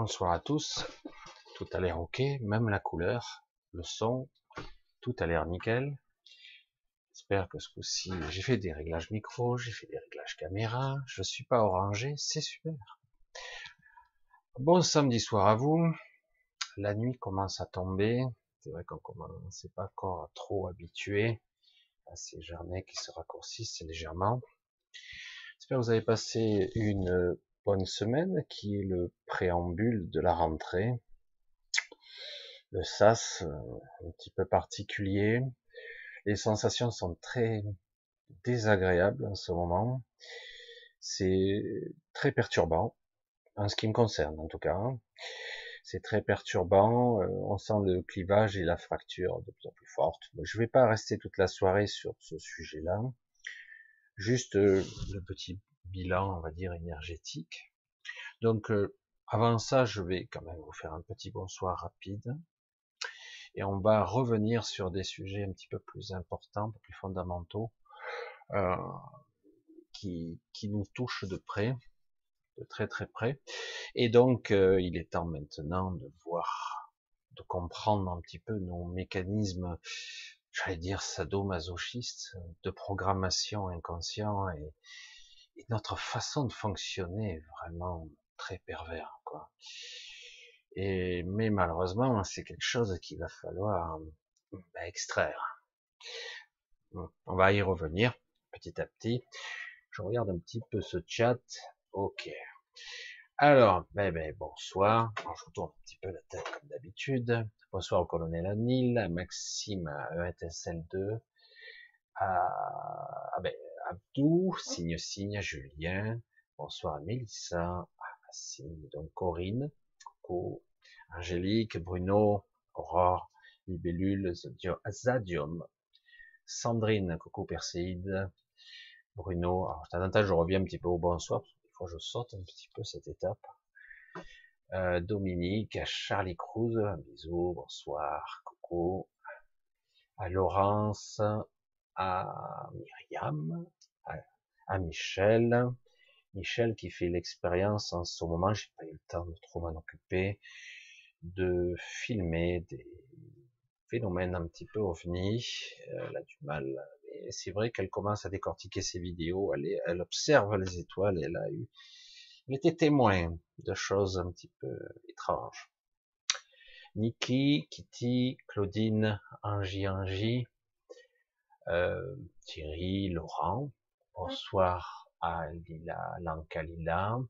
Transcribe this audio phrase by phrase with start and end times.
[0.00, 0.86] Bonsoir à tous.
[1.56, 4.28] Tout a l'air ok, même la couleur, le son,
[5.00, 5.98] tout a l'air nickel.
[7.12, 11.24] J'espère que ce coup-ci, j'ai fait des réglages micro, j'ai fait des réglages caméra, je
[11.24, 12.74] suis pas orangé, c'est super.
[14.60, 15.92] Bon samedi soir à vous.
[16.76, 18.22] La nuit commence à tomber.
[18.60, 21.42] C'est vrai qu'on commence pas encore trop habitué
[22.06, 24.40] à ces journées qui se raccourcissent légèrement.
[25.58, 27.36] J'espère que vous avez passé une
[27.68, 30.90] bonne semaine qui est le préambule de la rentrée.
[32.70, 35.42] Le sas, euh, un petit peu particulier.
[36.24, 37.62] Les sensations sont très
[38.42, 40.02] désagréables en ce moment.
[40.98, 41.62] C'est
[42.14, 42.96] très perturbant,
[43.56, 44.80] en ce qui me concerne en tout cas.
[45.84, 47.20] C'est très perturbant.
[47.20, 50.22] Euh, on sent le clivage et la fracture de plus en plus forte.
[50.42, 52.98] Je ne vais pas rester toute la soirée sur ce sujet-là.
[54.16, 57.72] Juste euh, le petit bilan, on va dire, énergétique.
[58.40, 62.36] Donc, euh, avant ça, je vais quand même vous faire un petit bonsoir rapide.
[63.54, 67.72] Et on va revenir sur des sujets un petit peu plus importants, plus fondamentaux,
[68.52, 68.76] euh,
[69.92, 71.76] qui, qui nous touchent de près,
[72.58, 73.40] de très très près.
[73.94, 76.92] Et donc, euh, il est temps maintenant de voir,
[77.32, 79.78] de comprendre un petit peu nos mécanismes
[80.52, 84.72] j'allais dire sadomasochiste, de programmation inconscient et,
[85.68, 89.50] notre façon de fonctionner est vraiment très pervers, quoi.
[90.76, 93.98] Et, mais malheureusement, c'est quelque chose qu'il va falloir
[94.52, 95.62] ben, extraire.
[96.94, 98.14] On va y revenir
[98.52, 99.24] petit à petit.
[99.90, 101.40] Je regarde un petit peu ce chat.
[101.92, 102.30] Ok.
[103.36, 105.12] Alors, ben, ben, bonsoir.
[105.18, 107.48] je retourne un petit peu la tête comme d'habitude.
[107.72, 111.20] Bonsoir au colonel Anil, à Maxime à ETSL2,
[112.16, 113.52] à, ben,
[113.90, 116.20] Abdou, signe signe, Julien,
[116.58, 119.70] bonsoir à Mélissa, à signe, donc Corinne,
[120.04, 120.62] coucou,
[121.16, 122.44] Angélique, Bruno,
[122.74, 123.30] Aurore,
[123.66, 124.34] Libellule,
[124.90, 125.64] Zadium,
[126.44, 128.30] Sandrine, coucou Perséide,
[129.16, 132.34] Bruno, alors je reviens un petit peu au bonsoir, parce que des fois je saute
[132.34, 133.40] un petit peu cette étape.
[134.74, 139.08] Euh, Dominique, à Charlie Cruz, un bisou, bonsoir, coucou,
[140.18, 141.22] à Laurence,
[141.94, 143.66] à Myriam,
[144.66, 145.72] à, Michel,
[146.34, 149.76] Michel qui fait l'expérience en ce moment, j'ai pas eu le temps de trop m'en
[149.76, 150.38] occuper,
[151.22, 152.86] de filmer des
[153.88, 155.44] phénomènes un petit peu ovni,
[155.88, 156.66] elle a du mal,
[157.04, 161.36] mais c'est vrai qu'elle commence à décortiquer ses vidéos, elle, elle observe les étoiles, elle
[161.36, 161.66] a eu
[162.48, 165.70] il était témoin de choses un petit peu étranges.
[166.94, 170.46] Niki, Kitty, Claudine, Angie, Angie,
[171.68, 172.16] euh,
[172.46, 173.70] Thierry, Laurent,
[174.18, 177.20] bonsoir à Lila, Lanka Lila,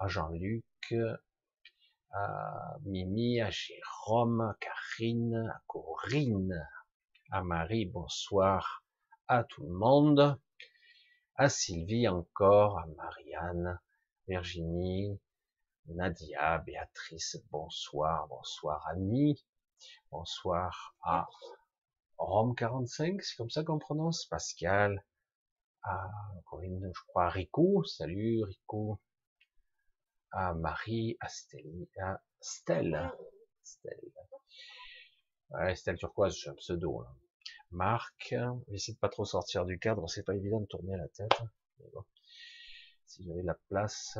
[0.00, 0.92] à Jean-Luc,
[2.10, 6.68] à Mimi, à Jérôme, à Karine, à Corinne,
[7.30, 8.82] à Marie, bonsoir
[9.28, 10.36] à tout le monde,
[11.36, 13.78] à Sylvie encore, à Marianne,
[14.26, 15.16] Virginie,
[15.86, 19.46] Nadia, Béatrice, bonsoir, bonsoir Annie,
[20.10, 21.28] bonsoir à
[22.18, 25.04] Rome 45, c'est comme ça qu'on prononce, Pascal,
[25.82, 26.10] à
[26.46, 29.00] Corinne, je crois, à Rico, salut Rico,
[30.32, 33.16] à Marie, à Stella, à Stella,
[33.62, 34.22] Stella,
[35.50, 37.14] ouais, Stella Turquoise, j'ai un pseudo, là.
[37.72, 38.34] Marc,
[38.68, 41.40] j'essaie de pas trop sortir du cadre, c'est pas évident de tourner la tête,
[43.06, 44.18] si j'avais la place,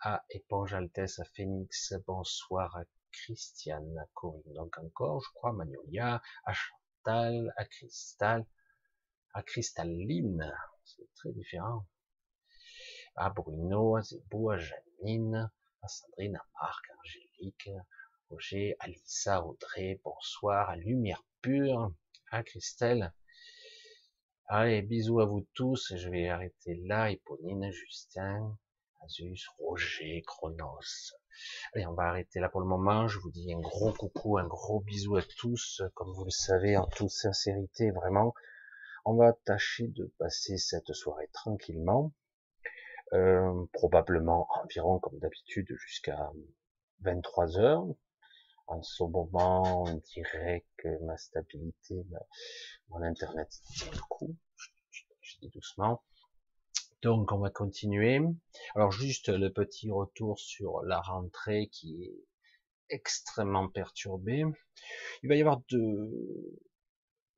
[0.00, 6.22] à Éponge Altesse, à Phoenix, bonsoir à Christiane, à Corinne, donc encore, je crois, Magnolia,
[6.44, 8.46] à Chantal, à Cristal,
[9.36, 10.50] à Cristalline,
[10.82, 11.84] c'est très différent,
[13.16, 15.50] à Bruno, à Zébou, à Janine,
[15.82, 17.68] à Sandrine, à Marc, à Angélique,
[18.30, 21.92] Roger, à Lisa, Audrey, bonsoir, à Lumière Pure,
[22.30, 23.12] à Christelle,
[24.48, 25.92] Allez, bisous à vous tous.
[25.94, 27.10] Je vais arrêter là.
[27.10, 28.56] Éponine, Justin,
[29.04, 31.12] Azus, Roger, Chronos.
[31.74, 33.06] Allez, on va arrêter là pour le moment.
[33.06, 35.82] Je vous dis un gros coucou, un gros bisou à tous.
[35.94, 38.32] Comme vous le savez, en toute sincérité, vraiment,
[39.06, 42.12] on va tâcher de passer cette soirée tranquillement.
[43.12, 46.32] Euh, probablement environ comme d'habitude jusqu'à
[47.02, 47.86] 23 heures.
[48.66, 52.04] En ce moment, on dirait que ma stabilité,
[52.88, 54.36] mon internet tient le coup.
[55.20, 56.02] Je dis doucement.
[57.02, 58.18] Donc, on va continuer.
[58.74, 62.24] Alors, juste le petit retour sur la rentrée qui est
[62.90, 64.44] extrêmement perturbée.
[65.22, 66.58] Il va y avoir de,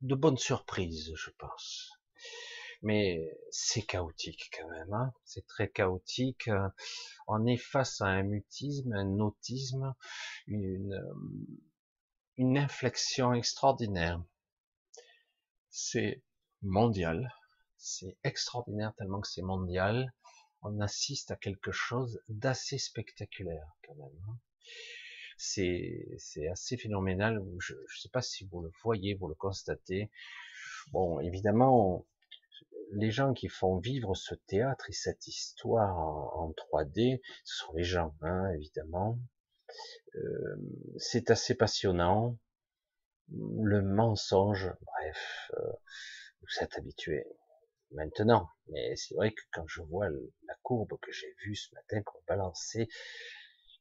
[0.03, 1.91] de bonnes surprises, je pense.
[2.83, 4.93] mais c'est chaotique quand même.
[4.93, 6.51] Hein c'est très chaotique.
[7.27, 9.95] On est face à un mutisme, un autisme,
[10.47, 11.01] une,
[12.37, 14.23] une inflexion extraordinaire.
[15.71, 16.23] C'est
[16.63, 17.33] mondial.
[17.77, 20.13] C'est extraordinaire tellement que c'est mondial.
[20.63, 24.39] On assiste à quelque chose d'assez spectaculaire quand même.
[25.39, 27.43] C'est, c'est assez phénoménal.
[27.61, 30.11] Je ne sais pas si vous le voyez, vous le constatez.
[30.93, 32.07] Bon, évidemment,
[32.93, 37.85] les gens qui font vivre ce théâtre et cette histoire en, 3D, ce sont les
[37.85, 39.19] gens, hein, évidemment.
[40.17, 40.57] Euh,
[40.97, 42.37] c'est assez passionnant.
[43.31, 45.73] Le mensonge, bref, euh,
[46.41, 47.27] vous êtes habitués
[47.93, 48.49] maintenant.
[48.69, 52.21] Mais c'est vrai que quand je vois la courbe que j'ai vue ce matin qu'on
[52.27, 52.89] balançait,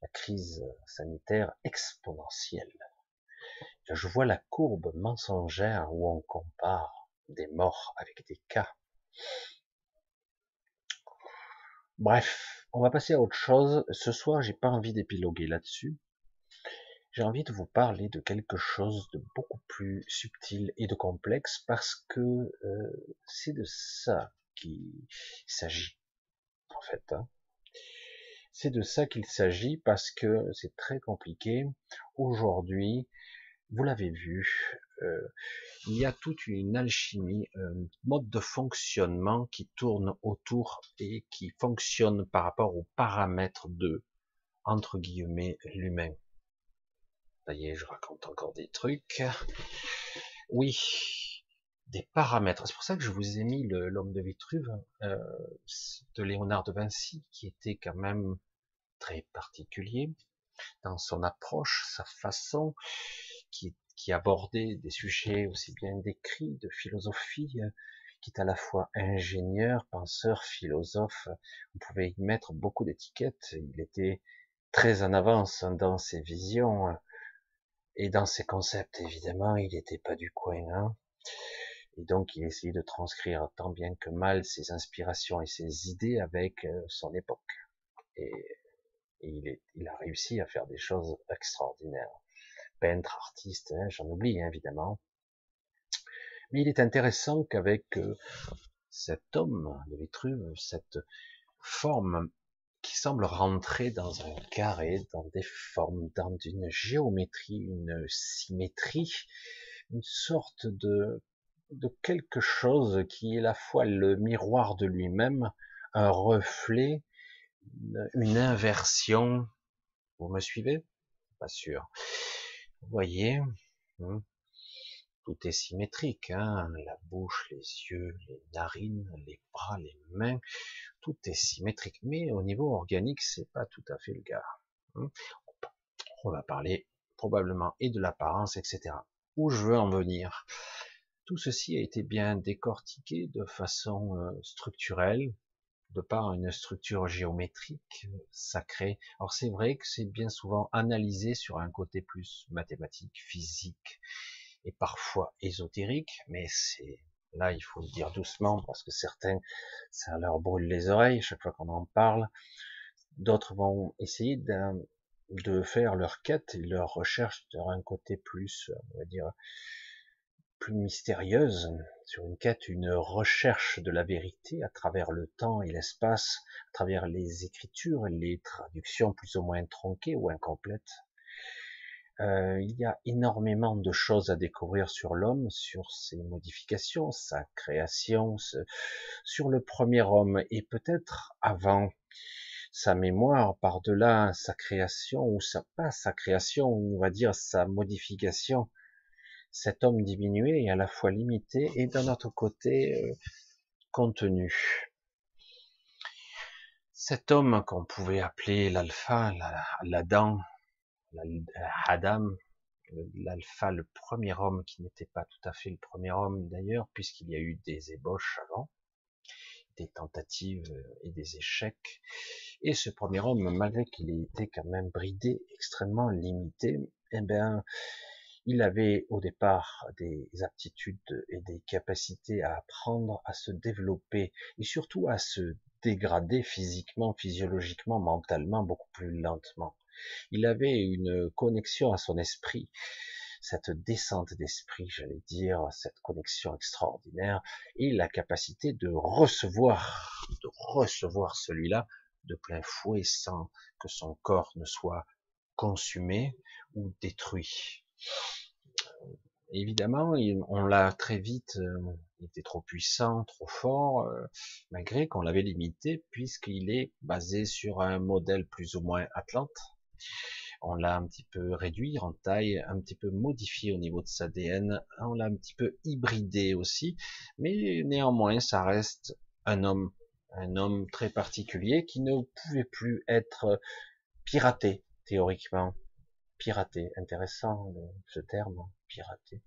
[0.02, 2.72] la crise sanitaire exponentielle,
[3.90, 8.70] je vois la courbe mensongère où on compare des morts avec des cas.
[11.98, 13.86] Bref, on va passer à autre chose.
[13.92, 15.98] Ce soir, j'ai pas envie d'épiloguer là-dessus.
[17.12, 21.64] J'ai envie de vous parler de quelque chose de beaucoup plus subtil et de complexe
[21.66, 25.08] parce que euh, c'est de ça qu'il
[25.48, 25.98] s'agit
[26.70, 27.14] en fait.
[27.14, 27.28] Hein.
[28.60, 31.66] C'est de ça qu'il s'agit parce que c'est très compliqué.
[32.16, 33.08] Aujourd'hui,
[33.70, 34.50] vous l'avez vu,
[35.04, 35.28] euh,
[35.86, 41.52] il y a toute une alchimie, un mode de fonctionnement qui tourne autour et qui
[41.60, 44.04] fonctionne par rapport aux paramètres de,
[44.64, 46.16] entre guillemets, l'humain.
[47.46, 49.22] Ça y est, je raconte encore des trucs.
[50.50, 50.80] Oui,
[51.90, 52.66] des paramètres.
[52.66, 54.68] C'est pour ça que je vous ai mis l'homme de Vitruve
[55.04, 55.16] euh,
[56.16, 58.36] de Léonard de Vinci, qui était quand même
[59.00, 60.12] très particulier
[60.84, 62.76] dans son approche, sa façon,
[63.52, 67.70] qui, qui abordait des sujets aussi bien décrits de philosophie, euh,
[68.22, 71.28] qui est à la fois ingénieur, penseur, philosophe.
[71.76, 73.54] On pouvait y mettre beaucoup d'étiquettes.
[73.54, 74.22] Il était
[74.72, 76.94] très en avance dans ses visions euh,
[77.96, 79.00] et dans ses concepts.
[79.02, 80.64] Évidemment, il n'était pas du coin.
[80.74, 80.96] Hein.
[81.98, 86.20] Et donc, il essayait de transcrire tant bien que mal ses inspirations et ses idées
[86.20, 87.40] avec euh, son époque.
[89.22, 92.10] Il, a réussi à faire des choses extraordinaires
[92.80, 95.00] peintre, artiste, hein, j'en oublie hein, évidemment.
[96.52, 98.16] Mais il est intéressant qu'avec euh,
[98.90, 101.00] cet homme de Vitruve, cette
[101.60, 102.30] forme
[102.82, 109.12] qui semble rentrer dans un carré, dans des formes, dans une géométrie, une symétrie,
[109.92, 111.22] une sorte de,
[111.72, 115.52] de quelque chose qui est à la fois le miroir de lui-même,
[115.94, 117.02] un reflet,
[118.14, 119.48] une inversion.
[120.20, 120.86] Vous me suivez?
[121.40, 121.90] Pas sûr.
[122.82, 123.42] Vous voyez,
[124.02, 124.24] hein,
[125.26, 127.58] tout est symétrique, hein, la bouche, les
[127.90, 130.40] yeux, les narines, les bras, les mains,
[131.02, 132.00] tout est symétrique.
[132.04, 134.44] Mais au niveau organique, c'est pas tout à fait le cas.
[134.96, 135.12] Hein.
[136.24, 138.96] On va parler probablement et de l'apparence, etc.
[139.36, 140.46] Où je veux en venir?
[141.26, 145.34] Tout ceci a été bien décortiqué de façon euh, structurelle,
[145.92, 149.00] de par une structure géométrique sacrée.
[149.20, 154.00] Alors c'est vrai que c'est bien souvent analysé sur un côté plus mathématique, physique
[154.66, 157.00] et parfois ésotérique, mais c'est
[157.34, 159.40] là il faut le dire doucement parce que certains
[159.92, 162.28] ça leur brûle les oreilles chaque fois qu'on en parle.
[163.18, 169.00] D'autres vont essayer de faire leur quête et leur recherche sur un côté plus, on
[169.00, 169.32] va dire,
[170.60, 171.70] plus mystérieuse,
[172.08, 176.38] sur une quête, une recherche de la vérité à travers le temps et l'espace,
[176.70, 181.04] à travers les écritures, les traductions plus ou moins tronquées ou incomplètes.
[182.22, 187.46] Euh, il y a énormément de choses à découvrir sur l'homme, sur ses modifications, sa
[187.56, 188.38] création,
[189.26, 191.90] sur le premier homme et peut-être avant
[192.72, 198.70] sa mémoire, par-delà sa création ou sa pas sa création, on va dire sa modification,
[199.60, 203.14] cet homme diminué et à la fois limité et d'un autre côté euh,
[203.92, 204.54] contenu.
[206.94, 209.34] Cet homme qu'on pouvait appeler l'alpha,
[209.82, 210.44] l'Adam,
[211.88, 212.28] Adam,
[213.16, 217.30] l'alpha, le premier homme qui n'était pas tout à fait le premier homme d'ailleurs, puisqu'il
[217.30, 218.70] y a eu des ébauches avant,
[219.78, 220.72] des tentatives
[221.02, 222.02] et des échecs.
[222.62, 226.78] Et ce premier homme, malgré qu'il ait été quand même bridé, extrêmement limité,
[227.12, 227.64] eh bien,
[228.50, 234.64] il avait au départ des aptitudes et des capacités à apprendre, à se développer et
[234.64, 239.76] surtout à se dégrader physiquement, physiologiquement, mentalement beaucoup plus lentement.
[240.32, 242.70] Il avait une connexion à son esprit,
[243.42, 247.42] cette descente d'esprit, j'allais dire, cette connexion extraordinaire
[247.76, 251.86] et la capacité de recevoir, de recevoir celui-là
[252.24, 255.06] de plein fouet sans que son corps ne soit
[255.58, 256.38] consumé
[256.76, 257.84] ou détruit.
[259.54, 260.14] Évidemment,
[260.50, 264.26] on l'a très vite, euh, il était trop puissant, trop fort, euh,
[264.72, 269.58] malgré qu'on l'avait limité, puisqu'il est basé sur un modèle plus ou moins Atlante.
[270.62, 274.08] On l'a un petit peu réduit en taille, un petit peu modifié au niveau de
[274.08, 276.98] sa ADN, on l'a un petit peu hybridé aussi,
[277.38, 279.92] mais néanmoins, ça reste un homme,
[280.34, 283.62] un homme très particulier qui ne pouvait plus être
[284.26, 285.74] piraté, théoriquement.
[286.38, 287.74] Piraté, intéressant
[288.08, 289.42] ce terme pirater.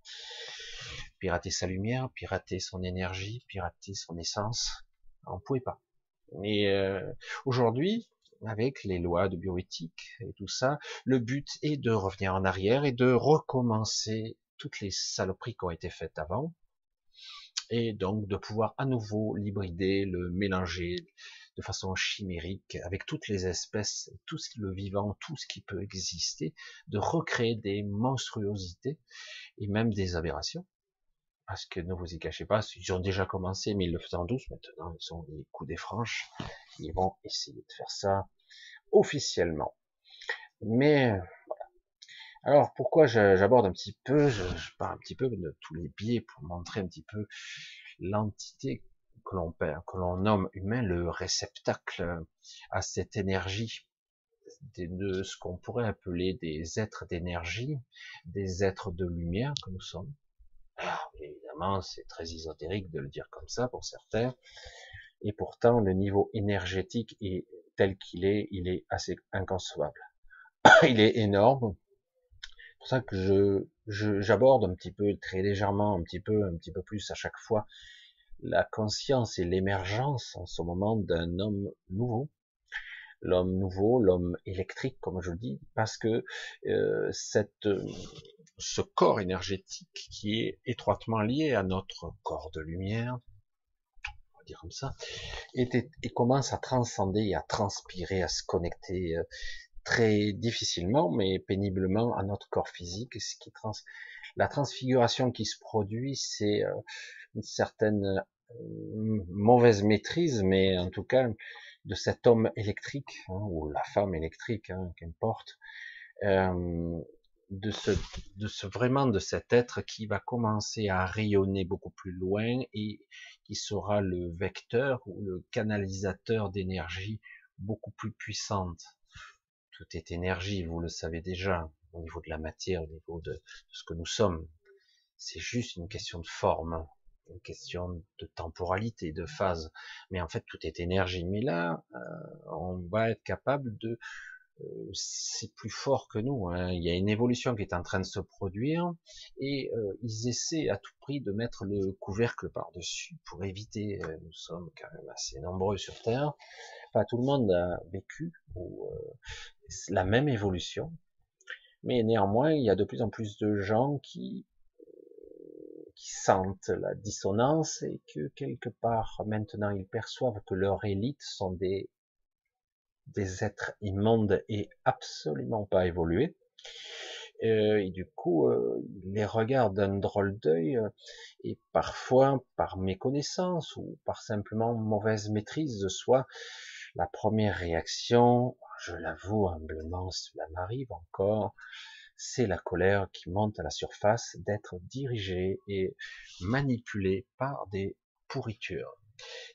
[1.18, 4.84] Pirater sa lumière, pirater son énergie, pirater son essence.
[5.26, 5.80] On ne pouvait pas.
[6.38, 7.12] Mais euh,
[7.44, 8.08] aujourd'hui,
[8.46, 12.84] avec les lois de bioéthique et tout ça, le but est de revenir en arrière
[12.84, 16.54] et de recommencer toutes les saloperies qui ont été faites avant,
[17.70, 20.96] et donc de pouvoir à nouveau l'hybrider, le mélanger
[21.56, 25.62] de façon chimérique avec toutes les espèces, tout ce qui le vivant, tout ce qui
[25.62, 26.54] peut exister,
[26.88, 28.98] de recréer des monstruosités
[29.58, 30.66] et même des aberrations.
[31.46, 34.16] Parce que ne vous y cachez pas, ils ont déjà commencé, mais ils le faisaient
[34.16, 34.48] en douce.
[34.50, 36.30] Maintenant, ils ont les coups des franches.
[36.78, 38.28] Ils vont essayer de faire ça
[38.92, 39.74] officiellement.
[40.60, 41.64] Mais voilà.
[42.44, 45.88] Alors pourquoi j'aborde un petit peu, je, je parle un petit peu de tous les
[45.96, 47.26] biais pour montrer un petit peu
[47.98, 48.84] l'entité
[49.24, 52.24] que l'on que l'on nomme humain, le réceptacle
[52.70, 53.86] à cette énergie
[54.76, 57.78] de ce qu'on pourrait appeler des êtres d'énergie,
[58.24, 60.12] des êtres de lumière que nous sommes.
[61.20, 64.34] Évidemment, c'est très ésotérique de le dire comme ça pour certains,
[65.22, 67.46] et pourtant le niveau énergétique est
[67.76, 70.00] tel qu'il est, il est assez inconcevable.
[70.88, 71.76] il est énorme.
[72.42, 76.56] C'est pour ça que je j'aborde un petit peu, très légèrement, un petit peu, un
[76.56, 77.66] petit peu plus à chaque fois
[78.42, 82.28] la conscience et l'émergence en ce moment d'un homme nouveau,
[83.22, 86.24] l'homme nouveau, l'homme électrique, comme je le dis, parce que
[86.66, 87.68] euh, cette,
[88.58, 93.18] ce corps énergétique qui est étroitement lié à notre corps de lumière,
[94.34, 94.94] on va dire comme ça,
[95.54, 95.68] et,
[96.14, 99.22] commence à transcender à transpirer, à se connecter euh,
[99.84, 103.20] très difficilement, mais péniblement à notre corps physique.
[103.20, 103.72] Ce qui trans...
[104.36, 106.72] La transfiguration qui se produit, c'est euh,
[107.34, 111.28] une certaine euh, mauvaise maîtrise, mais en tout cas
[111.84, 115.58] de cet homme électrique hein, ou la femme électrique, hein, qu'importe,
[116.22, 117.00] euh,
[117.50, 117.90] de ce,
[118.36, 123.00] de ce vraiment de cet être qui va commencer à rayonner beaucoup plus loin et
[123.44, 127.20] qui sera le vecteur ou le canalisateur d'énergie
[127.58, 128.82] beaucoup plus puissante.
[129.72, 133.42] Tout est énergie, vous le savez déjà, au niveau de la matière, au niveau de
[133.68, 134.46] ce que nous sommes.
[135.16, 136.86] C'est juste une question de forme
[137.32, 139.72] une question de temporalité, de phase.
[140.10, 141.24] Mais en fait, tout est énergie.
[141.24, 141.98] Mais là, euh,
[142.52, 143.98] on va être capable de...
[144.60, 146.48] Euh, c'est plus fort que nous.
[146.48, 146.70] Hein.
[146.70, 148.92] Il y a une évolution qui est en train de se produire
[149.38, 154.32] et euh, ils essaient à tout prix de mettre le couvercle par-dessus pour éviter, nous
[154.32, 156.34] sommes quand même assez nombreux sur Terre,
[156.92, 158.34] pas tout le monde a vécu
[159.88, 160.92] la même évolution,
[161.82, 164.46] mais néanmoins, il y a de plus en plus de gens qui
[165.94, 171.52] qui sentent la dissonance et que quelque part maintenant ils perçoivent que leur élite sont
[171.52, 171.90] des
[173.08, 176.36] des êtres immondes et absolument pas évolués.
[177.42, 180.88] Euh, et du coup, euh, les regardent d'un drôle d'œil euh,
[181.42, 186.26] et parfois par méconnaissance ou par simplement mauvaise maîtrise de soi,
[186.96, 191.54] la première réaction, je l'avoue humblement, cela m'arrive encore,
[192.16, 195.96] c'est la colère qui monte à la surface d'être dirigée et
[196.40, 197.96] manipulée par des
[198.28, 198.94] pourritures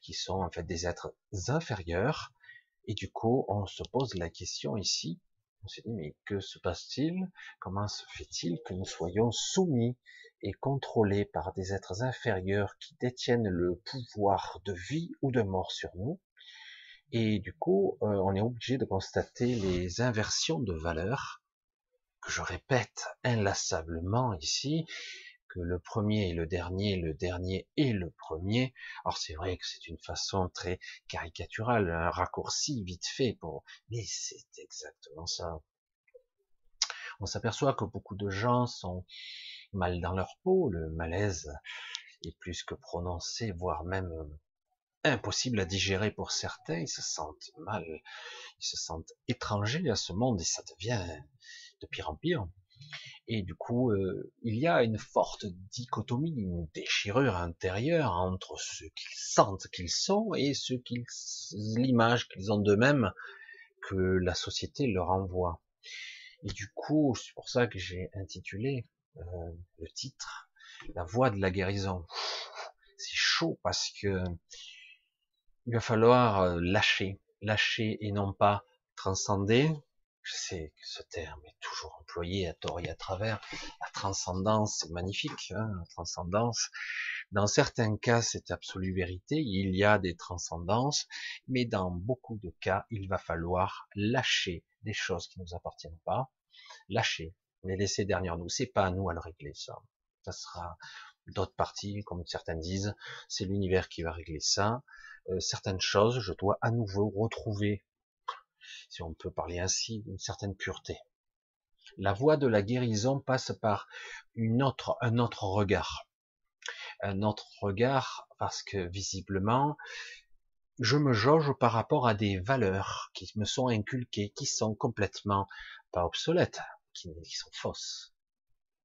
[0.02, 1.16] qui sont en fait des êtres
[1.48, 2.32] inférieurs.
[2.88, 5.20] Et du coup, on se pose la question ici,
[5.64, 7.28] on se dit, mais que se passe-t-il?
[7.60, 9.98] Comment se fait-il que nous soyons soumis
[10.42, 15.72] et contrôlés par des êtres inférieurs qui détiennent le pouvoir de vie ou de mort
[15.72, 16.20] sur nous?
[17.18, 21.42] Et du coup, euh, on est obligé de constater les inversions de valeurs
[22.28, 24.86] je répète inlassablement ici,
[25.48, 28.74] que le premier est le dernier, le dernier est le premier.
[29.06, 34.04] Or c'est vrai que c'est une façon très caricaturale, un raccourci vite fait pour, mais
[34.08, 35.62] c'est exactement ça.
[37.20, 39.06] On s'aperçoit que beaucoup de gens sont
[39.72, 41.50] mal dans leur peau, le malaise
[42.26, 44.12] est plus que prononcé, voire même
[45.06, 47.86] impossible à digérer pour certains, ils se sentent mal,
[48.60, 51.06] ils se sentent étrangers à ce monde et ça devient
[51.82, 52.48] de pire en pire.
[53.28, 58.90] Et du coup, euh, il y a une forte dichotomie, une déchirure intérieure entre ceux
[58.90, 61.06] qu'ils sentent qu'ils sont et ceux qu'ils,
[61.54, 63.12] l'image qu'ils ont d'eux-mêmes
[63.90, 65.62] que la société leur envoie.
[66.44, 68.86] Et du coup, c'est pour ça que j'ai intitulé
[69.18, 69.22] euh,
[69.80, 70.50] le titre
[70.94, 72.06] La voie de la guérison.
[72.98, 74.24] C'est chaud parce que
[75.66, 78.64] il va falloir euh, lâcher, lâcher et non pas
[78.96, 79.70] transcender,
[80.26, 83.40] je sais que ce terme est toujours employé à tort et à travers.
[83.80, 86.72] La transcendance, c'est magnifique, hein, la transcendance.
[87.32, 89.36] Dans certains cas, c'est absolue vérité.
[89.36, 91.08] Il y a des transcendances,
[91.48, 96.32] mais dans beaucoup de cas, il va falloir lâcher des choses qui nous appartiennent pas.
[96.90, 98.50] Lâcher, les laisser derrière nous.
[98.50, 99.76] C'est pas à nous à le régler, ça.
[100.24, 100.76] Ça sera
[101.28, 102.96] d'autres parties, comme certains disent.
[103.30, 104.82] C'est l'univers qui va régler ça.
[105.30, 107.84] Euh, certaines choses, je dois à nouveau retrouver
[108.90, 110.98] si on peut parler ainsi, d'une certaine pureté.
[111.98, 113.88] La voie de la guérison passe par
[114.34, 114.62] une
[115.02, 116.08] un autre regard.
[117.02, 119.78] Un autre regard parce que visiblement,
[120.80, 125.48] je me jauge par rapport à des valeurs qui me sont inculquées, qui sont complètement
[125.92, 126.62] pas obsolètes,
[126.94, 128.14] qui, qui sont fausses.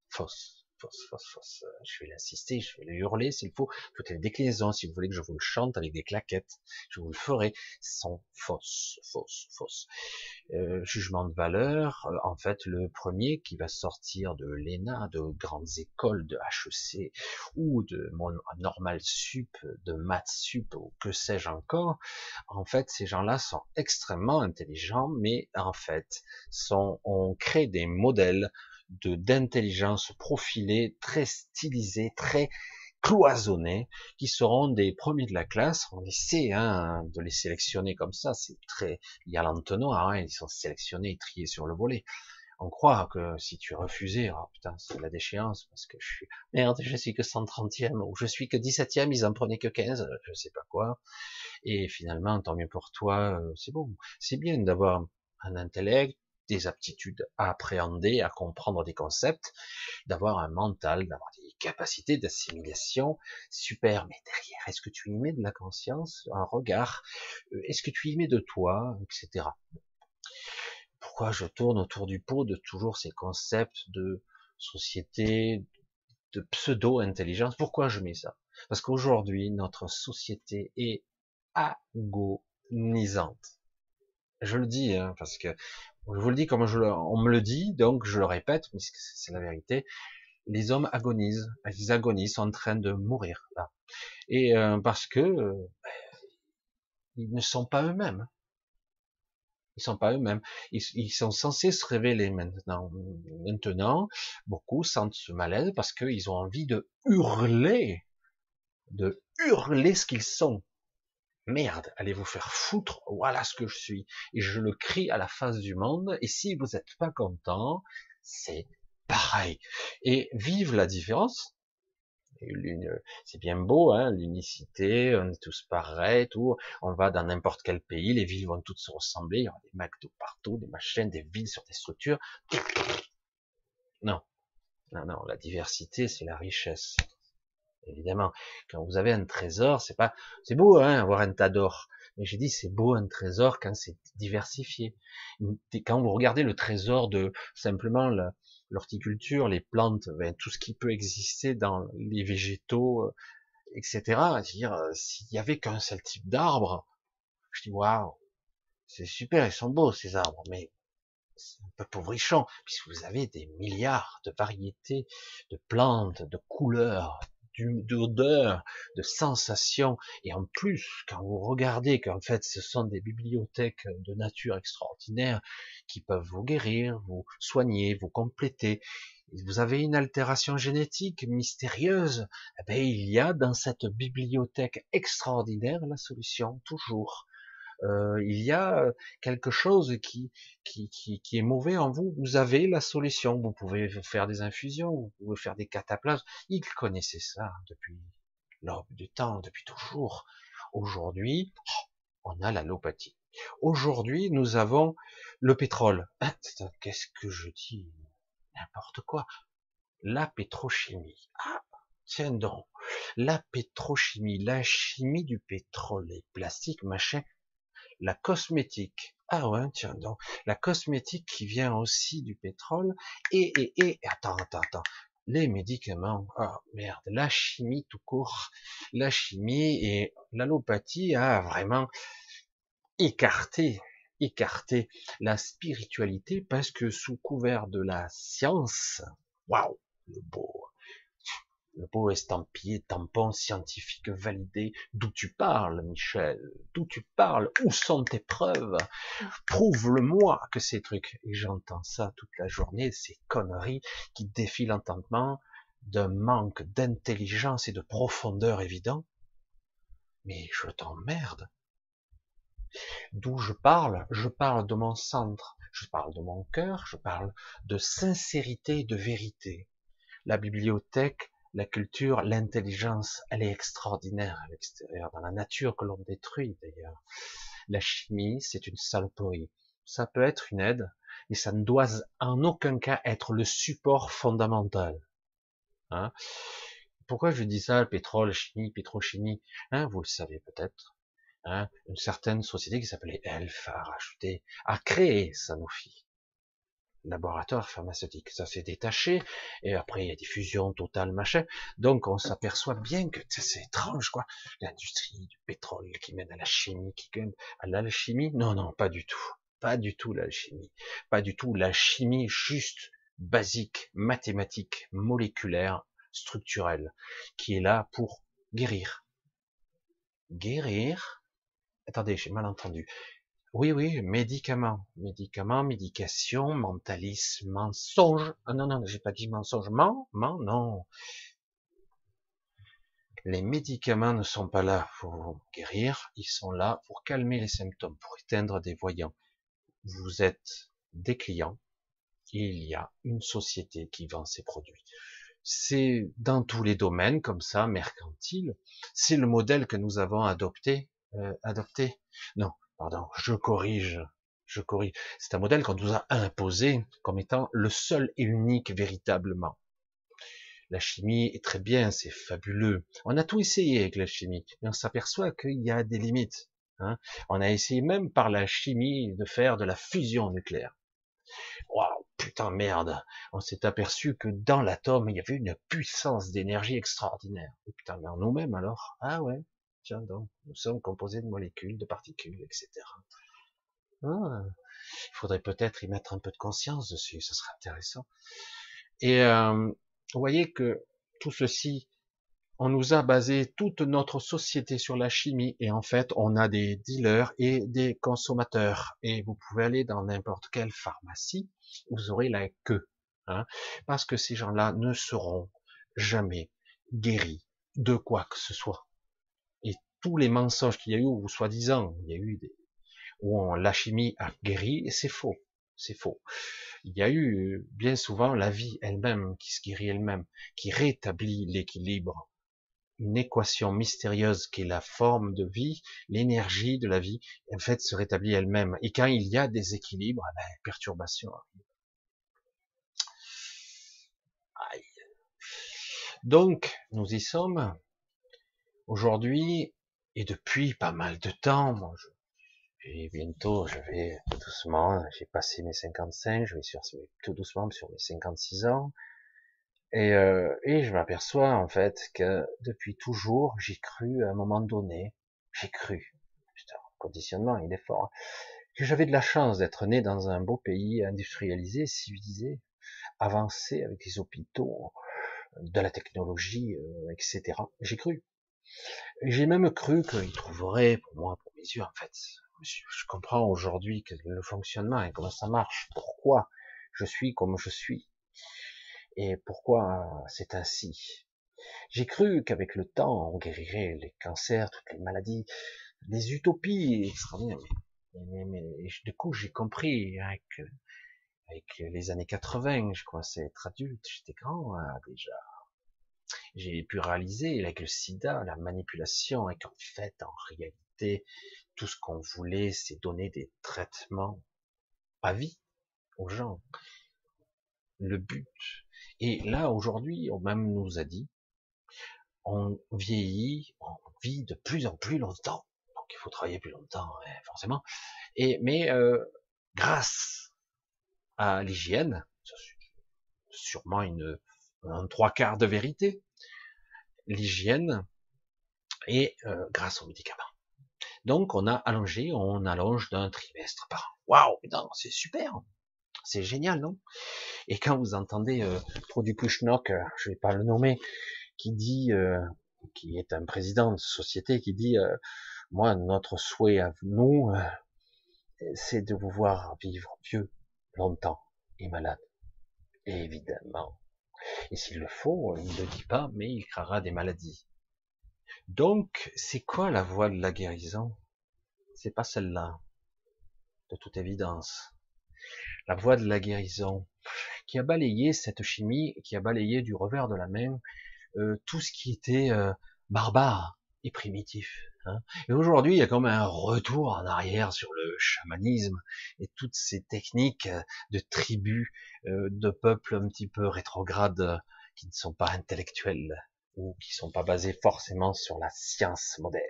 [0.09, 1.65] Fausses fausse, fausse, fausse.
[1.85, 3.69] Je vais l'insister, je vais le hurler s'il faut.
[3.95, 7.01] Toutes les déclinaisons, si vous voulez que je vous le chante avec des claquettes, je
[7.01, 9.87] vous le ferai, sont fausses, fausses, fausses.
[10.53, 15.21] Euh, jugement de valeur, euh, en fait, le premier qui va sortir de l'ENA, de
[15.21, 17.13] grandes écoles, de HEC,
[17.57, 21.99] ou de mon normal sup, de maths sup, ou que sais-je encore,
[22.49, 28.51] en fait, ces gens-là sont extrêmement intelligents, mais en fait, sont, on crée des modèles
[29.03, 32.51] de d'intelligence profilée, très stylisée, très
[33.03, 35.87] cloisonnés, qui seront des premiers de la classe.
[35.93, 38.35] On essaie hein, de les sélectionner comme ça.
[38.35, 42.05] C'est très, il y a l'entonnoir, hein, ils sont sélectionnés et triés sur le volet.
[42.63, 46.29] On croit que si tu refusé, oh putain, c'est la déchéance parce que je suis
[46.53, 50.07] merde, je suis que 130e ou je suis que 17e, ils en prenaient que 15,
[50.25, 51.01] je sais pas quoi.
[51.65, 53.97] Et finalement, tant mieux pour toi, euh, c'est bon.
[54.19, 55.07] C'est bien d'avoir
[55.43, 56.19] un intellect,
[56.51, 59.53] des aptitudes à appréhender, à comprendre des concepts,
[60.07, 63.19] d'avoir un mental, d'avoir des capacités d'assimilation
[63.51, 64.07] super.
[64.09, 67.03] Mais derrière, est-ce que tu y mets de la conscience, un regard?
[67.53, 69.47] Euh, Est-ce que tu y mets de toi, etc.
[70.99, 74.23] Pourquoi je tourne autour du pot de toujours ces concepts de
[74.59, 75.65] société,
[76.33, 77.55] de pseudo-intelligence?
[77.57, 78.37] Pourquoi je mets ça?
[78.69, 81.05] Parce qu'aujourd'hui, notre société est
[81.55, 83.39] agonisante.
[84.43, 85.55] Je le dis, hein, parce que
[86.07, 88.81] je vous le dis comme je on me le dit, donc je le répète, mais
[88.81, 89.85] c'est la vérité.
[90.47, 93.71] Les hommes agonisent, ils agonisent, sont en train de mourir là,
[94.29, 95.69] et euh, parce que euh,
[97.17, 98.27] ils ne sont pas eux-mêmes.
[99.77, 100.41] Ils sont pas eux-mêmes.
[100.73, 102.91] Ils, ils, sont censés se révéler maintenant.
[103.45, 104.09] Maintenant,
[104.47, 108.05] beaucoup sentent ce malaise parce qu'ils ont envie de hurler,
[108.91, 110.63] de hurler ce qu'ils sont
[111.51, 114.07] merde, allez vous faire foutre, voilà ce que je suis.
[114.33, 117.83] Et je le crie à la face du monde, et si vous n'êtes pas content,
[118.23, 118.69] c'est
[119.07, 119.59] pareil.
[120.03, 121.57] Et vive la différence.
[123.27, 126.57] C'est bien beau, hein, l'unicité, on est tous pareils, tout.
[126.81, 129.61] On va dans n'importe quel pays, les villes vont toutes se ressembler, il y aura
[129.63, 132.19] des McDo partout, des machines, des villes sur des structures.
[134.03, 134.23] Non,
[134.93, 136.97] non, non, la diversité, c'est la richesse
[137.87, 138.33] évidemment.
[138.71, 140.15] Quand vous avez un trésor, c'est pas,
[140.45, 141.89] c'est beau, hein, avoir un tas d'or.
[142.17, 144.95] Mais j'ai dit, c'est beau un trésor quand c'est diversifié.
[145.87, 148.11] Quand vous regardez le trésor de simplement
[148.71, 153.15] l'horticulture, les plantes, ben, tout ce qui peut exister dans les végétaux, euh,
[153.75, 154.03] etc.
[154.07, 156.87] C'est-à-dire, euh, s'il y avait qu'un seul type d'arbre,
[157.53, 158.15] je dis waouh,
[158.87, 160.71] c'est super, ils sont beaux ces arbres, mais
[161.37, 165.07] c'est un peu pauvrichon, puisque vous avez des milliards de variétés
[165.51, 167.21] de plantes, de couleurs,
[167.65, 168.65] d'odeur,
[168.97, 169.97] de sensations.
[170.25, 175.41] Et en plus, quand vous regardez qu'en fait, ce sont des bibliothèques de nature extraordinaire
[175.87, 178.81] qui peuvent vous guérir, vous soigner, vous compléter.
[179.33, 182.27] Vous avez une altération génétique mystérieuse.
[182.59, 187.27] Eh bien, il y a dans cette bibliothèque extraordinaire la solution, toujours.
[187.83, 190.31] Euh, il y a euh, quelque chose qui,
[190.65, 193.39] qui, qui, qui, est mauvais en vous, vous avez la solution.
[193.39, 196.25] Vous pouvez faire des infusions, vous pouvez faire des cataplasmes.
[196.49, 197.99] Ils connaissaient ça depuis
[198.63, 200.27] l'aube du temps, depuis toujours.
[200.73, 201.55] Aujourd'hui,
[202.25, 203.17] on a l'allopathie.
[203.63, 204.95] Aujourd'hui, nous avons
[205.41, 206.09] le pétrole.
[206.81, 207.91] Qu'est-ce que je dis?
[208.57, 209.27] N'importe quoi.
[210.03, 211.31] La pétrochimie.
[211.39, 211.63] Ah,
[212.05, 212.67] tiens donc.
[213.17, 217.23] La pétrochimie, la chimie du pétrole, les plastiques, machin,
[218.01, 219.17] la cosmétique.
[219.29, 220.19] Ah ouais, tiens, donc.
[220.47, 222.95] La cosmétique qui vient aussi du pétrole
[223.31, 224.83] et et et attends attends attends.
[225.27, 228.51] Les médicaments, ah merde, la chimie tout court,
[228.93, 231.89] la chimie et l'allopathie a vraiment
[232.99, 233.81] écarté,
[234.19, 234.89] écarté
[235.21, 239.03] la spiritualité parce que sous couvert de la science,
[239.47, 240.70] waouh, le beau,
[241.81, 244.75] le beau estampillé tampon scientifique validé.
[244.93, 246.39] D'où tu parles, Michel?
[246.75, 247.51] D'où tu parles?
[247.65, 248.77] Où sont tes preuves?
[249.47, 251.19] Prouve-le-moi que ces trucs.
[251.25, 253.81] Et j'entends ça toute la journée, ces conneries
[254.13, 255.41] qui défient l'entendement
[255.83, 259.07] d'un manque d'intelligence et de profondeur évident.
[260.27, 261.49] Mais je t'emmerde.
[263.15, 264.07] D'où je parle?
[264.11, 267.33] Je parle de mon centre, je parle de mon cœur, je parle
[267.65, 269.67] de sincérité et de vérité.
[270.27, 275.99] La bibliothèque la culture, l'intelligence, elle est extraordinaire à l'extérieur, dans la nature que l'on
[276.07, 277.03] détruit d'ailleurs.
[277.69, 279.51] La chimie, c'est une saloperie.
[279.85, 280.91] Ça peut être une aide,
[281.29, 281.89] mais ça ne doit
[282.21, 285.01] en aucun cas être le support fondamental.
[285.91, 286.13] Hein
[287.09, 290.97] Pourquoi je dis ça, le pétrole, chimie, pétrochimie hein Vous le savez peut-être.
[291.45, 296.07] Hein une certaine société qui s'appelait Elf a racheté, a créé Sanofi
[297.05, 298.31] laboratoire pharmaceutique.
[298.31, 299.23] Ça s'est détaché,
[299.63, 301.45] et après il y a des fusions totales, machin.
[301.79, 304.27] Donc on s'aperçoit bien que c'est étrange, quoi.
[304.61, 308.31] L'industrie du pétrole qui mène à la chimie, qui mène à l'alchimie.
[308.35, 309.19] Non, non, pas du tout.
[309.61, 310.73] Pas du tout l'alchimie.
[311.11, 316.93] Pas du tout la chimie juste basique, mathématique, moléculaire, structurelle,
[317.37, 318.23] qui est là pour
[318.55, 319.05] guérir.
[320.31, 321.23] Guérir.
[321.87, 322.89] Attendez, j'ai mal entendu.
[323.53, 328.33] Oui, oui, médicaments, médicaments, médication, mentalisme, mensonge.
[328.47, 330.85] Ah non, non, j'ai pas dit mensonge, ment, ment, non.
[333.25, 337.97] Les médicaments ne sont pas là pour guérir, ils sont là pour calmer les symptômes,
[337.97, 339.15] pour éteindre des voyants.
[339.83, 341.59] Vous êtes des clients,
[342.33, 344.85] il y a une société qui vend ces produits.
[345.43, 348.55] C'est dans tous les domaines comme ça, mercantile.
[348.95, 351.99] C'est le modèle que nous avons adopté, euh, adopté.
[352.37, 354.01] Non, pardon, je corrige,
[354.47, 354.95] je corrige.
[355.19, 359.59] C'est un modèle qu'on nous a imposé comme étant le seul et unique véritablement.
[360.71, 362.87] La chimie est très bien, c'est fabuleux.
[363.05, 366.49] On a tout essayé avec la chimie, mais on s'aperçoit qu'il y a des limites.
[366.79, 366.97] Hein.
[367.29, 370.75] On a essayé même par la chimie de faire de la fusion nucléaire.
[371.69, 373.05] Waouh, putain merde.
[373.35, 377.53] On s'est aperçu que dans l'atome, il y avait une puissance d'énergie extraordinaire.
[377.77, 378.97] Putain, mais en nous-mêmes alors?
[379.03, 379.45] Ah ouais,
[379.83, 382.69] Tiens donc, nous sommes composés de molécules, de particules, etc.
[384.03, 388.07] Ah, il faudrait peut-être y mettre un peu de conscience dessus, ce serait intéressant.
[389.01, 389.71] Et euh,
[390.13, 390.85] vous voyez que
[391.21, 391.89] tout ceci,
[392.59, 396.49] on nous a basé toute notre société sur la chimie, et en fait, on a
[396.49, 398.99] des dealers et des consommateurs.
[399.03, 401.49] Et vous pouvez aller dans n'importe quelle pharmacie,
[401.91, 402.87] vous aurez la queue,
[403.29, 403.47] hein,
[403.87, 405.51] parce que ces gens-là ne seront
[405.97, 406.51] jamais
[406.93, 407.43] guéris
[407.77, 408.87] de quoi que ce soit
[410.01, 412.55] tous les mensonges qu'il y a eu, ou soi-disant, il y a eu des,
[413.21, 415.37] où la chimie a guéri, et c'est faux,
[415.77, 416.21] c'est faux.
[416.85, 420.25] Il y a eu bien souvent la vie elle-même qui se guérit elle-même,
[420.57, 422.31] qui rétablit l'équilibre.
[422.99, 427.21] Une équation mystérieuse qui est la forme de vie, l'énergie de la vie,
[427.53, 428.77] en fait, se rétablit elle-même.
[428.83, 431.31] Et quand il y a des équilibres, eh ben, perturbation.
[434.55, 434.83] Aïe.
[436.23, 437.75] Donc, nous y sommes.
[438.87, 439.73] Aujourd'hui,
[440.21, 445.63] et depuis pas mal de temps, moi, je, bientôt, je vais tout doucement, j'ai passé
[445.63, 446.83] mes 55, je vais sur,
[447.23, 448.93] tout doucement sur mes 56 ans,
[449.95, 454.61] et, euh, et je m'aperçois en fait que depuis toujours, j'ai cru à un moment
[454.61, 455.15] donné,
[455.53, 456.15] j'ai cru,
[456.53, 458.11] putain, conditionnement, il est fort, hein,
[458.75, 462.61] que j'avais de la chance d'être né dans un beau pays industrialisé, civilisé,
[463.21, 464.93] avancé avec des hôpitaux,
[465.63, 467.55] de la technologie, euh, etc.
[467.81, 468.23] J'ai cru.
[469.23, 472.13] J'ai même cru qu'il trouverait, pour moi, pour mes yeux, en fait,
[472.63, 476.49] je comprends aujourd'hui le fonctionnement et comment ça marche, pourquoi
[476.93, 478.09] je suis comme je suis,
[479.17, 481.27] et pourquoi c'est ainsi.
[481.91, 485.45] J'ai cru qu'avec le temps, on guérirait les cancers, toutes les maladies,
[486.09, 487.59] les utopies extraordinaires.
[488.15, 488.63] Mais, mais,
[489.05, 490.43] du coup, j'ai compris avec,
[491.49, 495.33] avec les années 80, je commençais à être adulte, j'étais grand hein, déjà
[496.55, 501.25] j'ai pu réaliser avec le sida, la manipulation, et qu'en fait, en réalité,
[501.77, 504.43] tout ce qu'on voulait, c'est donner des traitements
[505.23, 505.59] à vie
[506.19, 506.61] aux gens.
[507.99, 508.47] Le but.
[509.21, 511.29] Et là, aujourd'hui, on même nous a dit,
[512.45, 515.67] on vieillit, on vit de plus en plus longtemps.
[515.95, 517.83] Donc qu'il faut travailler plus longtemps, hein, forcément.
[518.37, 519.23] Et mais euh,
[519.75, 520.53] grâce
[521.37, 522.25] à l'hygiène,
[523.51, 524.39] sûrement une
[524.85, 526.23] un trois quarts de vérité,
[527.27, 528.07] l'hygiène
[529.07, 530.43] et euh, grâce aux médicaments.
[531.25, 534.17] Donc on a allongé, on allonge d'un trimestre par an.
[534.27, 535.53] Waouh, c'est super,
[536.25, 536.99] c'est génial, non?
[537.69, 540.99] Et quand vous entendez euh, produit Pushnock, euh, je vais pas le nommer,
[541.57, 542.41] qui dit, euh,
[542.95, 545.17] qui est un président de société, qui dit, euh,
[545.71, 547.53] moi notre souhait à nous,
[548.75, 550.51] c'est de vous voir vivre vieux,
[550.95, 551.41] longtemps
[551.79, 552.19] et malade.
[553.07, 554.00] évidemment.
[554.71, 557.67] Et s'il le faut, il ne le dit pas, mais il créera des maladies.
[558.69, 561.17] Donc, c'est quoi la voie de la guérison?
[561.95, 562.81] C'est pas celle-là,
[563.91, 564.95] de toute évidence.
[565.87, 567.07] La voie de la guérison,
[567.67, 570.81] qui a balayé cette chimie, qui a balayé du revers de la main
[571.37, 572.73] euh, tout ce qui était euh,
[573.09, 574.90] barbare et primitif.
[575.07, 575.19] Hein.
[575.49, 579.01] Et aujourd'hui, il y a comme un retour en arrière sur le chamanisme
[579.39, 580.69] et toutes ces techniques
[581.11, 581.89] de tribus,
[582.27, 584.61] euh, de peuples un petit peu rétrogrades
[584.95, 586.37] qui ne sont pas intellectuels
[586.77, 589.65] ou qui sont pas basés forcément sur la science moderne.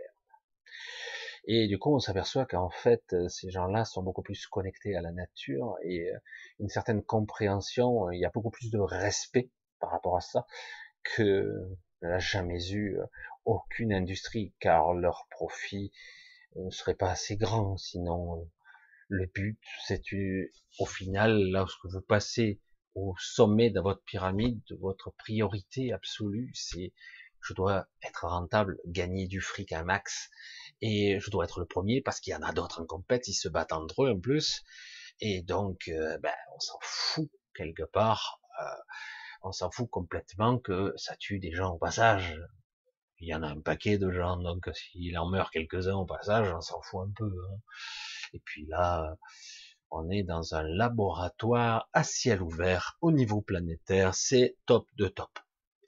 [1.44, 5.00] Et du coup, on s'aperçoit qu'en fait, euh, ces gens-là sont beaucoup plus connectés à
[5.00, 6.18] la nature et euh,
[6.58, 8.08] une certaine compréhension.
[8.08, 10.46] Euh, il y a beaucoup plus de respect par rapport à ça
[11.02, 11.50] que
[12.02, 12.98] n'a jamais eu
[13.44, 15.92] aucune industrie, car leur profit
[16.56, 17.76] ne serait pas assez grand.
[17.76, 18.48] Sinon,
[19.08, 20.02] le but, c'est
[20.78, 22.60] au final, lorsque vous passez
[22.94, 26.92] au sommet de votre pyramide, de votre priorité absolue, c'est
[27.42, 30.30] je dois être rentable, gagner du fric à max,
[30.82, 33.34] et je dois être le premier parce qu'il y en a d'autres en compète, ils
[33.34, 34.62] se battent entre eux en plus,
[35.20, 38.64] et donc euh, ben, on s'en fout quelque part, euh,
[39.42, 42.38] on s'en fout complètement que ça tue des gens au passage.
[43.20, 46.52] Il y en a un paquet de gens, donc s'il en meurt quelques-uns au passage,
[46.52, 47.30] on s'en fout un peu.
[47.50, 47.58] Hein.
[48.32, 49.16] Et puis là,
[49.90, 54.14] on est dans un laboratoire à ciel ouvert au niveau planétaire.
[54.14, 55.30] C'est top de top.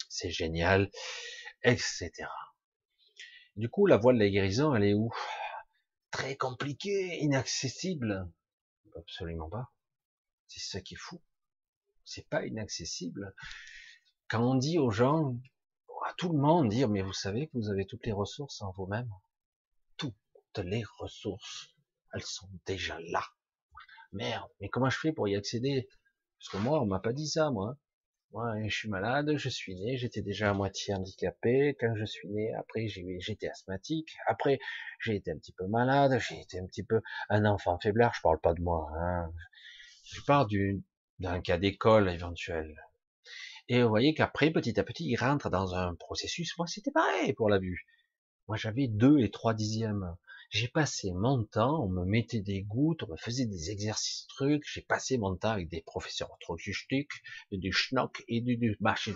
[0.09, 0.91] C'est génial,
[1.63, 2.11] etc.
[3.57, 5.11] Du coup, la voie de la guérison, elle est où?
[6.11, 8.29] Très compliquée, inaccessible.
[8.97, 9.73] Absolument pas.
[10.49, 11.23] C'est ça qui est fou.
[12.05, 13.35] C'est pas inaccessible.
[14.29, 15.37] Quand on dit aux gens,
[16.05, 18.73] à tout le monde, dire, mais vous savez que vous avez toutes les ressources en
[18.73, 19.11] vous-même.
[19.97, 20.15] Toutes
[20.59, 21.75] les ressources.
[22.13, 23.25] Elles sont déjà là.
[24.13, 25.89] Merde, mais comment je fais pour y accéder?
[26.39, 27.77] Parce que moi, on m'a pas dit ça, moi.
[28.33, 31.77] Moi, je suis malade, je suis né, j'étais déjà à moitié handicapé.
[31.79, 34.17] Quand je suis né, après, j'étais asthmatique.
[34.27, 34.59] Après,
[35.01, 38.15] j'ai été un petit peu malade, j'ai été un petit peu un enfant faiblard.
[38.15, 38.91] Je parle pas de moi.
[38.97, 39.33] Hein.
[40.05, 40.49] Je parle
[41.19, 42.75] d'un cas d'école éventuel.
[43.69, 46.57] Et vous voyez qu'après, petit à petit, il rentre dans un processus.
[46.59, 47.87] Moi, c'était pareil pour la vue.
[48.49, 50.17] Moi, j'avais deux et trois dixièmes.
[50.51, 54.65] J'ai passé mon temps, on me mettait des gouttes, on me faisait des exercices trucs,
[54.67, 59.15] j'ai passé mon temps avec des professeurs trop du schnock et du, du machin.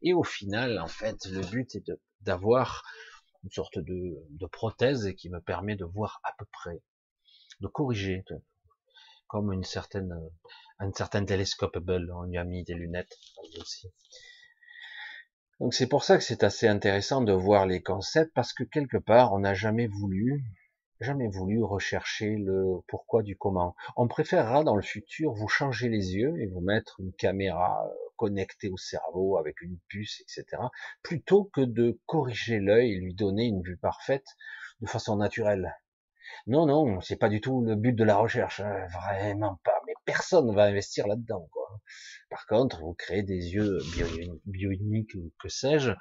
[0.00, 1.92] Et au final, en fait, le but est
[2.22, 2.84] d'avoir
[3.44, 6.80] une sorte de, de prothèse qui me permet de voir à peu près,
[7.60, 8.24] de corriger,
[9.32, 10.14] comme une certaine,
[10.78, 13.18] un certain télescope Hubble, on lui a mis des lunettes
[13.58, 13.90] aussi.
[15.58, 18.98] Donc c'est pour ça que c'est assez intéressant de voir les concepts parce que quelque
[18.98, 20.44] part on n'a jamais voulu
[21.00, 23.74] jamais voulu rechercher le pourquoi du comment.
[23.96, 27.94] On préférera dans le futur vous changer les yeux et vous mettre une caméra euh,
[28.16, 30.62] connectée au cerveau avec une puce, etc.,
[31.02, 34.26] plutôt que de corriger l'œil et lui donner une vue parfaite
[34.82, 35.74] de façon naturelle.
[36.46, 39.80] Non, non, c'est pas du tout le but de la recherche, hein, vraiment pas.
[39.86, 41.48] Mais personne ne va investir là-dedans.
[42.30, 43.78] Par contre, vous créez des yeux
[44.46, 45.92] bio-uniques, que sais-je,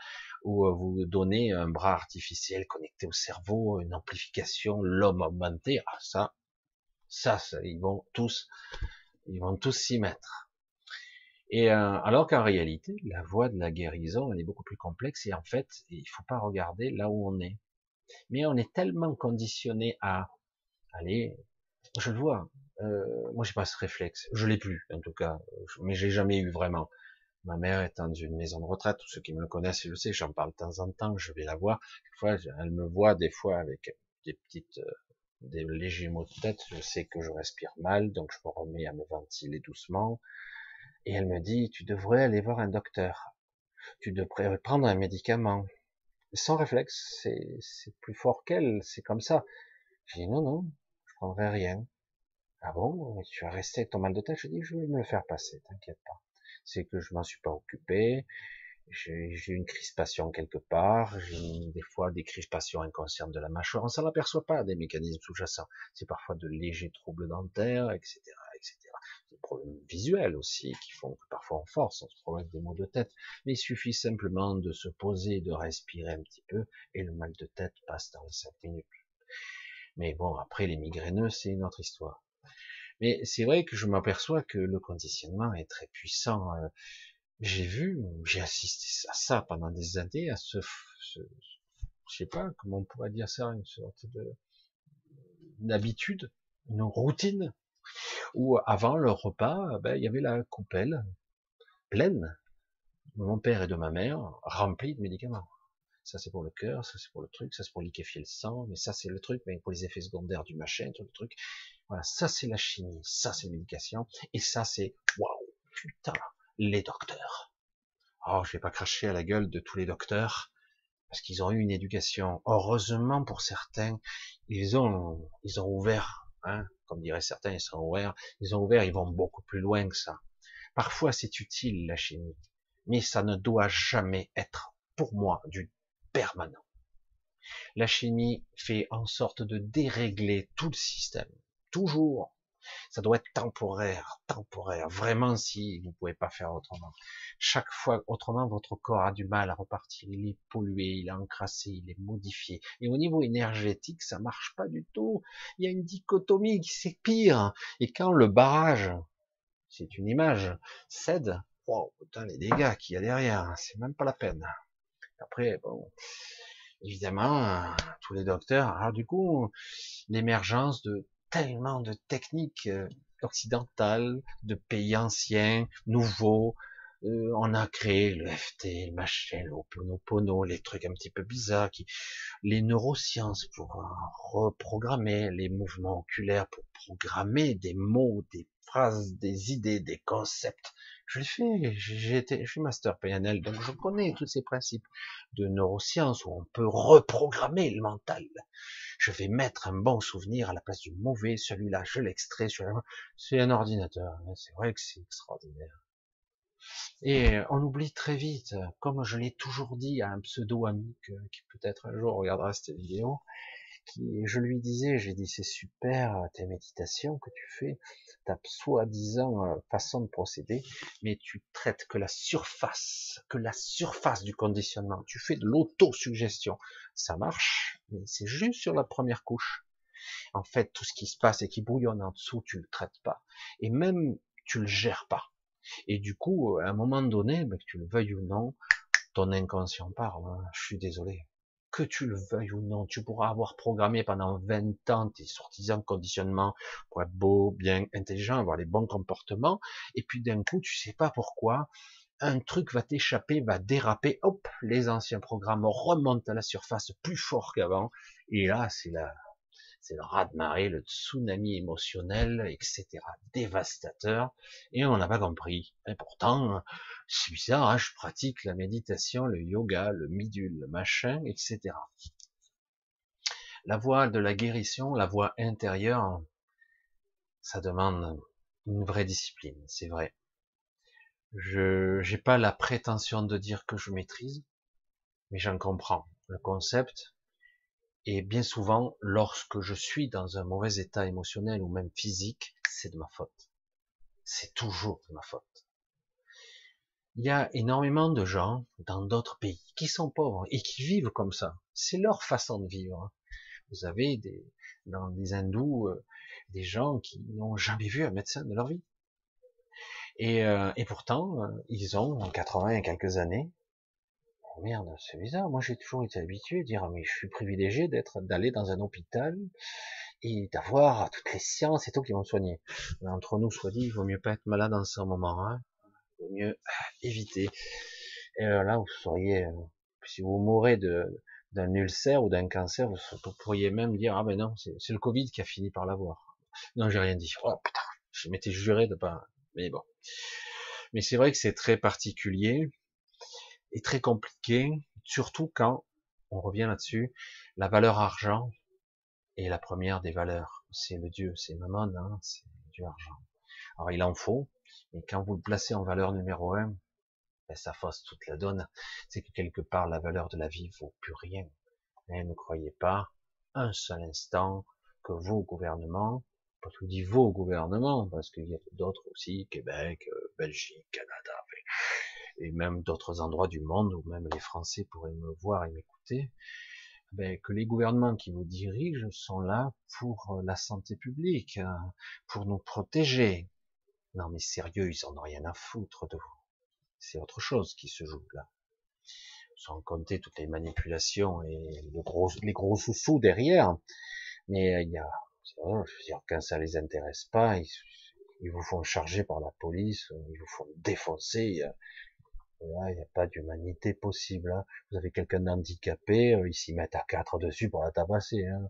[0.43, 5.97] ou euh, vous donnez un bras artificiel connecté au cerveau, une amplification, l'homme augmenté, ah
[5.99, 6.33] ça,
[7.07, 8.47] ça, ils vont tous,
[9.27, 10.49] ils vont tous s'y mettre.
[11.49, 15.25] Et euh, alors qu'en réalité, la voie de la guérison, elle est beaucoup plus complexe
[15.25, 17.57] et en fait, il faut pas regarder là où on est.
[18.29, 20.29] Mais on est tellement conditionné à
[20.93, 21.35] aller,
[21.99, 22.49] je le vois,
[22.81, 25.39] euh, moi j'ai pas ce réflexe, je l'ai plus en tout cas,
[25.81, 26.89] mais j'ai jamais eu vraiment.
[27.43, 30.13] Ma mère est dans une maison de retraite, tous ceux qui me connaissent le savent,
[30.13, 31.79] j'en parle de temps en temps, je vais la voir.
[32.19, 34.91] Fois, elle me voit des fois avec des petites, euh,
[35.41, 38.85] des légers maux de tête, je sais que je respire mal, donc je me remets
[38.85, 40.19] à me ventiler doucement.
[41.05, 43.33] Et elle me dit, tu devrais aller voir un docteur.
[43.99, 45.65] Tu devrais prendre un médicament.
[46.33, 47.19] Sans réflexe,
[47.59, 49.43] c'est plus fort qu'elle, c'est comme ça.
[50.05, 50.65] J'ai dit, non, non,
[51.05, 51.85] je prendrai rien.
[52.61, 54.37] Ah bon, tu vas rester avec ton mal de tête?
[54.37, 56.21] Je dis, je vais me le faire passer, t'inquiète pas
[56.63, 58.25] c'est que je m'en suis pas occupé,
[58.89, 63.87] j'ai une crispation quelque part, j'ai des fois des crispations inconscientes de la mâchoire, on
[63.87, 68.19] s'en aperçoit pas des mécanismes sous-jacents, c'est parfois de légers troubles dentaires, etc.,
[68.55, 68.77] etc.
[69.31, 72.75] Des problèmes visuels aussi qui font que parfois on force, on se problème des maux
[72.75, 73.11] de tête,
[73.45, 77.31] mais il suffit simplement de se poser, de respirer un petit peu, et le mal
[77.39, 78.85] de tête passe dans les 5 minutes.
[79.97, 82.23] Mais bon, après les migraineux, c'est une autre histoire.
[82.99, 86.53] Mais c'est vrai que je m'aperçois que le conditionnement est très puissant.
[86.55, 86.67] Euh,
[87.39, 90.59] j'ai vu, j'ai assisté à ça pendant des années, à ce,
[90.99, 91.19] ce,
[92.11, 94.35] je sais pas comment on pourrait dire ça, une sorte de
[95.59, 96.31] d'habitude,
[96.69, 97.53] une routine,
[98.33, 101.03] où avant le repas, ben, il y avait la coupelle
[101.89, 102.37] pleine
[103.15, 105.47] de mon père et de ma mère, remplie de médicaments.
[106.03, 108.25] Ça c'est pour le cœur, ça c'est pour le truc, ça c'est pour liquéfier le
[108.25, 111.11] sang, mais ça c'est le truc, mais pour les effets secondaires du machin, tout le
[111.11, 111.35] truc.
[111.87, 116.13] Voilà, ça c'est la chimie, ça c'est l'éducation, et ça c'est waouh, putain,
[116.57, 117.51] les docteurs.
[118.27, 120.51] Oh, je vais pas cracher à la gueule de tous les docteurs
[121.09, 122.41] parce qu'ils ont eu une éducation.
[122.45, 123.99] Heureusement pour certains,
[124.47, 128.13] ils ont ils ont ouvert, hein, comme diraient certains, ils sont ouverts.
[128.41, 130.19] Ils ont ouvert, ils vont beaucoup plus loin que ça.
[130.75, 132.35] Parfois, c'est utile la chimie,
[132.85, 135.71] mais ça ne doit jamais être, pour moi, du
[136.11, 136.65] permanent.
[137.77, 141.31] La chimie fait en sorte de dérégler tout le système,
[141.71, 142.35] toujours.
[142.89, 144.87] Ça doit être temporaire, temporaire.
[144.89, 146.93] Vraiment, si vous pouvez pas faire autrement.
[147.39, 150.09] Chaque fois, autrement, votre corps a du mal à repartir.
[150.11, 152.61] Il est pollué, il est encrassé, il est modifié.
[152.81, 155.21] Et au niveau énergétique, ça marche pas du tout.
[155.57, 157.53] Il y a une dichotomie qui c'est pire.
[157.79, 158.91] Et quand le barrage,
[159.69, 160.55] c'est une image,
[160.89, 164.45] cède, wow, putain, les dégâts qu'il y a derrière, c'est même pas la peine.
[165.19, 165.89] Après, bon,
[166.81, 167.63] évidemment,
[168.01, 169.51] tous les docteurs, alors du coup,
[170.09, 172.87] l'émergence de tellement de techniques euh,
[173.23, 176.55] occidentales, de pays anciens, nouveaux.
[177.03, 181.23] Euh, on a créé le FT, le machin, le Oponopono, les trucs un petit peu
[181.23, 181.85] bizarres, qui,
[182.43, 183.83] les neurosciences pour euh,
[184.33, 190.73] reprogrammer les mouvements oculaires, pour programmer des mots, des phrases, des idées, des concepts.
[191.11, 194.87] Je l'ai fait, j'ai été, je suis master PNL, donc je connais tous ces principes
[195.33, 198.23] de neurosciences où on peut reprogrammer le mental.
[198.97, 202.47] Je vais mettre un bon souvenir à la place du mauvais, celui-là, je l'extrais,
[203.17, 204.21] c'est un ordinateur.
[204.35, 205.83] C'est vrai que c'est extraordinaire.
[207.01, 211.87] Et on oublie très vite, comme je l'ai toujours dit à un pseudo-ami qui peut-être
[211.87, 213.19] un jour regardera cette vidéo,
[213.97, 217.79] je lui disais, j'ai dit, c'est super tes méditations que tu fais,
[218.25, 220.63] ta soi-disant euh, façon de procéder,
[221.01, 225.03] mais tu traites que la surface, que la surface du conditionnement.
[225.07, 226.57] Tu fais de l'autosuggestion.
[226.95, 229.65] Ça marche, mais c'est juste sur la première couche.
[230.33, 232.99] En fait, tout ce qui se passe et qui bouillonne en dessous, tu le traites
[233.03, 233.23] pas.
[233.59, 235.31] Et même, tu le gères pas.
[235.87, 238.55] Et du coup, à un moment donné, ben, que tu le veuilles ou non,
[239.13, 240.25] ton inconscient parle.
[240.25, 240.43] Hein.
[240.53, 241.27] Je suis désolé
[241.71, 245.79] que tu le veuilles ou non, tu pourras avoir programmé pendant 20 ans tes sortisans
[245.79, 246.53] de conditionnement
[246.89, 249.59] pour être beau, bien, intelligent, avoir les bons comportements,
[249.95, 251.69] et puis d'un coup, tu sais pas pourquoi,
[252.19, 257.17] un truc va t'échapper, va déraper, hop, les anciens programmes remontent à la surface plus
[257.17, 257.89] fort qu'avant,
[258.29, 259.13] et là, c'est la,
[259.81, 262.85] c'est le raz-de-marée, le tsunami émotionnel, etc.,
[263.33, 264.29] dévastateur,
[264.71, 265.73] et on n'a pas compris.
[265.87, 266.63] Et pourtant,
[267.07, 271.59] c'est bizarre, je pratique la méditation, le yoga, le midule, le machin, etc.
[273.65, 276.23] La voie de la guérison, la voie intérieure,
[277.41, 278.19] ça demande
[278.67, 280.15] une vraie discipline, c'est vrai.
[281.33, 284.43] Je n'ai pas la prétention de dire que je maîtrise,
[285.31, 287.13] mais j'en comprends le concept,
[288.05, 292.91] et bien souvent, lorsque je suis dans un mauvais état émotionnel ou même physique, c'est
[292.91, 293.49] de ma faute.
[294.23, 295.65] C'est toujours de ma faute.
[297.15, 301.11] Il y a énormément de gens dans d'autres pays qui sont pauvres et qui vivent
[301.11, 301.55] comme ça.
[301.73, 303.11] C'est leur façon de vivre.
[303.69, 304.45] Vous avez des,
[304.85, 306.03] dans des hindous euh,
[306.49, 308.81] des gens qui n'ont jamais vu un médecin de leur vie.
[310.17, 313.51] Et, euh, et pourtant, euh, ils ont, en 80 et quelques années,
[314.61, 315.49] merde, c'est bizarre.
[315.49, 318.79] Moi, j'ai toujours été habitué à dire, mais je suis privilégié d'être, d'aller dans un
[318.79, 319.37] hôpital
[320.23, 322.61] et d'avoir toutes les sciences et tout qui vont me soigner.
[323.07, 325.61] entre nous, soit dit, il vaut mieux pas être malade en ce moment, hein.
[326.19, 327.49] Il vaut mieux ah, éviter.
[328.39, 329.51] Et euh, là, vous seriez, euh,
[330.05, 331.21] si vous mourrez de,
[331.53, 332.97] d'un ulcère ou d'un cancer, vous,
[333.39, 336.37] pourriez même dire, ah ben non, c'est, le Covid qui a fini par l'avoir.
[336.75, 337.33] Non, j'ai rien dit.
[337.43, 337.81] Oh putain,
[338.11, 339.81] je m'étais juré de pas, mais bon.
[340.93, 342.69] Mais c'est vrai que c'est très particulier
[343.71, 344.71] est très compliqué,
[345.03, 345.85] surtout quand,
[346.29, 347.13] on revient là-dessus,
[347.57, 348.51] la valeur argent
[349.37, 350.65] est la première des valeurs.
[350.71, 352.43] C'est le Dieu, c'est Mammon, hein, c'est
[352.73, 353.17] Dieu argent.
[353.77, 354.49] Alors il en faut,
[354.93, 356.75] mais quand vous le placez en valeur numéro un,
[357.47, 358.67] ben, ça fausse toute la donne.
[359.09, 361.45] C'est que quelque part, la valeur de la vie vaut plus rien.
[362.09, 363.11] Et ne croyez pas
[363.53, 364.65] un seul instant
[365.03, 366.23] que vos gouvernements,
[366.61, 371.45] pas tout dit vos gouvernements, parce qu'il y a d'autres aussi, Québec, euh, Belgique, Canada,
[372.41, 376.31] et même d'autres endroits du monde où même les Français pourraient me voir et m'écouter,
[377.13, 381.93] ben, que les gouvernements qui vous dirigent sont là pour euh, la santé publique, hein,
[382.27, 383.49] pour nous protéger.
[384.15, 386.39] Non mais sérieux, ils en ont rien à foutre de vous.
[386.99, 388.47] C'est autre chose qui se joue là.
[389.57, 391.83] Sans compter toutes les manipulations et
[392.41, 393.77] les gros sous-sous derrière.
[394.47, 395.09] Mais euh, il y a,
[395.45, 397.69] je veux dire, quand ça les intéresse pas, ils,
[398.41, 401.61] ils vous font charger par la police, ils vous font défoncer.
[402.63, 404.51] Il n'y a pas d'humanité possible.
[404.51, 404.65] Hein.
[404.91, 408.45] Vous avez quelqu'un d'handicapé, euh, ils s'y mettent à quatre dessus pour la tabasser.
[408.45, 408.69] Hein.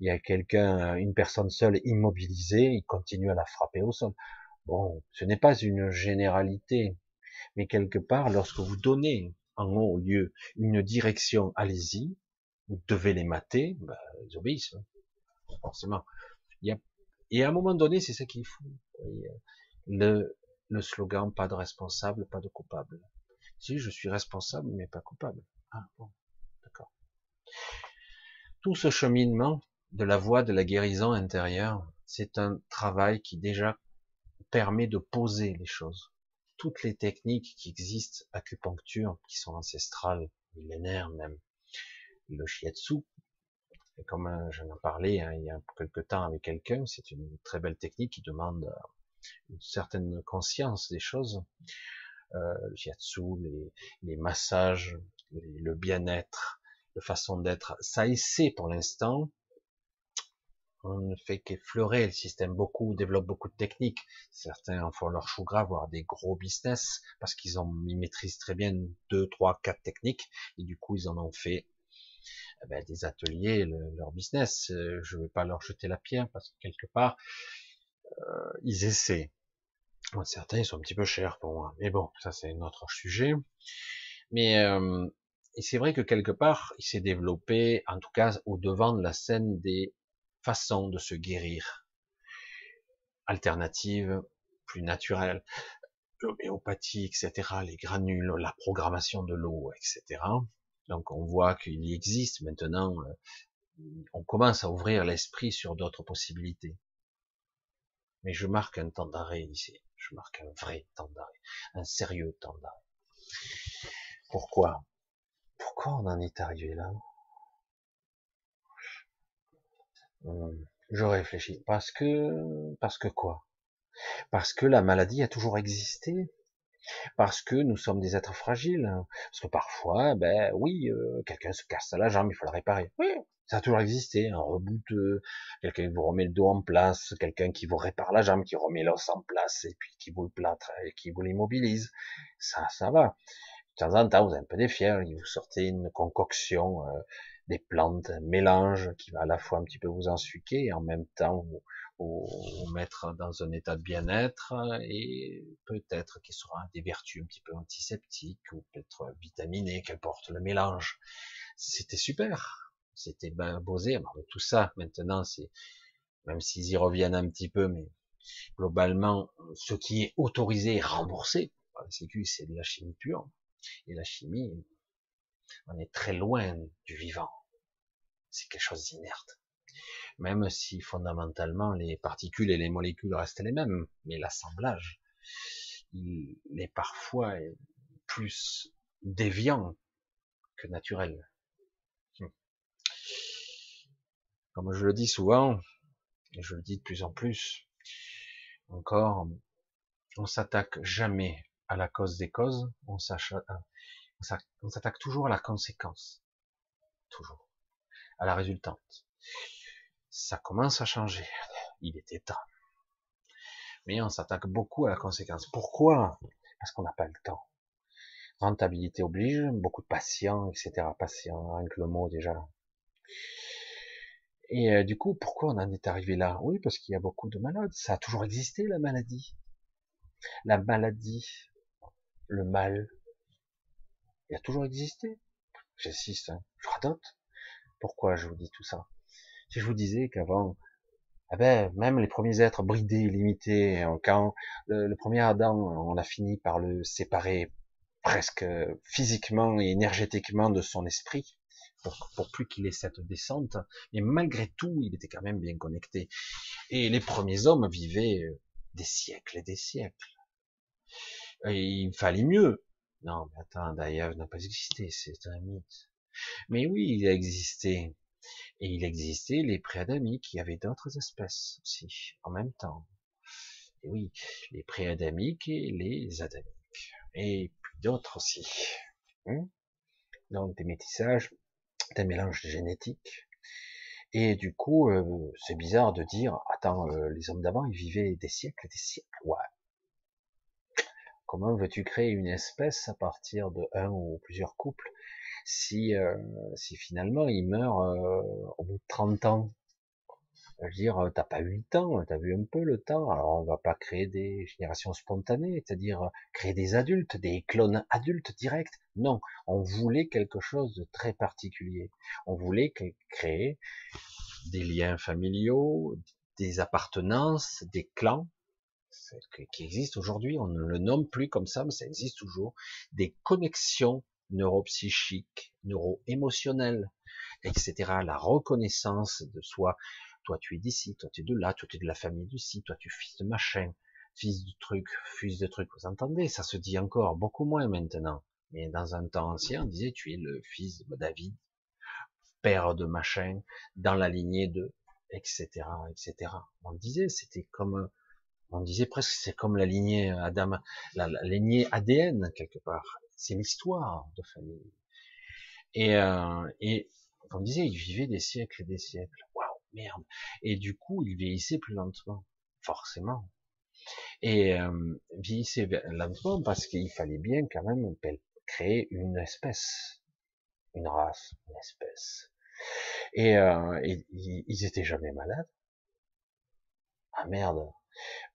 [0.00, 4.12] Il y a quelqu'un, une personne seule immobilisée, ils continuent à la frapper au sol.
[4.66, 6.96] Bon, ce n'est pas une généralité,
[7.56, 12.16] mais quelque part, lorsque vous donnez en haut lieu une direction, allez-y,
[12.68, 13.96] vous devez les mater, ben,
[14.28, 14.84] ils obéissent, hein.
[15.60, 16.04] forcément.
[17.30, 18.64] Et à un moment donné, c'est ça qu'il faut.
[19.86, 20.36] Le,
[20.68, 23.00] le slogan, pas de responsable, pas de coupable.
[23.58, 25.42] Si je suis responsable, mais pas coupable.
[25.70, 26.10] Ah bon,
[26.62, 26.92] d'accord.
[28.60, 33.78] Tout ce cheminement de la voie de la guérison intérieure, c'est un travail qui déjà
[34.50, 36.12] permet de poser les choses.
[36.56, 41.36] Toutes les techniques qui existent, acupuncture, qui sont ancestrales, millénaires même,
[42.28, 43.04] le shiatsu,
[44.06, 47.38] comme euh, j'en ai parlé hein, il y a quelque temps avec quelqu'un, c'est une
[47.44, 51.42] très belle technique qui demande euh, une certaine conscience des choses
[52.32, 53.72] le shiatsu, les,
[54.02, 54.96] les massages,
[55.32, 56.60] le bien-être,
[56.94, 57.76] la façon d'être.
[57.80, 59.30] Ça essaie pour l'instant.
[60.88, 63.98] On ne fait qu'effleurer le système beaucoup, développe beaucoup de techniques.
[64.30, 67.54] Certains en font leur chou gras, voire des gros business, parce qu'ils
[67.88, 68.72] ils maîtrisent très bien
[69.10, 71.66] deux, trois, quatre techniques, et du coup, ils en ont fait
[72.62, 73.64] eh ben, des ateliers,
[73.96, 74.70] leur business.
[74.70, 77.16] Euh, je ne vais pas leur jeter la pierre, parce que quelque part,
[78.18, 79.32] euh, ils essaient
[80.24, 81.74] certains, sont un petit peu chers pour moi.
[81.78, 83.32] Mais bon, ça c'est un autre sujet.
[84.30, 85.06] Mais euh,
[85.58, 89.12] c'est vrai que quelque part, il s'est développé, en tout cas au devant de la
[89.12, 89.94] scène, des
[90.42, 91.86] façons de se guérir.
[93.26, 94.22] Alternatives,
[94.66, 95.44] plus naturelles,
[96.20, 97.32] l'homéopathie, etc.,
[97.64, 100.20] les granules, la programmation de l'eau, etc.
[100.88, 106.76] Donc on voit qu'il existe maintenant, euh, on commence à ouvrir l'esprit sur d'autres possibilités.
[108.22, 111.40] Mais je marque un temps d'arrêt ici je marque un vrai temps d'arrêt,
[111.74, 112.82] un sérieux temps d'arrêt.
[114.30, 114.84] Pourquoi?
[115.58, 116.90] Pourquoi on en est arrivé là?
[120.24, 121.62] Hum, Je réfléchis.
[121.66, 123.44] Parce que, parce que quoi?
[124.30, 126.30] Parce que la maladie a toujours existé.
[127.16, 128.90] Parce que nous sommes des êtres fragiles.
[129.30, 132.92] Parce que parfois, ben oui, euh, quelqu'un se casse la jambe, il faut la réparer.
[133.46, 134.82] Ça a toujours existé, un reboot,
[135.62, 138.56] quelqu'un qui vous remet le dos en place, quelqu'un qui vous répare la jambe, qui
[138.56, 141.92] remet l'os en place, et puis qui vous le plâtre, et qui vous l'immobilise.
[142.38, 143.16] Ça, ça va.
[143.78, 147.00] De temps en temps, vous avez un peu des fiers, vous sortez une concoction, euh,
[147.46, 150.72] des plantes, un mélange qui va à la fois un petit peu vous ensuquer, et
[150.72, 151.62] en même temps vous,
[151.98, 157.42] vous, mettre dans un état de bien-être, et peut-être qu'il sera des vertus un petit
[157.42, 160.98] peu antiseptiques, ou peut-être vitaminées, qu'importe le mélange.
[161.56, 162.65] C'était super
[162.96, 163.98] c'était bien posé.
[164.28, 165.50] tout ça, maintenant, c'est,
[166.26, 167.88] même s'ils y reviennent un petit peu, mais
[168.56, 173.28] globalement, ce qui est autorisé et remboursé par la Sécu, c'est de la chimie pure.
[173.86, 174.50] Et la chimie,
[175.68, 177.30] on est très loin du vivant.
[178.30, 179.38] C'est quelque chose d'inerte.
[180.18, 185.00] Même si fondamentalement les particules et les molécules restent les mêmes, mais l'assemblage,
[185.92, 187.34] il est parfois
[188.06, 188.72] plus
[189.02, 189.76] déviant
[190.56, 191.28] que naturel.
[194.56, 195.60] Comme je le dis souvent,
[196.32, 197.68] et je le dis de plus en plus,
[198.70, 199.28] encore,
[200.16, 203.28] on s'attaque jamais à la cause des causes, on s'attaque
[204.98, 206.22] toujours à la conséquence.
[207.10, 207.46] Toujours.
[208.18, 209.06] À la résultante.
[210.08, 211.28] Ça commence à changer.
[211.82, 212.34] Il était temps.
[213.84, 215.50] Mais on s'attaque beaucoup à la conséquence.
[215.50, 216.18] Pourquoi?
[216.60, 217.42] Parce qu'on n'a pas le temps.
[218.38, 220.72] Rentabilité oblige, beaucoup de patients, etc.
[220.98, 222.34] Patients, avec le mot déjà.
[224.48, 226.38] Et euh, du coup, pourquoi on en est arrivé là?
[226.42, 227.72] Oui, parce qu'il y a beaucoup de malades.
[227.72, 229.34] Ça a toujours existé, la maladie.
[230.44, 231.26] La maladie,
[232.28, 232.88] le mal,
[234.30, 235.20] il a toujours existé.
[235.76, 236.42] J'insiste, hein.
[236.58, 237.16] je radote.
[237.80, 238.86] Pourquoi je vous dis tout ça?
[239.50, 240.56] Si je vous disais qu'avant,
[241.32, 244.34] eh ben, même les premiers êtres bridés, limités, quand
[244.66, 247.52] le, le, premier Adam, on a fini par le séparer
[248.02, 248.44] presque
[248.84, 251.36] physiquement et énergétiquement de son esprit,
[251.82, 253.56] pour, pour plus qu'il ait cette descente,
[253.92, 256.08] mais malgré tout, il était quand même bien connecté.
[256.70, 258.22] Et les premiers hommes vivaient
[258.74, 260.14] des siècles et des siècles.
[261.44, 262.64] Il fallait mieux.
[263.02, 265.88] Non, mais attends, Daïev n'a pas existé, c'est un mythe.
[266.48, 267.94] Mais oui, il a existé.
[268.58, 272.86] Et il existait les préadamiques, il y avait d'autres espèces aussi, en même temps.
[273.82, 274.10] Et oui,
[274.50, 276.92] les préadamiques et les adamiques.
[277.14, 278.44] Et puis d'autres aussi.
[280.30, 281.30] Donc des métissages,
[281.94, 283.26] des mélanges génétiques.
[284.12, 288.16] Et du coup, euh, c'est bizarre de dire, attends, euh, les hommes d'avant, ils vivaient
[288.16, 289.08] des siècles et des siècles.
[289.24, 289.36] Ouais.
[291.26, 294.88] Comment veux-tu créer une espèce à partir de un ou plusieurs couples
[295.44, 296.16] si, euh,
[296.54, 298.22] si finalement il meurt euh,
[298.58, 299.50] au bout de 30 ans?
[300.60, 303.40] Je veux dire, t'as pas eu le temps, t'as vu un peu le temps, alors
[303.40, 308.72] on va pas créer des générations spontanées, c'est-à-dire créer des adultes, des clones adultes directs.
[308.96, 311.90] Non, on voulait quelque chose de très particulier.
[312.26, 312.72] On voulait
[313.10, 313.58] créer
[314.50, 315.98] des liens familiaux,
[316.38, 318.26] des appartenances, des clans,
[319.52, 322.54] qui existent aujourd'hui, on ne le nomme plus comme ça, mais ça existe toujours,
[322.92, 326.90] des connexions neuropsychique, neuro-émotionnel,
[327.44, 327.74] etc.
[328.04, 329.76] La reconnaissance de soi.
[330.26, 332.26] Toi, tu es d'ici, toi, tu es de là, toi, tu es de la famille
[332.26, 333.72] d'ici, toi, tu es fils de machin,
[334.14, 334.86] fils de truc,
[335.18, 335.68] fils de truc.
[335.78, 336.28] Vous entendez?
[336.28, 338.22] Ça se dit encore beaucoup moins maintenant.
[338.52, 341.34] Mais dans un temps ancien, on disait, tu es le fils de David,
[342.42, 343.40] père de machin,
[343.76, 344.74] dans la lignée de,
[345.10, 345.48] etc.,
[345.90, 346.30] etc.
[346.64, 347.88] On disait, c'était comme,
[348.50, 350.58] on disait presque, c'est comme la lignée Adam,
[350.94, 354.72] la lignée ADN quelque part c'est l'histoire de famille.
[355.74, 356.88] Et, euh, et
[357.32, 359.24] on disait, il vivait des siècles et des siècles.
[359.72, 360.04] Merde.
[360.42, 362.24] Et du coup, il vieillissait plus lentement,
[362.62, 363.28] forcément.
[364.22, 365.00] Et euh,
[365.90, 367.94] lentement parce qu'il fallait bien quand même
[368.46, 370.02] créer une espèce,
[370.74, 372.30] une race, une espèce.
[373.12, 375.48] Et, euh, ils étaient jamais malades.
[377.12, 377.70] Ah merde.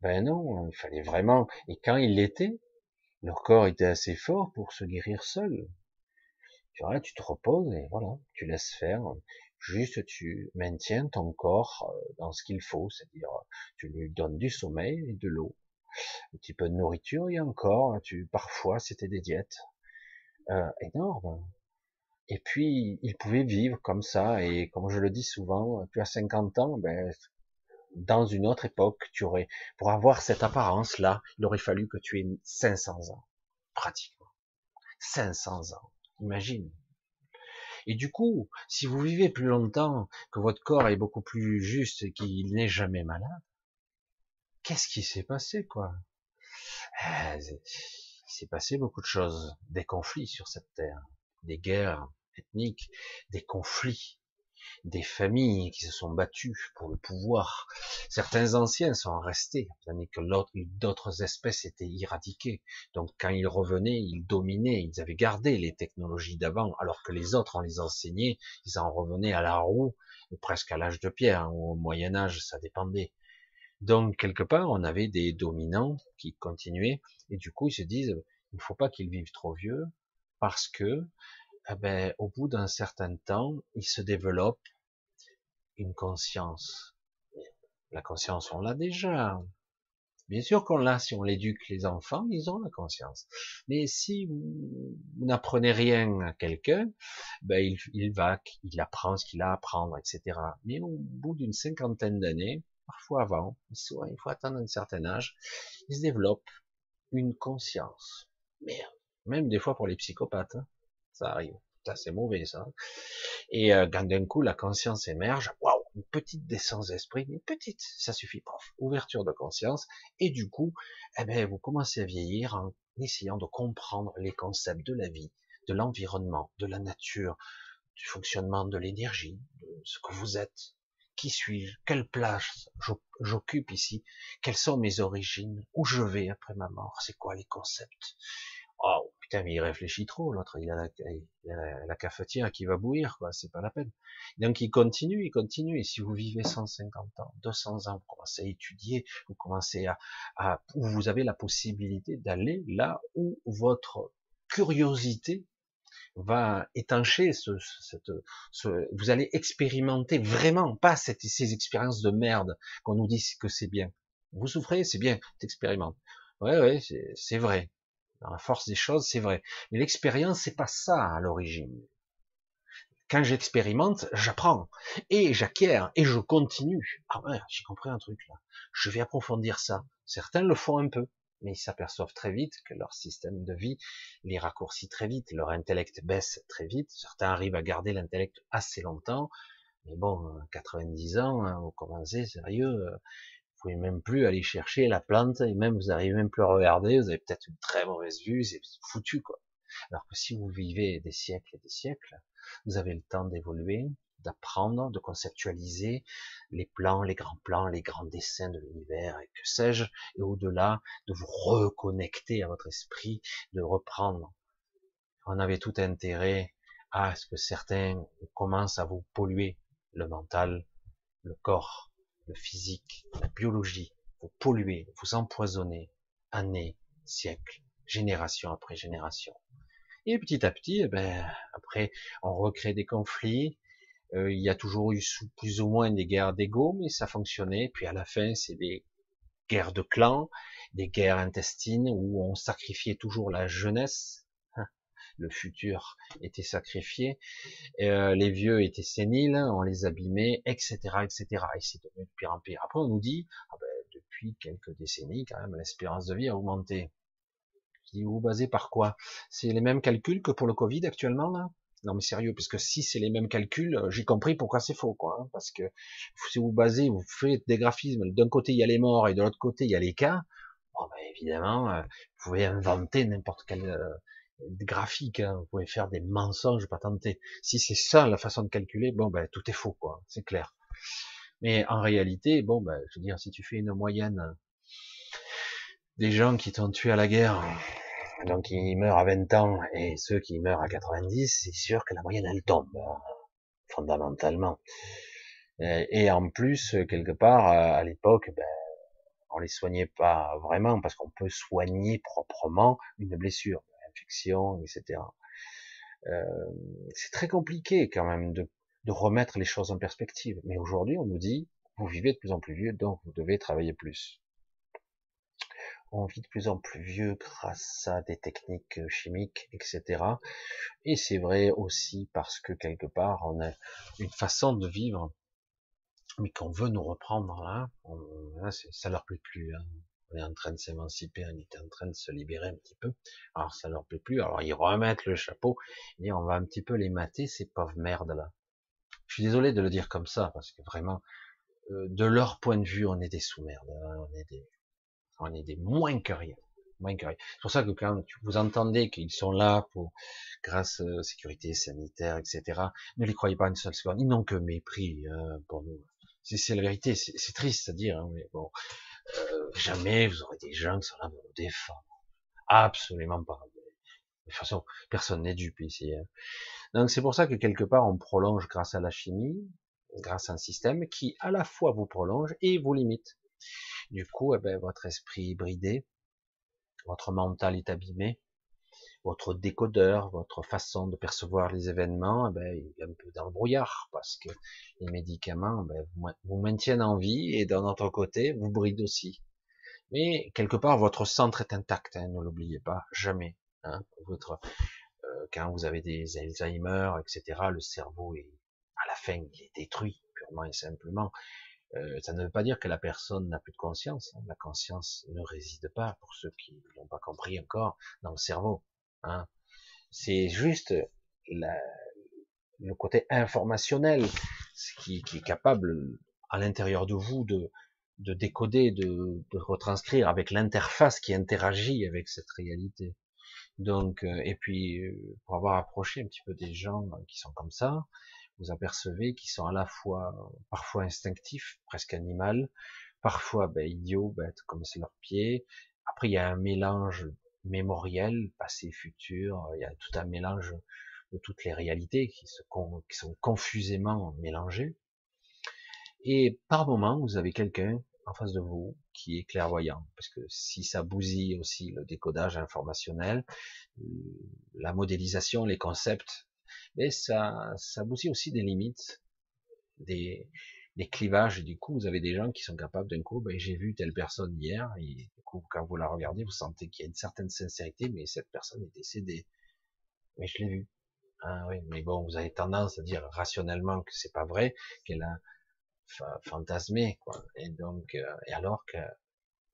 [0.02, 1.48] Ben non, il fallait vraiment.
[1.68, 2.60] Et quand il l'était,
[3.22, 5.68] leur corps était assez fort pour se guérir seul.
[6.74, 9.02] Tu vois, tu te reposes et voilà, tu laisses faire.
[9.62, 13.30] Juste, tu maintiens ton corps euh, dans ce qu'il faut, c'est-à-dire,
[13.78, 15.56] tu lui donnes du sommeil et de l'eau,
[16.34, 19.60] un petit peu de nourriture et encore, tu, parfois, c'était des diètes
[20.50, 21.46] euh, énormes.
[22.28, 26.06] Et puis, il pouvait vivre comme ça, et comme je le dis souvent, tu as
[26.06, 27.14] 50 ans, ben,
[27.96, 29.48] dans une autre époque, tu aurais,
[29.78, 33.26] pour avoir cette apparence-là, il aurait fallu que tu aies 500 ans,
[33.76, 34.28] pratiquement.
[35.00, 36.72] 500 ans, imagine.
[37.88, 42.04] Et du coup, si vous vivez plus longtemps, que votre corps est beaucoup plus juste
[42.04, 43.42] et qu'il n'est jamais malade,
[44.64, 45.94] qu'est-ce qui s'est passé, quoi?
[47.04, 47.60] Eh, Il
[48.28, 51.02] s'est passé beaucoup de choses, des conflits sur cette terre,
[51.44, 52.08] des guerres
[52.38, 52.90] ethniques,
[53.32, 54.21] des conflits
[54.84, 57.68] des familles qui se sont battues pour le pouvoir.
[58.10, 60.22] Certains anciens sont restés, tandis que
[60.80, 62.62] d'autres espèces étaient éradiquées.
[62.94, 67.36] Donc quand ils revenaient, ils dominaient, ils avaient gardé les technologies d'avant, alors que les
[67.36, 69.96] autres, on les enseignait, ils en revenaient à la roue,
[70.42, 73.12] presque à l'âge de pierre, hein, ou au Moyen Âge, ça dépendait.
[73.82, 78.16] Donc quelque part, on avait des dominants qui continuaient, et du coup ils se disent,
[78.54, 79.86] il ne faut pas qu'ils vivent trop vieux,
[80.40, 81.08] parce que
[81.70, 84.62] eh ben, au bout d'un certain temps, il se développe
[85.78, 86.96] une conscience.
[87.92, 89.42] La conscience, on l'a déjà.
[90.30, 93.28] Bien sûr qu'on l'a si on l'éduque les enfants, ils ont la conscience.
[93.68, 96.90] Mais si vous, n'apprenez rien à quelqu'un,
[97.42, 100.40] ben il, il, va, il apprend ce qu'il a à apprendre, etc.
[100.64, 105.36] Mais au bout d'une cinquantaine d'années, parfois avant, soit il faut attendre un certain âge,
[105.90, 106.50] il se développe
[107.12, 108.30] une conscience.
[108.62, 108.94] Merde.
[109.26, 110.56] Même des fois pour les psychopathes.
[110.56, 110.66] Hein
[111.22, 111.56] ça arrive.
[111.96, 112.68] C'est mauvais ça.
[113.50, 117.82] Et euh, quand d'un coup la conscience émerge, waouh, une petite décence d'esprit, une petite,
[117.98, 119.88] ça suffit, prof, ouverture de conscience,
[120.20, 120.74] et du coup,
[121.18, 125.32] eh ben, vous commencez à vieillir en essayant de comprendre les concepts de la vie,
[125.68, 127.36] de l'environnement, de la nature,
[127.96, 130.76] du fonctionnement de l'énergie, de ce que vous êtes,
[131.16, 132.70] qui suis-je, quelle place
[133.20, 134.04] j'occupe ici,
[134.42, 138.16] quelles sont mes origines, où je vais après ma mort, c'est quoi les concepts.
[138.84, 140.76] Oh, putain, mais il réfléchit trop, l'autre, il, a
[141.86, 143.92] la, cafetière qui va bouillir, quoi, c'est pas la peine.
[144.40, 148.42] Donc il continue, il continue, et si vous vivez 150 ans, 200 ans, vous commencez
[148.42, 150.00] à étudier, vous commencez à,
[150.36, 154.12] à vous avez la possibilité d'aller là où votre
[154.48, 155.46] curiosité
[156.16, 157.52] va étancher ce,
[157.82, 158.12] cette,
[158.52, 163.70] ce, vous allez expérimenter vraiment, pas ces expériences de merde qu'on nous dit que c'est
[163.70, 163.92] bien.
[164.34, 165.98] Vous souffrez, c'est bien, t'expérimentes.
[166.40, 166.80] Ouais, ouais,
[167.16, 167.70] c'est vrai.
[168.22, 169.42] Dans la force des choses, c'est vrai.
[169.72, 171.82] Mais l'expérience, c'est pas ça à l'origine.
[173.10, 174.70] Quand j'expérimente, j'apprends
[175.10, 177.04] et j'acquiers et je continue.
[177.10, 178.36] Ah ouais, j'ai compris un truc là.
[178.72, 179.84] Je vais approfondir ça.
[180.06, 181.08] Certains le font un peu,
[181.42, 183.78] mais ils s'aperçoivent très vite que leur système de vie
[184.24, 186.90] les raccourcit très vite, leur intellect baisse très vite.
[186.92, 189.30] Certains arrivent à garder l'intellect assez longtemps,
[189.86, 192.98] mais bon, 90 ans, hein, vous commencez sérieux, euh,
[193.62, 197.00] pouvez même plus aller chercher la plante et même vous n'arrivez même plus à regarder,
[197.00, 199.40] vous avez peut-être une très mauvaise vue, c'est foutu quoi.
[199.92, 202.16] Alors que si vous vivez des siècles et des siècles,
[202.66, 203.90] vous avez le temps d'évoluer,
[204.20, 206.04] d'apprendre, de conceptualiser
[206.52, 209.86] les plans, les grands plans, les grands dessins de l'univers et que sais-je,
[210.16, 213.22] et au-delà, de vous reconnecter à votre esprit,
[213.54, 214.34] de reprendre.
[215.26, 216.54] On avait tout intérêt
[216.92, 218.04] à ce que certains
[218.34, 219.58] commencent à vous polluer
[219.94, 220.66] le mental,
[221.24, 221.91] le corps,
[222.28, 223.92] le physique, la biologie,
[224.22, 225.92] vous polluer, vous empoisonner,
[226.32, 229.34] années, siècles, génération après génération.
[230.06, 231.92] Et petit à petit, eh ben, après,
[232.24, 233.60] on recrée des conflits.
[234.14, 235.02] Euh, il y a toujours eu
[235.38, 237.70] plus ou moins des guerres d'ego, mais ça fonctionnait.
[237.74, 238.84] Puis à la fin, c'est des
[239.50, 240.30] guerres de clans,
[240.74, 244.21] des guerres intestines où on sacrifiait toujours la jeunesse.
[245.22, 247.20] Le futur était sacrifié.
[247.80, 251.28] Euh, les vieux étaient séniles, on les abîmait, etc., etc.
[251.56, 252.60] Et c'est devenu de pire en pire.
[252.66, 256.36] Après, on nous dit, ah ben, depuis quelques décennies, quand même, l'espérance de vie a
[256.36, 256.92] augmenté
[258.00, 258.96] vous basez par quoi?
[259.30, 261.50] C'est les mêmes calculs que pour le Covid actuellement là?
[261.84, 264.76] Non mais sérieux, parce que si c'est les mêmes calculs, euh, j'ai compris pourquoi c'est
[264.76, 265.18] faux quoi.
[265.20, 265.64] Hein, parce que
[266.30, 269.16] si vous basez, vous faites des graphismes, d'un côté il y a les morts et
[269.16, 270.22] de l'autre côté il y a les cas,
[270.76, 273.64] bon ben évidemment, euh, vous pouvez inventer n'importe quel
[274.62, 277.20] graphique, hein, vous pouvez faire des mensonges, pas tenter.
[277.42, 280.56] Si c'est ça la façon de calculer, bon ben tout est faux quoi, c'est clair.
[281.42, 284.22] Mais en réalité, bon ben je veux dire, si tu fais une moyenne
[285.98, 287.44] des gens qui t'ont tué à la guerre,
[288.26, 291.94] donc ils meurent à 20 ans, et ceux qui meurent à 90, c'est sûr que
[291.94, 292.98] la moyenne elle tombe, hein,
[293.68, 294.60] fondamentalement.
[295.60, 298.46] Et en plus, quelque part, à l'époque, ben,
[299.30, 305.02] on les soignait pas vraiment, parce qu'on peut soigner proprement une blessure, une infection, etc.
[306.08, 306.26] Euh,
[306.94, 308.50] c'est très compliqué quand même de,
[308.88, 310.40] remettre les choses en perspective.
[310.44, 313.38] Mais aujourd'hui, on nous dit, vous vivez de plus en plus vieux, donc vous devez
[313.38, 314.22] travailler plus
[315.94, 320.02] on vit de plus en plus vieux grâce à des techniques euh, chimiques, etc.
[320.86, 323.52] Et c'est vrai aussi parce que quelque part, on a
[324.00, 325.12] une façon de vivre,
[326.18, 327.70] mais qu'on veut nous reprendre là,
[328.42, 329.54] là ça leur plaît plus.
[329.54, 329.66] Hein.
[330.12, 332.76] On est en train de s'émanciper, on est en train de se libérer un petit
[332.76, 332.94] peu.
[333.36, 334.22] Alors ça leur plaît plus.
[334.22, 335.58] Alors ils remettent le chapeau
[336.00, 338.32] et on va un petit peu les mater ces pauvres merdes là.
[339.08, 341.02] Je suis désolé de le dire comme ça parce que vraiment,
[341.72, 344.08] euh, de leur point de vue, on est des sous-merdes, hein.
[344.10, 344.48] on est des,
[345.20, 346.36] on est des moins que rien.
[346.80, 347.16] Moins que rien.
[347.20, 349.92] C'est pour ça que quand vous entendez qu'ils sont là pour,
[350.44, 352.62] grâce à sécurité sanitaire, etc.,
[352.98, 354.00] ne les croyez pas une seule seconde.
[354.00, 355.80] Ils n'ont que mépris hein, pour nous.
[356.24, 356.96] C'est la vérité.
[356.96, 358.50] C'est triste à dire, hein, mais bon, euh,
[359.56, 361.84] jamais vous aurez des gens qui sont là pour nous défendre.
[362.48, 363.40] Absolument pas.
[363.54, 363.62] De
[364.26, 365.94] toute façon, personne n'est dupe ici.
[365.94, 366.04] Hein.
[366.74, 369.50] Donc c'est pour ça que quelque part on prolonge grâce à la chimie,
[370.00, 373.18] grâce à un système qui à la fois vous prolonge et vous limite.
[373.90, 375.86] Du coup, eh ben, votre esprit est bridé,
[376.86, 378.20] votre mental est abîmé,
[379.04, 383.32] votre décodeur, votre façon de percevoir les événements, eh ben, est un peu dans le
[383.32, 384.30] brouillard parce que
[384.80, 385.86] les médicaments ben,
[386.26, 389.22] vous maintiennent en vie et d'un autre côté vous brident aussi.
[389.92, 393.36] Mais quelque part, votre centre est intact, hein, ne l'oubliez pas, jamais.
[393.64, 394.40] Hein, votre,
[395.04, 398.28] euh, quand vous avez des Alzheimer, etc., le cerveau est
[398.84, 401.12] à la fin, il est détruit purement et simplement.
[401.76, 404.14] Euh, ça ne veut pas dire que la personne n'a plus de conscience.
[404.16, 404.22] Hein.
[404.28, 408.64] La conscience ne réside pas, pour ceux qui l'ont pas compris encore, dans le cerveau.
[409.04, 409.28] Hein.
[409.92, 410.74] C'est juste
[411.28, 414.06] le côté informationnel
[414.80, 415.76] qui, qui, est capable
[416.30, 417.52] à l'intérieur de vous de,
[418.00, 422.96] de décoder, de, retranscrire avec l'interface qui interagit avec cette réalité.
[423.60, 427.32] Donc, euh, et puis euh, pour avoir approché un petit peu des gens qui sont
[427.34, 427.86] comme ça,
[428.40, 432.50] vous apercevez qu'ils sont à la fois parfois instinctifs, presque animal,
[433.02, 435.46] parfois ben, idiots, bêtes comme c'est leur pied.
[435.86, 437.08] Après, il y a un mélange
[437.44, 439.50] mémoriel, passé, futur.
[439.56, 440.54] Il y a tout un mélange
[441.12, 442.42] de toutes les réalités qui, se,
[442.90, 444.76] qui sont confusément mélangées.
[446.04, 450.22] Et par moment, vous avez quelqu'un en face de vous qui est clairvoyant, parce que
[450.28, 453.24] si ça bousille aussi le décodage informationnel,
[454.56, 456.28] la modélisation, les concepts,
[456.76, 459.02] mais ça, ça bousille aussi des limites,
[459.78, 460.28] des,
[460.78, 463.38] des clivages, et du coup, vous avez des gens qui sont capables d'un coup, ben,
[463.38, 466.84] j'ai vu telle personne hier, et du coup, quand vous la regardez, vous sentez qu'il
[466.84, 469.26] y a une certaine sincérité, mais cette personne est décédée.
[470.18, 470.70] Mais je l'ai vu.
[471.24, 474.56] Ah oui, mais bon, vous avez tendance à dire rationnellement que c'est pas vrai,
[474.86, 475.20] qu'elle a
[476.24, 477.24] fantasmé, quoi.
[477.36, 478.78] Et donc, euh, et alors que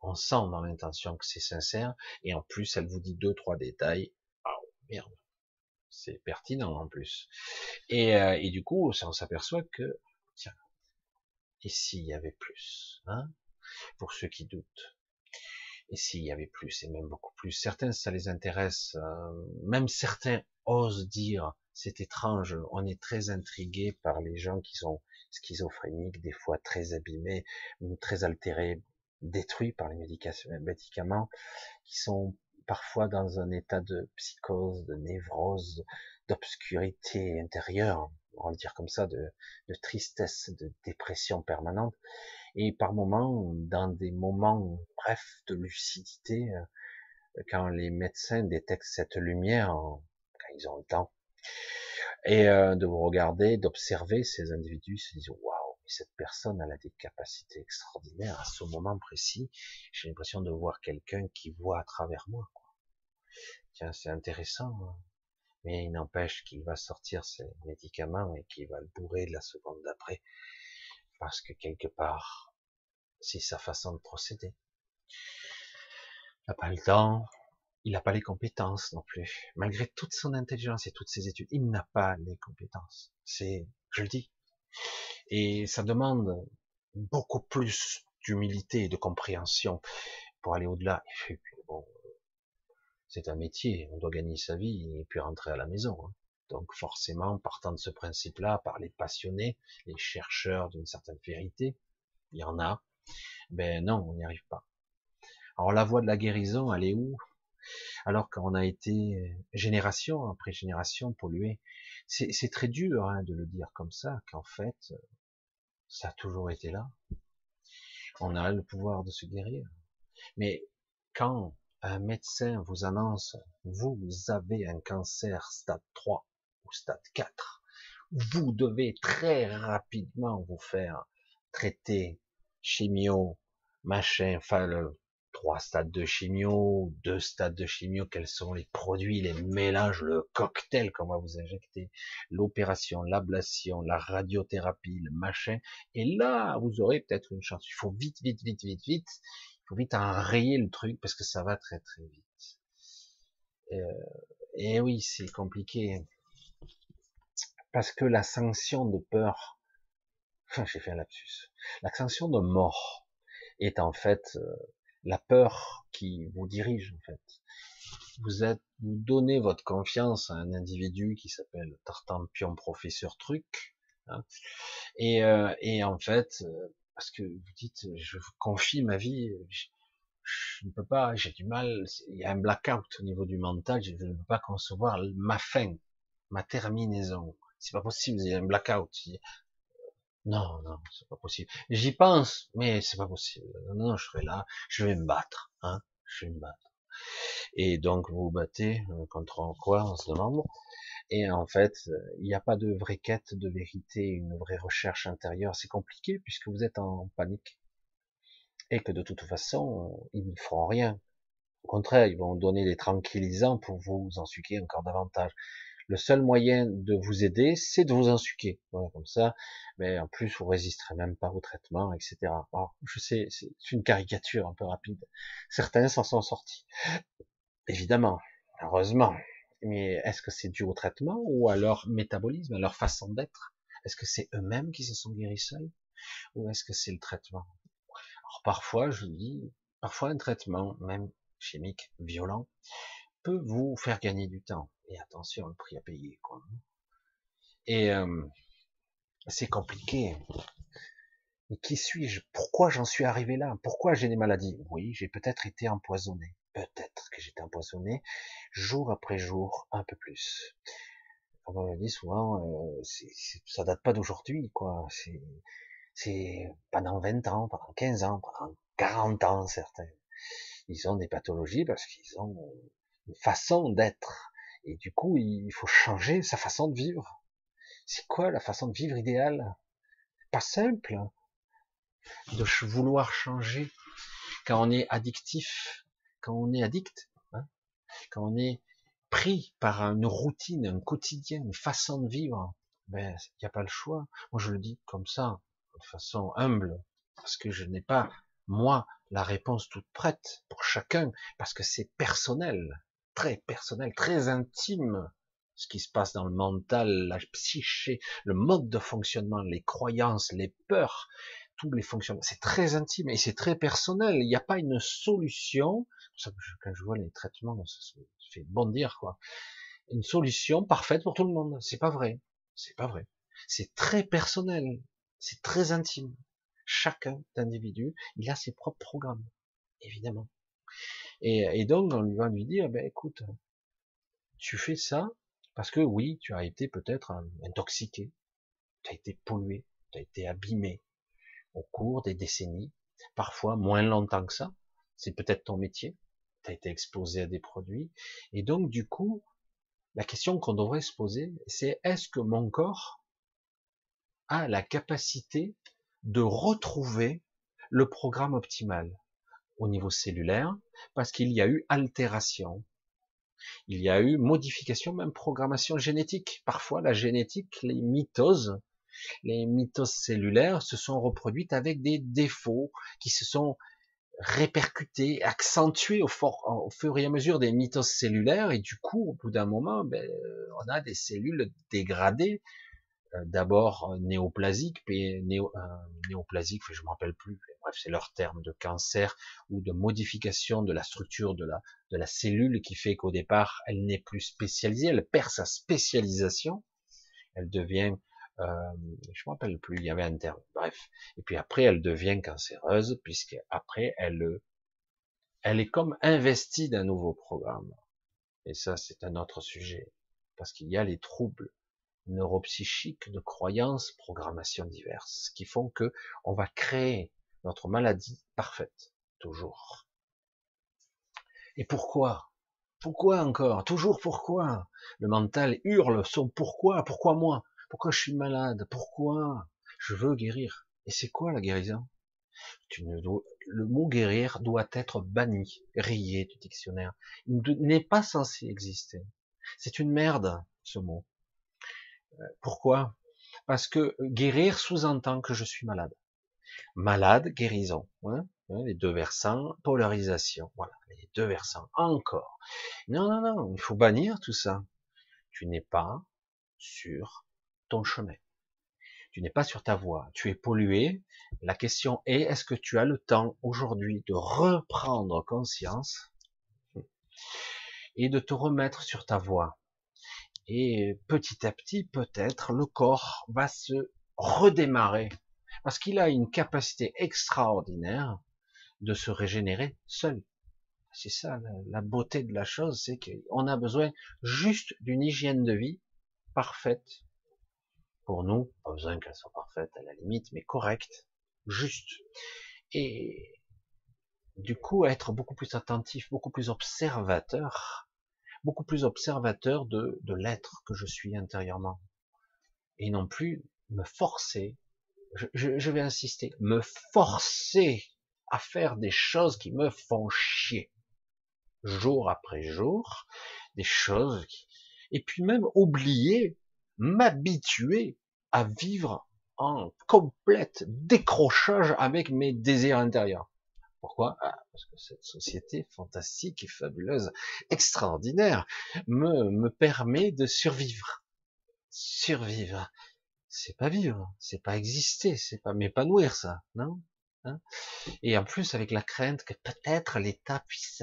[0.01, 1.93] on sent dans l'intention que c'est sincère,
[2.24, 4.13] et en plus, elle vous dit deux, trois détails.
[4.45, 5.11] Oh, merde.
[5.89, 7.28] C'est pertinent en plus.
[7.89, 9.99] Et, euh, et du coup, on s'aperçoit que,
[10.36, 10.53] tiens,
[11.63, 13.29] et s'il y avait plus, hein,
[13.97, 14.97] pour ceux qui doutent.
[15.89, 17.51] Et s'il y avait plus, et même beaucoup plus.
[17.51, 18.95] Certains, ça les intéresse.
[18.95, 24.75] Euh, même certains osent dire, c'est étrange, on est très intrigué par les gens qui
[24.75, 27.45] sont schizophréniques, des fois très abîmés,
[28.01, 28.81] très altérés,
[29.21, 29.97] détruits par les
[30.59, 31.29] médicaments,
[31.85, 32.35] qui sont
[32.65, 35.85] parfois dans un état de psychose, de névrose,
[36.27, 39.31] d'obscurité intérieure, on va le dire comme ça, de,
[39.69, 41.95] de, tristesse, de dépression permanente,
[42.55, 49.15] et par moments, dans des moments, bref, de lucidité, euh, quand les médecins détectent cette
[49.15, 51.11] lumière, quand ils ont le temps,
[52.25, 56.77] et euh, de vous regarder, d'observer ces individus, se disent waouh, cette personne elle a
[56.77, 59.49] des capacités extraordinaires à ce moment précis.
[59.93, 62.47] J'ai l'impression de voir quelqu'un qui voit à travers moi.
[62.53, 62.67] Quoi.
[63.73, 64.77] Tiens, c'est intéressant.
[64.83, 64.95] Hein.
[65.68, 69.41] Mais il n'empêche qu'il va sortir ses médicaments et qu'il va le bourrer de la
[69.41, 70.22] seconde d'après.
[71.20, 72.53] Parce que quelque part,
[73.20, 74.55] c'est sa façon de procéder.
[75.09, 77.26] Il n'a pas le temps,
[77.84, 79.51] il n'a pas les compétences non plus.
[79.57, 83.11] Malgré toute son intelligence et toutes ses études, il n'a pas les compétences.
[83.26, 84.32] C'est, je le dis.
[85.28, 86.47] Et ça demande
[86.95, 89.82] beaucoup plus d'humilité et de compréhension
[90.41, 91.03] pour aller au-delà.
[93.07, 95.97] C'est un métier, on doit gagner sa vie et puis rentrer à la maison.
[96.05, 96.13] Hein.
[96.49, 101.75] Donc forcément, partant de ce principe-là, par les passionnés, les chercheurs d'une certaine vérité,
[102.31, 102.81] il y en a,
[103.49, 104.65] ben non, on n'y arrive pas.
[105.57, 107.17] Alors la voie de la guérison, elle est où?
[108.05, 111.59] Alors qu'on a été génération après génération pollué.
[112.07, 114.93] C'est très dur hein, de le dire comme ça, qu'en fait,
[115.89, 116.89] ça a toujours été là.
[118.21, 119.67] On a le pouvoir de se guérir.
[120.37, 120.63] Mais
[121.13, 126.25] quand un médecin vous annonce, vous avez un cancer stade 3
[126.65, 127.63] ou stade 4,
[128.11, 131.05] vous devez très rapidement vous faire
[131.51, 132.19] traiter
[132.61, 133.38] chimio,
[133.84, 134.99] machin, enfin le,
[135.38, 140.28] trois stades de chimio, deux stades de chimio, quels sont les produits, les mélanges, le
[140.34, 141.91] cocktail qu'on va vous injecter,
[142.32, 145.59] l'opération, l'ablation, la radiothérapie, le machin,
[145.93, 147.63] et là, vous aurez peut-être une chance.
[147.69, 149.21] Il faut vite, vite, vite, vite, vite,
[149.68, 152.59] faut vite enrayer le truc parce que ça va très, très vite.
[153.74, 153.78] Euh,
[154.55, 156.05] et oui, c'est compliqué.
[157.72, 159.59] Parce que la sanction de peur,
[160.49, 161.51] enfin, j'ai fait un lapsus,
[161.82, 163.07] la sanction de mort
[163.59, 164.55] est en fait euh,
[165.03, 167.22] la peur qui vous dirige en fait.
[168.22, 173.76] Vous êtes, vous donnez votre confiance à un individu qui s'appelle Tartampion Professeur Truc,
[174.07, 174.24] hein,
[174.97, 179.29] et, euh, et en fait, euh, parce que vous dites, je vous confie ma vie,
[179.49, 183.37] je, ne peux pas, j'ai du mal, il y a un blackout au niveau du
[183.37, 185.75] mental, je ne peux pas concevoir ma fin,
[186.31, 187.37] ma terminaison.
[187.59, 188.89] C'est pas possible, il y a un blackout.
[190.25, 191.51] Non, non, c'est pas possible.
[191.69, 193.47] J'y pense, mais c'est pas possible.
[193.75, 196.71] Non, je serai là, je vais me battre, hein, je vais me battre.
[197.53, 200.41] Et donc vous vous battez euh, contre quoi, on se demande.
[201.09, 201.73] Et en fait,
[202.19, 205.55] il n'y a pas de vraie quête de vérité, une vraie recherche intérieure.
[205.55, 207.57] C'est compliqué puisque vous êtes en panique
[208.71, 210.99] et que de toute façon, ils ne feront rien.
[211.63, 215.31] Au contraire, ils vont donner des tranquillisants pour vous en suquer encore davantage
[215.87, 218.59] le seul moyen de vous aider, c'est de vous insuquer.
[218.71, 219.33] Voilà, comme ça,
[219.77, 222.17] mais en plus, vous résisterez même pas au traitement, etc.
[222.53, 224.99] Alors, je sais, c'est une caricature un peu rapide.
[225.49, 226.65] Certains s'en sont sortis.
[227.67, 228.19] Évidemment,
[228.61, 229.15] heureusement.
[229.63, 233.53] Mais est-ce que c'est dû au traitement ou à leur métabolisme, à leur façon d'être?
[233.85, 235.69] Est-ce que c'est eux-mêmes qui se sont guéris seuls?
[236.35, 237.45] Ou est-ce que c'est le traitement?
[237.89, 239.51] Alors parfois, je dis,
[239.81, 242.47] parfois un traitement, même chimique, violent,
[243.23, 244.69] peut vous faire gagner du temps.
[244.89, 246.41] Et attention, le prix à payer, quoi.
[247.65, 248.23] Et euh,
[249.27, 250.15] c'est compliqué.
[251.49, 252.21] Mais qui suis-je?
[252.31, 253.57] Pourquoi j'en suis arrivé là?
[253.63, 254.57] Pourquoi j'ai des maladies?
[254.69, 256.35] Oui, j'ai peut-être été empoisonné.
[256.57, 258.01] Peut-être que j'étais empoisonné
[258.51, 260.55] jour après jour, un peu plus.
[261.43, 262.81] Comme on le dit souvent, euh,
[263.45, 264.87] ça date pas d'aujourd'hui, quoi.
[265.93, 269.85] C'est pendant 20 ans, pendant 15 ans, pendant 40 ans, certains.
[270.67, 272.35] Ils ont des pathologies parce qu'ils ont
[273.05, 274.31] une façon d'être.
[274.63, 277.23] Et du coup, il faut changer sa façon de vivre.
[277.85, 279.55] C'est quoi la façon de vivre idéale?
[280.31, 281.11] Pas simple hein,
[282.33, 283.71] de vouloir changer
[284.47, 285.85] quand on est addictif,
[286.28, 287.47] quand on est addict, hein,
[288.11, 288.59] quand on est
[289.09, 292.53] pris par une routine, un quotidien, une façon de vivre,
[292.89, 294.07] ben il n'y a pas le choix.
[294.34, 295.39] Moi je le dis comme ça,
[295.73, 296.84] de façon humble,
[297.15, 298.09] parce que je n'ai pas
[298.45, 302.84] moi la réponse toute prête pour chacun, parce que c'est personnel,
[303.15, 305.09] très personnel, très intime
[305.55, 310.34] ce qui se passe dans le mental, la psyché, le mode de fonctionnement, les croyances,
[310.34, 311.07] les peurs,
[311.57, 312.21] tous les fonctionnements.
[312.21, 314.15] C'est très intime et c'est très personnel.
[314.15, 315.87] Il n'y a pas une solution.
[316.23, 319.17] Quand je vois les traitements, ça me fait bondir quoi.
[319.89, 321.57] Une solution parfaite pour tout le monde.
[321.61, 322.19] C'est pas vrai.
[322.55, 323.07] C'est pas vrai.
[323.47, 324.81] C'est très personnel.
[325.19, 326.15] C'est très intime.
[326.65, 329.25] Chacun d'individu, il a ses propres programmes,
[329.81, 330.27] évidemment.
[331.21, 333.23] Et, et donc, on lui va lui dire, ben écoute,
[334.37, 335.09] tu fais ça,
[335.55, 337.13] parce que oui, tu as été peut-être
[337.45, 338.11] intoxiqué,
[338.83, 340.81] tu as été pollué, tu as été abîmé
[341.57, 342.71] au cours des décennies,
[343.15, 344.53] parfois moins longtemps que ça,
[344.95, 345.97] c'est peut-être ton métier,
[346.43, 347.89] tu as été exposé à des produits,
[348.31, 349.23] et donc du coup,
[349.95, 353.03] la question qu'on devrait se poser, c'est est-ce que mon corps
[354.27, 355.55] a la capacité
[356.03, 357.23] de retrouver
[357.71, 358.95] le programme optimal
[359.57, 360.55] au niveau cellulaire,
[360.93, 362.63] parce qu'il y a eu altération,
[363.67, 366.43] il y a eu modification, même programmation génétique.
[366.45, 368.59] Parfois, la génétique, les mitoses,
[369.23, 373.57] les mitoses cellulaires se sont reproduites avec des défauts qui se sont
[374.19, 379.29] répercutés, accentués au, fur et à mesure des mitoses cellulaires, et du coup, au bout
[379.29, 380.09] d'un moment, ben,
[380.65, 382.41] on a des cellules dégradées,
[383.13, 385.59] euh, d'abord euh, néoplasiques, puis néo, euh,
[386.09, 389.15] néoplasiques, je me rappelle plus, bref, c'est leur terme de cancer
[389.49, 391.45] ou de modification de la structure de
[391.91, 396.63] la cellule qui fait qu'au départ, elle n'est plus spécialisée, elle perd sa spécialisation,
[397.35, 397.93] elle devient,
[398.39, 398.73] euh,
[399.13, 402.21] je me rappelle plus, il y avait un terme, bref, et puis après, elle devient
[402.21, 404.39] cancéreuse, puisque après, elle,
[405.41, 407.73] elle est comme investie d'un nouveau programme.
[408.45, 409.91] Et ça, c'est un autre sujet,
[410.38, 411.49] parce qu'il y a les troubles
[412.07, 415.91] neuropsychiques, de croyances, programmations diverses, qui font que
[416.23, 417.11] on va créer
[417.43, 419.88] notre maladie parfaite, toujours.
[421.55, 422.31] Et pourquoi?
[422.79, 423.63] Pourquoi encore?
[423.63, 424.69] Toujours pourquoi?
[424.99, 427.43] Le mental hurle son pourquoi Pourquoi moi?
[427.70, 428.65] Pourquoi je suis malade?
[428.70, 429.49] Pourquoi?
[429.80, 430.68] Je veux guérir.
[430.86, 431.88] Et c'est quoi la guérison?
[432.70, 432.97] Tu ne
[433.47, 436.93] Le mot guérir doit être banni, rayé du dictionnaire.
[437.26, 439.05] Il n'est pas censé exister.
[439.57, 441.05] C'est une merde, ce mot.
[442.41, 442.95] Pourquoi?
[443.45, 445.93] Parce que guérir sous-entend que je suis malade.
[446.76, 447.88] Malade, guérison.
[448.03, 450.51] Hein, hein les deux versants, polarisation.
[450.55, 451.70] Voilà, les deux versants.
[451.74, 452.39] Encore.
[452.88, 454.63] Non, non, non, il faut bannir tout ça.
[455.32, 456.03] Tu n'es pas
[456.57, 457.26] sur
[457.70, 458.15] ton chemin.
[459.11, 460.09] Tu n'es pas sur ta voie.
[460.13, 461.03] Tu es pollué.
[461.41, 466.11] La question est, est-ce que tu as le temps aujourd'hui de reprendre conscience
[467.95, 469.59] et de te remettre sur ta voie?
[470.47, 475.09] Et petit à petit, peut-être, le corps va se redémarrer.
[475.63, 478.20] Parce qu'il a une capacité extraordinaire
[478.82, 480.24] de se régénérer seul.
[480.93, 481.39] C'est ça,
[481.70, 483.91] la beauté de la chose, c'est qu'on a besoin
[484.24, 485.80] juste d'une hygiène de vie
[486.34, 487.03] parfaite.
[488.07, 491.07] Pour nous, pas besoin qu'elle soit parfaite à la limite, mais correcte,
[491.45, 492.01] juste.
[492.71, 493.39] Et
[494.37, 497.87] du coup, être beaucoup plus attentif, beaucoup plus observateur
[498.47, 501.81] beaucoup plus observateur de, de l'être que je suis intérieurement.
[502.79, 504.55] Et non plus me forcer,
[505.15, 506.61] je, je, vais insister, me
[506.93, 507.83] forcer
[508.31, 510.71] à faire des choses qui me font chier.
[511.63, 513.05] Jour après jour,
[513.55, 514.47] des choses qui...
[514.91, 516.37] Et puis même oublier,
[516.78, 517.97] m'habituer
[518.32, 519.07] à vivre
[519.38, 523.30] en complète décrochage avec mes désirs intérieurs.
[523.80, 524.17] Pourquoi?
[524.21, 527.11] Ah, Parce que cette société fantastique et fabuleuse,
[527.49, 528.45] extraordinaire,
[528.88, 531.03] me, me permet de survivre.
[531.69, 532.71] Survivre,
[533.30, 536.82] c'est pas vivre, c'est pas exister, c'est pas m'épanouir ça, non?
[537.23, 537.39] Hein?
[538.01, 540.82] Et en plus avec la crainte que peut-être l'État puisse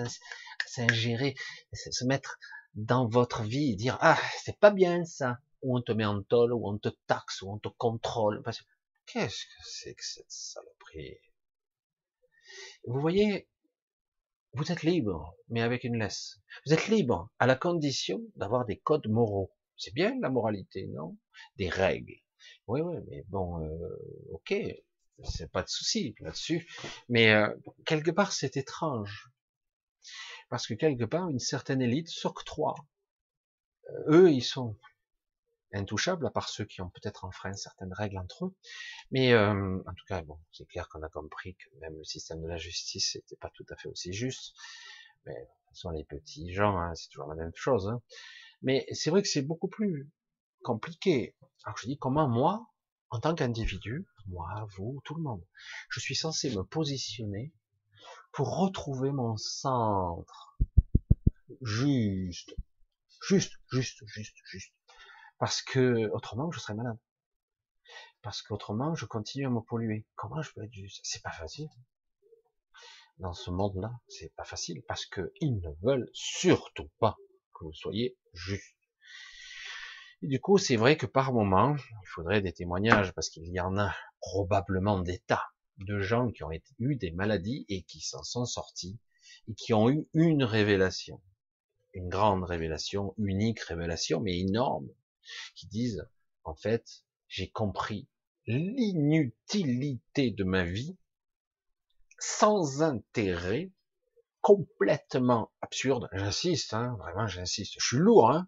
[0.66, 1.34] s'ingérer,
[1.72, 2.38] se mettre
[2.74, 6.22] dans votre vie et dire ah c'est pas bien ça, ou on te met en
[6.22, 8.42] tôle, ou on te taxe, ou on te contrôle.
[9.06, 11.18] Qu'est-ce que c'est que cette saloperie?
[12.86, 13.48] Vous voyez,
[14.52, 16.38] vous êtes libre, mais avec une laisse.
[16.66, 19.52] Vous êtes libre à la condition d'avoir des codes moraux.
[19.76, 21.16] C'est bien la moralité, non?
[21.56, 22.20] Des règles.
[22.66, 24.54] Oui, oui, mais bon, euh, ok,
[25.24, 26.68] c'est pas de souci là-dessus.
[27.08, 27.48] Mais euh,
[27.86, 29.30] quelque part, c'est étrange.
[30.50, 32.76] Parce que quelque part, une certaine élite s'octroie.
[33.90, 34.76] Euh, eux, ils sont
[35.74, 38.54] intouchables, à part ceux qui ont peut-être enfreint certaines règles entre eux.
[39.10, 42.42] Mais euh, en tout cas, bon, c'est clair qu'on a compris que même le système
[42.42, 44.54] de la justice n'était pas tout à fait aussi juste.
[45.26, 47.88] Mais ce sont les petits gens, hein, c'est toujours la même chose.
[47.88, 48.00] Hein.
[48.62, 50.10] Mais c'est vrai que c'est beaucoup plus
[50.62, 51.36] compliqué.
[51.64, 52.66] Alors je dis comment moi,
[53.10, 55.44] en tant qu'individu, moi, vous, tout le monde,
[55.90, 57.52] je suis censé me positionner
[58.32, 60.58] pour retrouver mon centre.
[61.62, 62.54] Juste.
[63.26, 64.74] Juste, juste, juste, juste.
[65.39, 66.99] Parce que autrement, je serais malade.
[68.22, 70.07] Parce qu'autrement, je continue à me polluer.
[70.14, 71.01] Comment je peux être juste?
[71.03, 71.68] C'est pas facile.
[73.18, 77.16] Dans ce monde-là, c'est pas facile parce que ils ne veulent surtout pas
[77.55, 78.74] que vous soyez juste.
[80.22, 83.61] Et du coup, c'est vrai que par moment, il faudrait des témoignages parce qu'il y
[83.61, 85.45] en a probablement des tas
[85.78, 88.99] de gens qui ont eu des maladies et qui s'en sont sortis
[89.49, 91.20] et qui ont eu une révélation,
[91.93, 94.89] une grande révélation, unique révélation, mais énorme,
[95.54, 96.08] qui disent,
[96.44, 98.08] en fait, j'ai compris
[98.46, 100.96] l'inutilité de ma vie,
[102.18, 103.70] sans intérêt,
[104.40, 108.46] complètement absurde, j'insiste, hein, vraiment j'insiste, je suis lourd, hein,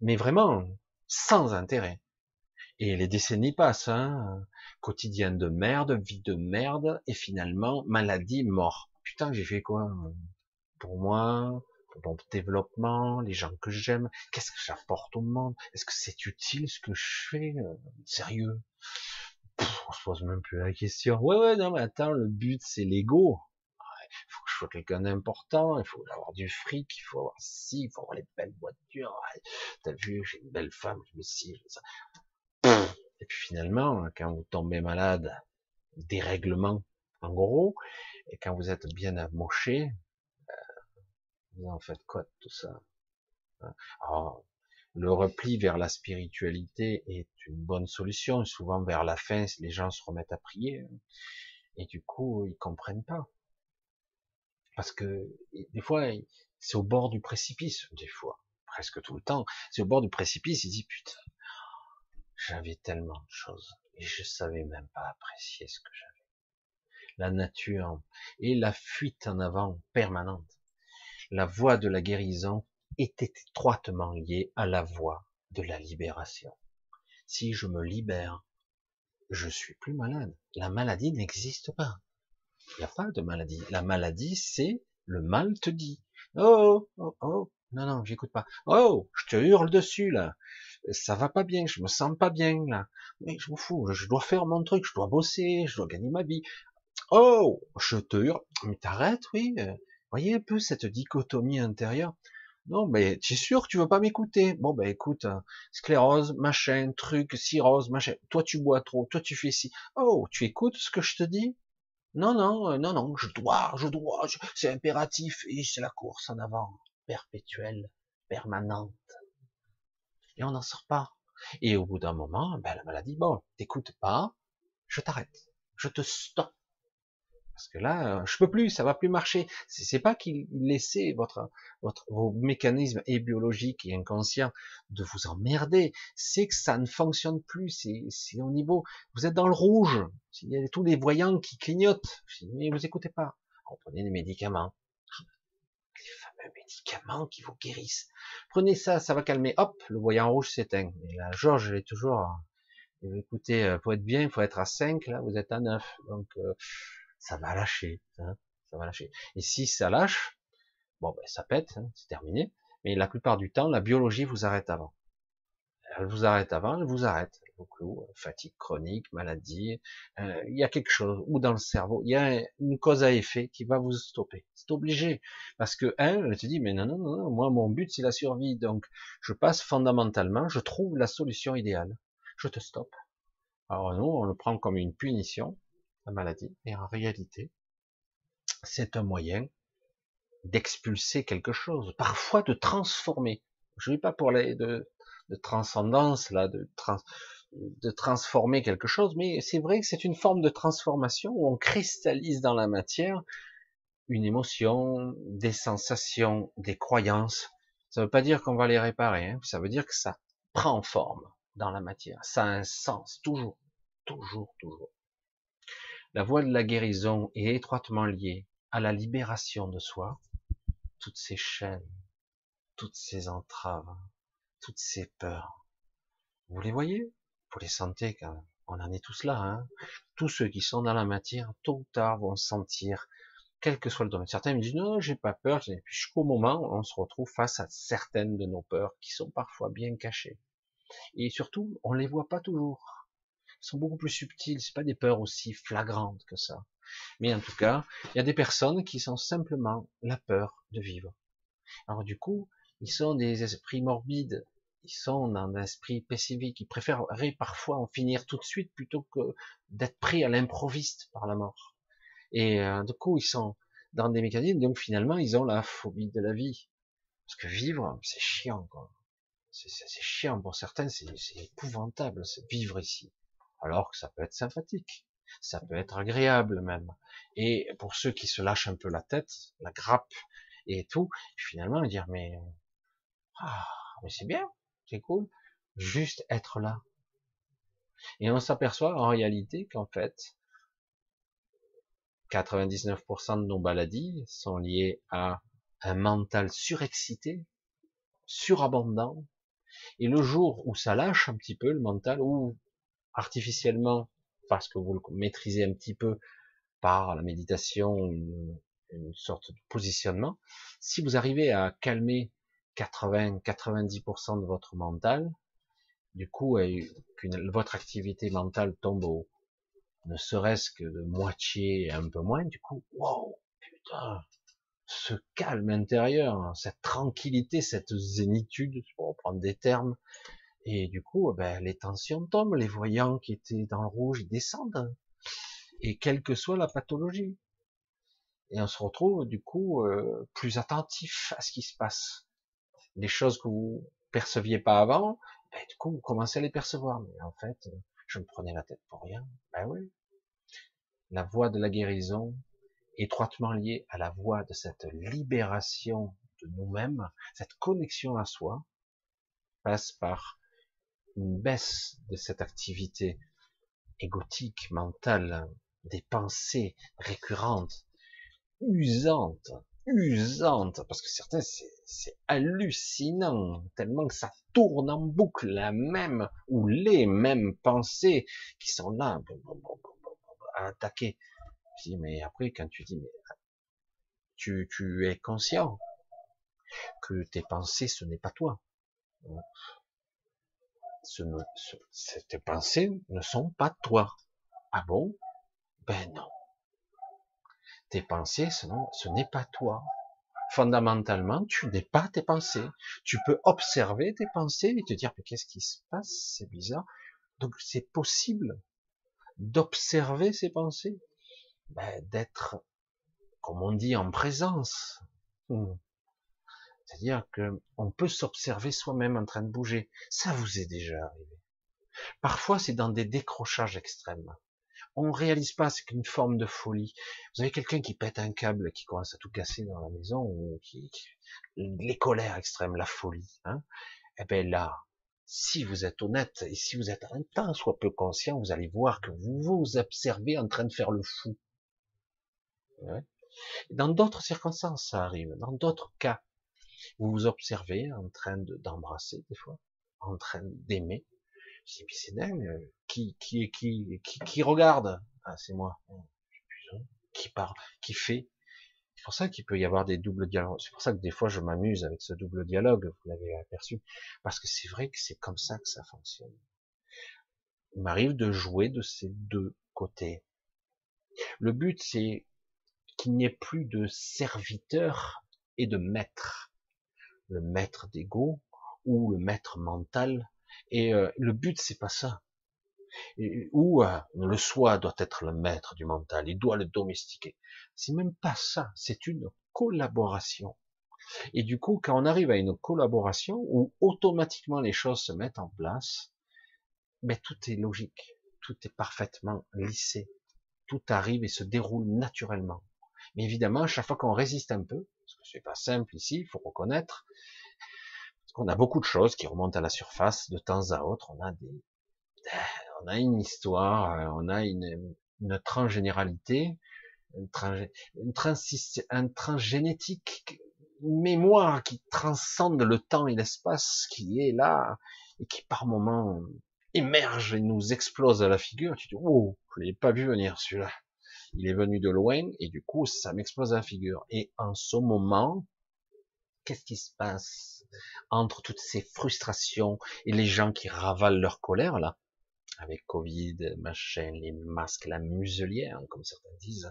[0.00, 0.64] mais vraiment
[1.08, 2.00] sans intérêt.
[2.78, 4.46] Et les décennies passent, hein,
[4.80, 8.90] quotidien de merde, vie de merde, et finalement, maladie, mort.
[9.02, 9.88] Putain, j'ai fait quoi
[10.78, 11.62] Pour moi,
[12.04, 16.68] mon développement, les gens que j'aime, qu'est-ce que j'apporte au monde Est-ce que c'est utile
[16.68, 17.74] ce que je fais euh,
[18.04, 18.60] Sérieux?
[19.58, 21.18] On se pose même plus la question.
[21.20, 23.38] Ouais, ouais, non, mais attends, le but, c'est l'ego.
[23.80, 27.34] Il faut que je sois quelqu'un d'important, il faut avoir du fric, il faut avoir
[27.38, 29.14] ci, il faut avoir les belles voitures.
[29.82, 31.80] T'as vu, j'ai une belle femme, je me suis ça.
[33.20, 35.34] Et puis finalement, quand vous tombez malade,
[35.96, 36.82] dérèglement,
[37.22, 37.74] en gros,
[38.28, 39.90] et quand vous êtes bien amoché,
[41.56, 42.80] vous en faites quoi de tout ça
[43.60, 43.74] hein?
[44.00, 44.44] Alors,
[44.94, 48.44] le repli vers la spiritualité est une bonne solution.
[48.44, 50.80] Souvent, vers la fin, les gens se remettent à prier.
[50.80, 50.98] Hein.
[51.76, 53.28] Et du coup, ils comprennent pas.
[54.76, 56.08] Parce que, des fois,
[56.60, 57.88] c'est au bord du précipice.
[57.92, 59.44] Des fois, presque tout le temps.
[59.72, 61.18] C'est au bord du précipice, ils disent, putain,
[62.36, 66.12] j'avais tellement de choses et je savais même pas apprécier ce que j'avais.
[67.18, 68.00] La nature
[68.38, 70.58] et la fuite en avant permanente.
[71.36, 72.64] La voie de la guérison
[72.96, 76.52] était étroitement liée à la voie de la libération.
[77.26, 78.44] Si je me libère,
[79.30, 80.32] je suis plus malade.
[80.54, 81.96] La maladie n'existe pas.
[82.68, 83.60] Il n'y a pas de maladie.
[83.70, 86.00] La maladie, c'est le mal te dit.
[86.36, 88.46] Oh, oh, oh, non, non, j'écoute pas.
[88.66, 90.36] Oh, je te hurle dessus, là.
[90.92, 92.86] Ça va pas bien, je me sens pas bien, là.
[93.20, 96.10] Mais je m'en fous, je dois faire mon truc, je dois bosser, je dois gagner
[96.10, 96.42] ma vie.
[97.10, 98.44] Oh, je te hurle.
[98.62, 99.56] Mais t'arrêtes, oui.
[100.14, 102.14] Voyez un peu cette dichotomie intérieure?
[102.68, 104.54] Non, mais tu sûr que tu veux pas m'écouter?
[104.54, 105.42] Bon, ben écoute, hein,
[105.72, 108.14] sclérose, machin, truc, cirrhose, machin.
[108.30, 109.72] Toi, tu bois trop, toi, tu fais ci.
[109.96, 111.56] Oh, tu écoutes ce que je te dis?
[112.14, 116.30] Non, non, euh, non, non, je dois, je dois, c'est impératif, et c'est la course
[116.30, 117.90] en avant perpétuelle,
[118.28, 118.94] permanente.
[120.36, 121.10] Et on n'en sort pas.
[121.60, 124.32] Et au bout d'un moment, ben, la maladie, bon, t'écoutes pas,
[124.86, 126.54] je t'arrête, je te stoppe.
[127.54, 129.46] Parce que là, euh, je peux plus, ça va plus marcher.
[129.68, 131.50] C'est pas qu'il laissait votre,
[131.82, 134.52] votre, vos mécanismes et biologiques et inconscients
[134.90, 135.92] de vous emmerder.
[136.16, 137.86] C'est que ça ne fonctionne plus.
[138.10, 138.84] C'est au niveau,
[139.14, 140.04] vous êtes dans le rouge.
[140.42, 142.22] Il y a tous les voyants qui clignotent.
[142.54, 143.36] Mais vous écoutez pas.
[143.84, 144.74] Prenez des médicaments
[146.04, 148.08] les fameux médicaments qui vous guérissent.
[148.50, 149.54] Prenez ça, ça va calmer.
[149.56, 150.92] Hop, le voyant rouge s'éteint.
[151.08, 152.26] Et la Georges, elle est toujours.
[153.04, 155.60] Euh, écoutez, euh, pour être bien, il faut être à 5, là, vous êtes à
[155.60, 155.82] 9.
[156.08, 156.54] Donc, euh,
[157.24, 158.02] ça va lâcher.
[158.18, 158.36] Hein,
[158.70, 159.10] ça va lâcher.
[159.34, 160.38] Et si ça lâche,
[161.00, 162.52] bon, ben, ça pète, hein, c'est terminé.
[162.84, 164.92] Mais la plupart du temps, la biologie vous arrête avant.
[165.96, 167.40] Elle vous arrête avant, elle vous arrête.
[167.56, 169.80] Beaucoup, fatigue chronique, maladie,
[170.18, 173.04] euh, il y a quelque chose, ou dans le cerveau, il y a une cause
[173.04, 174.44] à effet qui va vous stopper.
[174.54, 175.22] C'est obligé.
[175.56, 178.12] Parce que, un, elle te dit, mais non, non, non, moi, mon but, c'est la
[178.12, 178.56] survie.
[178.56, 178.86] Donc,
[179.22, 181.96] je passe fondamentalement, je trouve la solution idéale.
[182.36, 182.94] Je te stoppe.
[183.68, 185.56] Alors, nous, on le prend comme une punition,
[186.06, 186.54] la maladie.
[186.64, 187.50] Et en réalité,
[188.62, 189.46] c'est un moyen
[190.44, 193.42] d'expulser quelque chose, parfois de transformer.
[193.78, 194.90] Je ne dis pas pour les, de,
[195.30, 196.68] de transcendance, là, de,
[197.52, 201.56] de transformer quelque chose, mais c'est vrai que c'est une forme de transformation où on
[201.56, 203.22] cristallise dans la matière
[204.08, 207.48] une émotion, des sensations, des croyances.
[207.88, 209.40] Ça ne veut pas dire qu'on va les réparer, hein.
[209.42, 210.18] ça veut dire que ça
[210.52, 211.22] prend forme
[211.56, 212.18] dans la matière.
[212.22, 213.56] Ça a un sens, toujours,
[214.04, 214.90] toujours, toujours.
[216.16, 220.20] La voie de la guérison est étroitement liée à la libération de soi,
[221.00, 221.82] toutes ces chaînes,
[222.76, 223.96] toutes ces entraves,
[224.60, 225.66] toutes ces peurs,
[226.50, 227.12] Vous les voyez?
[227.52, 229.38] Vous les sentez quand on en est tous là.
[229.38, 229.68] Hein
[230.14, 233.08] tous ceux qui sont dans la matière, tôt ou tard, vont sentir,
[233.60, 234.28] quel que soit le domaine.
[234.28, 235.64] Certains me disent non, j'ai pas peur.
[235.84, 239.68] Jusqu'au moment où on se retrouve face à certaines de nos peurs qui sont parfois
[239.68, 240.38] bien cachées.
[241.16, 243.03] Et surtout, on les voit pas toujours.
[243.64, 244.60] Sont beaucoup plus subtiles.
[244.60, 246.66] C'est pas des peurs aussi flagrantes que ça.
[247.18, 250.82] Mais en tout cas, il y a des personnes qui sont simplement la peur de
[250.82, 251.14] vivre.
[251.88, 252.46] Alors du coup,
[252.82, 254.46] ils sont des esprits morbides,
[254.82, 259.06] ils sont dans un esprit pessimistique, ils préféreraient parfois en finir tout de suite plutôt
[259.14, 259.34] que
[259.70, 261.74] d'être pris à l'improviste par la mort.
[262.32, 263.56] Et euh, du coup, ils sont
[263.94, 266.68] dans des mécanismes, donc finalement, ils ont la phobie de la vie.
[267.26, 268.92] Parce que vivre, c'est chiant, quoi.
[269.50, 271.06] C'est chiant pour certains, c'est
[271.36, 273.10] épouvantable, vivre ici.
[273.64, 275.06] Alors que ça peut être sympathique,
[275.40, 276.94] ça peut être agréable même.
[277.34, 280.12] Et pour ceux qui se lâchent un peu la tête, la grappe
[280.66, 282.38] et tout, finalement, dire mais
[283.40, 283.66] ah,
[284.02, 284.46] mais c'est bien,
[284.86, 285.26] c'est cool,
[285.76, 286.82] juste être là.
[288.20, 290.36] Et on s'aperçoit en réalité qu'en fait,
[292.30, 295.40] 99% de nos maladies sont liées à
[295.80, 297.46] un mental surexcité,
[298.26, 299.24] surabondant.
[299.98, 302.58] Et le jour où ça lâche un petit peu le mental, ou
[303.14, 304.08] artificiellement,
[304.48, 306.18] parce que vous le maîtrisez un petit peu
[306.80, 308.58] par la méditation, une,
[308.90, 310.38] une sorte de positionnement,
[310.80, 312.30] si vous arrivez à calmer
[312.76, 315.32] 80-90% de votre mental,
[316.14, 316.58] du coup,
[317.16, 319.26] que votre activité mentale tombe au,
[320.06, 324.20] ne serait-ce que de moitié, un peu moins, du coup, wow, putain,
[324.86, 329.96] ce calme intérieur, cette tranquillité, cette zénitude, pour prendre des termes,
[330.64, 334.94] et du coup, ben, les tensions tombent, les voyants qui étaient dans le rouge, descendent,
[335.80, 337.36] et quelle que soit la pathologie.
[338.50, 342.26] Et on se retrouve, du coup, euh, plus attentif à ce qui se passe
[342.96, 345.18] les choses que vous perceviez pas avant,
[345.52, 347.00] ben, du coup, vous commencez à les percevoir.
[347.00, 347.68] Mais en fait,
[348.06, 349.26] je me prenais la tête pour rien.
[349.52, 349.90] Ben oui.
[351.10, 352.34] La voie de la guérison,
[352.96, 358.64] étroitement liée à la voie de cette libération de nous-mêmes, cette connexion à soi,
[359.62, 360.38] passe par
[361.16, 363.18] une baisse de cette activité
[364.00, 365.48] égotique, mentale,
[365.84, 367.86] des pensées récurrentes,
[368.60, 369.52] usantes,
[369.86, 371.40] usante, parce que certains,
[371.84, 378.24] c'est hallucinant, tellement que ça tourne en boucle, la même, ou les mêmes pensées
[378.58, 379.20] qui sont là,
[380.56, 381.18] à attaquer.
[381.98, 383.08] mais après, quand tu dis, mais
[384.36, 385.78] tu, tu es conscient
[387.02, 388.60] que tes pensées, ce n'est pas toi.
[391.04, 394.14] Ce tes pensées ne sont pas toi.
[394.72, 395.14] Ah bon?
[395.86, 396.28] Ben non
[397.94, 399.84] tes pensées, ce n'est pas toi.
[400.50, 402.68] Fondamentalement, tu n'es pas tes pensées.
[403.04, 406.10] Tu peux observer tes pensées et te dire, mais qu'est-ce qui se passe?
[406.10, 406.84] C'est bizarre.
[407.38, 408.60] Donc, c'est possible
[409.38, 410.98] d'observer ces pensées,
[411.70, 412.56] ben, d'être,
[413.40, 415.00] comme on dit, en présence.
[417.04, 419.90] C'est-à-dire que on peut s'observer soi-même en train de bouger.
[420.08, 421.38] Ça vous est déjà arrivé.
[422.22, 424.34] Parfois, c'est dans des décrochages extrêmes
[424.96, 426.94] on réalise pas, c'est qu'une forme de folie.
[427.34, 430.60] Vous avez quelqu'un qui pète un câble, qui commence à tout casser dans la maison,
[431.56, 433.40] les colères extrêmes, la folie.
[433.44, 433.60] Hein
[434.18, 434.72] eh ben là,
[435.26, 438.68] si vous êtes honnête et si vous êtes un temps soit peu conscient, vous allez
[438.68, 441.36] voir que vous vous observez en train de faire le fou.
[443.70, 445.34] Dans d'autres circonstances, ça arrive.
[445.38, 446.22] Dans d'autres cas,
[446.98, 449.58] vous vous observez en train d'embrasser des fois,
[450.00, 451.04] en train d'aimer,
[451.64, 452.46] c'est c'est dingue.
[452.86, 455.00] Qui, qui, qui, qui, qui regarde?
[455.24, 455.80] Ah, c'est moi.
[457.12, 458.28] Qui parle, qui fait.
[458.96, 460.60] C'est pour ça qu'il peut y avoir des doubles dialogues.
[460.60, 462.86] C'est pour ça que des fois je m'amuse avec ce double dialogue.
[462.86, 463.82] Vous l'avez aperçu,
[464.22, 466.36] parce que c'est vrai que c'est comme ça que ça fonctionne.
[467.76, 470.22] Il m'arrive de jouer de ces deux côtés.
[471.38, 472.26] Le but, c'est
[472.96, 475.24] qu'il n'y ait plus de serviteur
[475.58, 476.52] et de maître.
[477.28, 478.40] Le maître d'ego
[478.84, 480.28] ou le maître mental
[480.70, 482.22] et euh, le but, c'est pas ça.
[483.52, 487.36] ou euh, le soi doit être le maître du mental, il doit le domestiquer.
[487.74, 490.56] C'est même pas ça, c'est une collaboration.
[491.32, 495.38] Et du coup, quand on arrive à une collaboration où automatiquement les choses se mettent
[495.38, 496.12] en place,
[497.02, 500.08] mais tout est logique, tout est parfaitement lissé,
[500.66, 502.64] tout arrive et se déroule naturellement.
[503.14, 506.20] Mais évidemment, à chaque fois qu'on résiste un peu, parce que c'est pas simple ici,
[506.20, 507.04] il faut reconnaître,
[508.36, 511.10] on a beaucoup de choses qui remontent à la surface de temps à autre.
[511.10, 511.62] On a des,
[512.82, 516.58] on a une histoire, on a une, une transgénéralité,
[517.16, 517.28] une,
[517.96, 518.12] une,
[518.90, 520.40] un transgénétique,
[520.82, 524.78] une mémoire qui transcende le temps et l'espace, qui est là,
[525.20, 526.20] et qui par moment
[526.72, 530.40] émerge et nous explose à la figure, tu dis, oh, je l'ai pas vu venir
[530.40, 530.72] celui-là.
[531.36, 534.04] Il est venu de loin et du coup, ça m'explose la figure.
[534.10, 535.46] Et en ce moment,
[536.44, 537.64] qu'est-ce qui se passe
[538.10, 541.98] entre toutes ces frustrations et les gens qui ravalent leur colère là,
[542.58, 546.70] avec Covid, machin, les masques, la muselière, comme certains disent.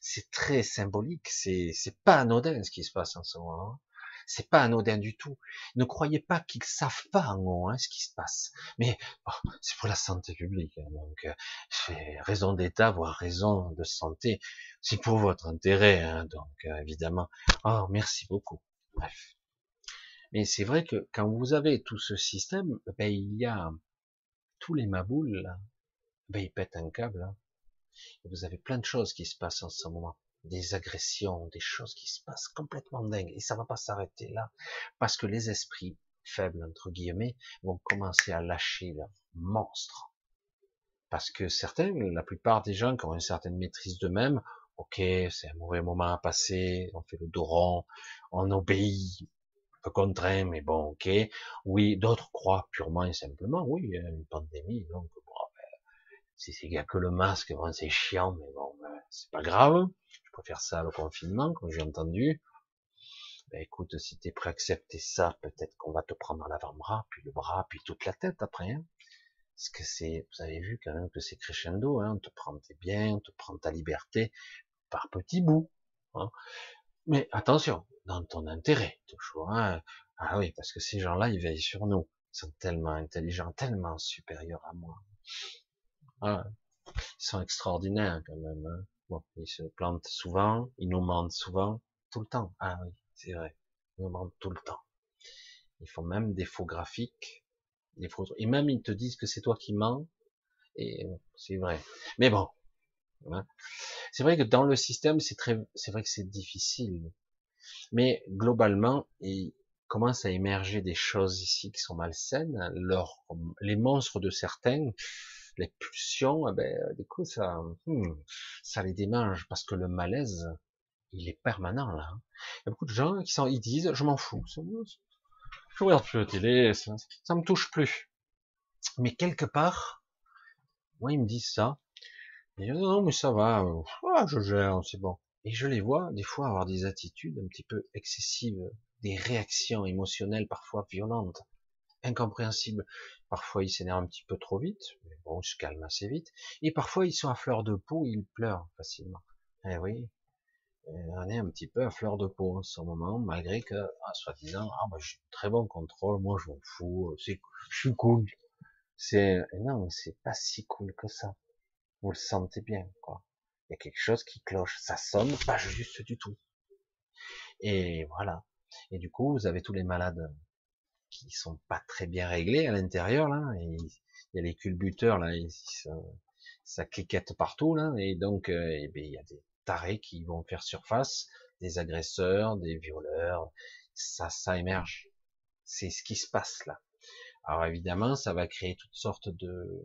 [0.00, 3.78] C'est très symbolique, c'est c'est pas anodin ce qui se passe en ce moment.
[4.22, 4.24] Hein.
[4.26, 5.38] C'est pas anodin du tout.
[5.76, 8.52] Ne croyez pas qu'ils savent pas en haut hein, ce qui se passe.
[8.78, 8.98] Mais
[9.60, 11.24] c'est pour la santé publique, hein, donc
[11.90, 14.40] euh, raison d'État, voire raison de santé.
[14.80, 17.28] C'est pour votre intérêt, hein, donc euh, évidemment.
[17.64, 18.60] Oh, merci beaucoup.
[18.94, 19.36] Bref.
[20.32, 23.70] Mais c'est vrai que quand vous avez tout ce système, ben, il y a
[24.58, 25.58] tous les maboules, là,
[26.28, 27.22] ben, ils pètent un câble.
[27.22, 27.36] Hein.
[28.24, 31.94] vous avez plein de choses qui se passent en ce moment des agressions, des choses
[31.94, 33.32] qui se passent complètement dingues.
[33.34, 34.50] Et ça va pas s'arrêter là,
[34.98, 40.12] parce que les esprits faibles, entre guillemets, vont commencer à lâcher leurs monstres.
[41.10, 44.40] Parce que certains, la plupart des gens qui ont une certaine maîtrise d'eux-mêmes,
[44.78, 47.84] ok, c'est un mauvais moment à passer, on fait le dos rond,
[48.30, 49.28] on obéit,
[49.82, 51.10] peu contraint, mais bon, ok.
[51.64, 55.78] Oui, d'autres croient purement et simplement, oui, il y a une pandémie, donc bon, ben,
[56.36, 59.86] si c'est que le masque, bon, c'est chiant, mais bon, ben, c'est pas grave
[60.32, 62.42] préfère ça le confinement, comme j'ai entendu.
[63.50, 67.22] Ben écoute, si t'es prêt à accepter ça, peut-être qu'on va te prendre l'avant-bras, puis
[67.24, 68.72] le bras, puis toute la tête après.
[68.72, 68.84] Hein.
[69.54, 72.14] Parce que c'est, vous avez vu quand même que c'est crescendo, hein.
[72.16, 74.32] on te prend tes biens, on te prend ta liberté
[74.88, 75.70] par petits bouts.
[76.14, 76.30] Hein.
[77.06, 79.50] Mais attention, dans ton intérêt, toujours.
[79.50, 79.82] Hein.
[80.16, 82.08] Ah oui, parce que ces gens-là, ils veillent sur nous.
[82.32, 84.96] Ils sont tellement intelligents, tellement supérieurs à moi.
[86.22, 86.44] Ah,
[86.86, 88.66] ils sont extraordinaires quand même.
[88.66, 88.86] Hein
[89.36, 91.80] ils se plantent souvent, ils nous mentent souvent,
[92.10, 92.54] tout le temps.
[92.58, 93.56] Ah oui, c'est vrai.
[93.98, 94.80] Ils nous mentent tout le temps.
[95.80, 97.44] Ils font même des faux graphiques,
[97.96, 98.26] des faux...
[98.38, 100.06] et même ils te disent que c'est toi qui mens,
[100.76, 101.06] et
[101.36, 101.80] c'est vrai.
[102.18, 102.48] Mais bon,
[103.30, 103.46] hein.
[104.12, 107.12] c'est vrai que dans le système, c'est très, c'est vrai que c'est difficile.
[107.90, 109.52] Mais globalement, il
[109.88, 112.72] commence à émerger des choses ici qui sont malsaines.
[112.74, 113.24] Leur,
[113.60, 114.90] les monstres de certains,
[115.58, 118.14] les pulsions, eh ben, du coup, ça, hmm,
[118.62, 120.46] ça les démange parce que le malaise,
[121.12, 122.08] il est permanent là.
[122.12, 122.20] Hein.
[122.58, 126.04] Il y a beaucoup de gens qui sont, ils disent, je m'en fous, je regarde
[126.04, 126.94] plus la télé, ça,
[127.34, 128.10] me touche plus.
[128.98, 130.04] Mais quelque part,
[131.00, 131.78] moi, ils me disent ça.
[132.58, 133.64] Ils disent, non, mais ça va,
[134.26, 135.18] je gère, c'est bon.
[135.44, 138.62] Et je les vois, des fois, avoir des attitudes un petit peu excessives,
[139.02, 141.42] des réactions émotionnelles parfois violentes
[142.02, 142.84] incompréhensible.
[143.28, 146.28] Parfois, ils s'énervent un petit peu trop vite, mais bon, ils se calment assez vite.
[146.60, 149.22] Et parfois, ils sont à fleur de peau, ils pleurent facilement.
[149.64, 150.08] Eh oui,
[150.86, 154.14] on est un petit peu à fleur de peau en ce moment, malgré que, ah,
[154.14, 158.26] soi-disant, ah, bah, j'ai très bon contrôle, moi, je m'en fous, c'est, je suis cool.
[158.96, 161.34] C'est, non, c'est pas si cool que ça.
[162.02, 163.24] Vous le sentez bien, quoi.
[163.68, 164.76] Il y a quelque chose qui cloche.
[164.80, 166.36] Ça sonne pas juste du tout.
[167.60, 168.44] Et voilà.
[168.90, 170.20] Et du coup, vous avez tous les malades
[171.12, 173.42] qui sont pas très bien réglés à l'intérieur là.
[173.60, 173.76] il
[174.34, 175.30] y a les culbuteurs là,
[176.64, 180.24] ça, cliquette partout là, et donc euh, eh ben, il y a des tarés qui
[180.24, 181.28] vont faire surface,
[181.60, 183.50] des agresseurs, des violeurs,
[183.94, 185.08] ça, ça émerge.
[185.64, 186.80] C'est ce qui se passe là.
[187.44, 189.84] Alors évidemment, ça va créer toutes sortes de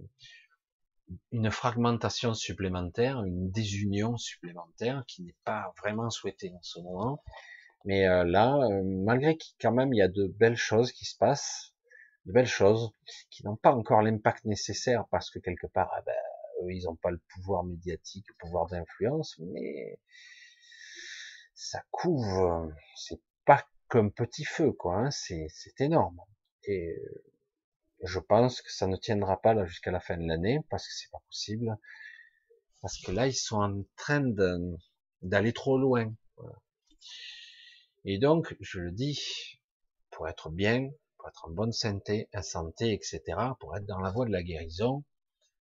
[1.31, 7.23] une fragmentation supplémentaire, une désunion supplémentaire qui n'est pas vraiment souhaitée en ce moment.
[7.87, 11.05] Mais euh, là, euh, malgré qu'il quand même il y a de belles choses qui
[11.05, 11.73] se passent,
[12.25, 12.91] de belles choses
[13.31, 16.97] qui n'ont pas encore l'impact nécessaire parce que quelque part, eh ben, eux, ils n'ont
[16.97, 20.01] pas le pouvoir médiatique, le pouvoir d'influence, mais
[21.55, 22.69] ça couvre.
[22.97, 24.97] C'est pas comme petit feu, quoi.
[24.97, 25.47] Hein, c'est
[25.79, 26.19] énorme.
[26.65, 26.93] Et
[28.03, 30.93] je pense que ça ne tiendra pas là jusqu'à la fin de l'année parce que
[30.93, 31.77] c'est pas possible.
[32.81, 34.25] Parce que là, ils sont en train
[35.21, 36.13] d'aller trop loin.
[36.35, 36.57] Voilà.
[38.09, 39.19] Et donc, je le dis,
[40.11, 43.21] pour être bien, pour être en bonne santé, santé, etc.,
[43.59, 45.03] pour être dans la voie de la guérison,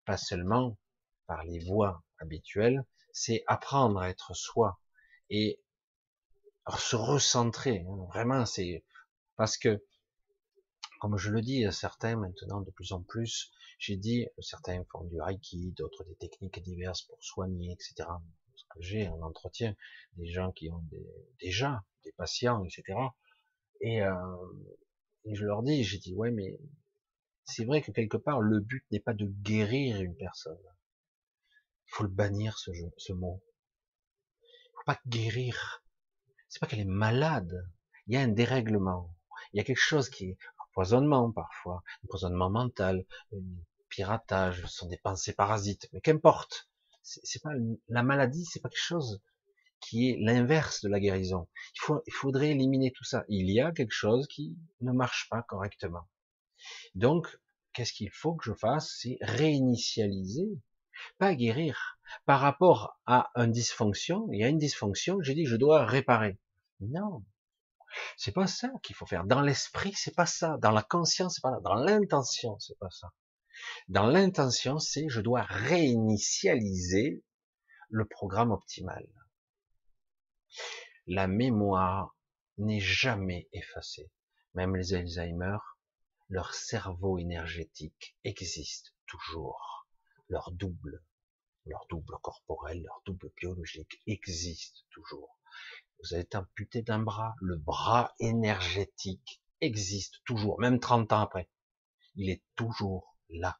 [0.04, 0.78] pas seulement
[1.26, 4.78] par les voies habituelles, c'est apprendre à être soi
[5.28, 5.60] et
[6.78, 7.80] se recentrer.
[7.80, 8.06] Hein.
[8.14, 8.84] Vraiment, c'est
[9.34, 9.84] parce que,
[11.00, 13.50] comme je le dis à certains maintenant de plus en plus,
[13.80, 18.08] j'ai dit, certains font du reiki, d'autres des techniques diverses pour soigner, etc.
[18.56, 19.74] Ce que j'ai en entretien,
[20.14, 21.06] des gens qui ont des,
[21.40, 22.98] déjà des patients, etc.
[23.80, 24.14] Et, euh,
[25.24, 26.58] et je leur dis, j'ai dit, ouais, mais
[27.44, 30.58] c'est vrai que quelque part, le but n'est pas de guérir une personne.
[31.88, 33.42] Il faut le bannir, ce, jeu, ce mot.
[34.42, 35.84] Il faut pas guérir.
[36.48, 37.68] C'est pas qu'elle est malade.
[38.06, 39.14] Il y a un dérèglement.
[39.52, 40.38] Il y a quelque chose qui est,
[40.76, 43.06] empoisonnement parfois, empoisonnement mental,
[43.88, 46.68] piratage, ce sont des pensées parasites, mais qu'importe.
[47.06, 47.52] C'est pas
[47.88, 49.22] la maladie, c'est pas quelque chose
[49.80, 51.46] qui est l'inverse de la guérison.
[51.74, 53.24] Il, faut, il faudrait éliminer tout ça.
[53.28, 56.08] Il y a quelque chose qui ne marche pas correctement.
[56.94, 57.38] Donc,
[57.72, 58.96] qu'est-ce qu'il faut que je fasse?
[59.00, 60.48] C'est réinitialiser,
[61.18, 61.98] pas guérir.
[62.24, 66.38] Par rapport à une dysfonction, il y a une dysfonction, j'ai dit je dois réparer.
[66.80, 67.24] Non,
[68.16, 69.24] c'est pas ça qu'il faut faire.
[69.24, 70.56] Dans l'esprit, c'est pas ça.
[70.58, 71.60] Dans la conscience, c'est pas ça.
[71.60, 73.12] Dans l'intention, c'est pas ça.
[73.88, 77.24] Dans l'intention, c'est je dois réinitialiser
[77.88, 79.06] le programme optimal.
[81.06, 82.16] La mémoire
[82.58, 84.10] n'est jamais effacée.
[84.54, 85.58] Même les Alzheimer,
[86.28, 89.86] leur cerveau énergétique existe toujours.
[90.28, 91.04] Leur double,
[91.66, 95.38] leur double corporel, leur double biologique existe toujours.
[96.02, 101.48] Vous êtes amputé d'un bras, le bras énergétique existe toujours, même 30 ans après.
[102.16, 103.58] Il est toujours là.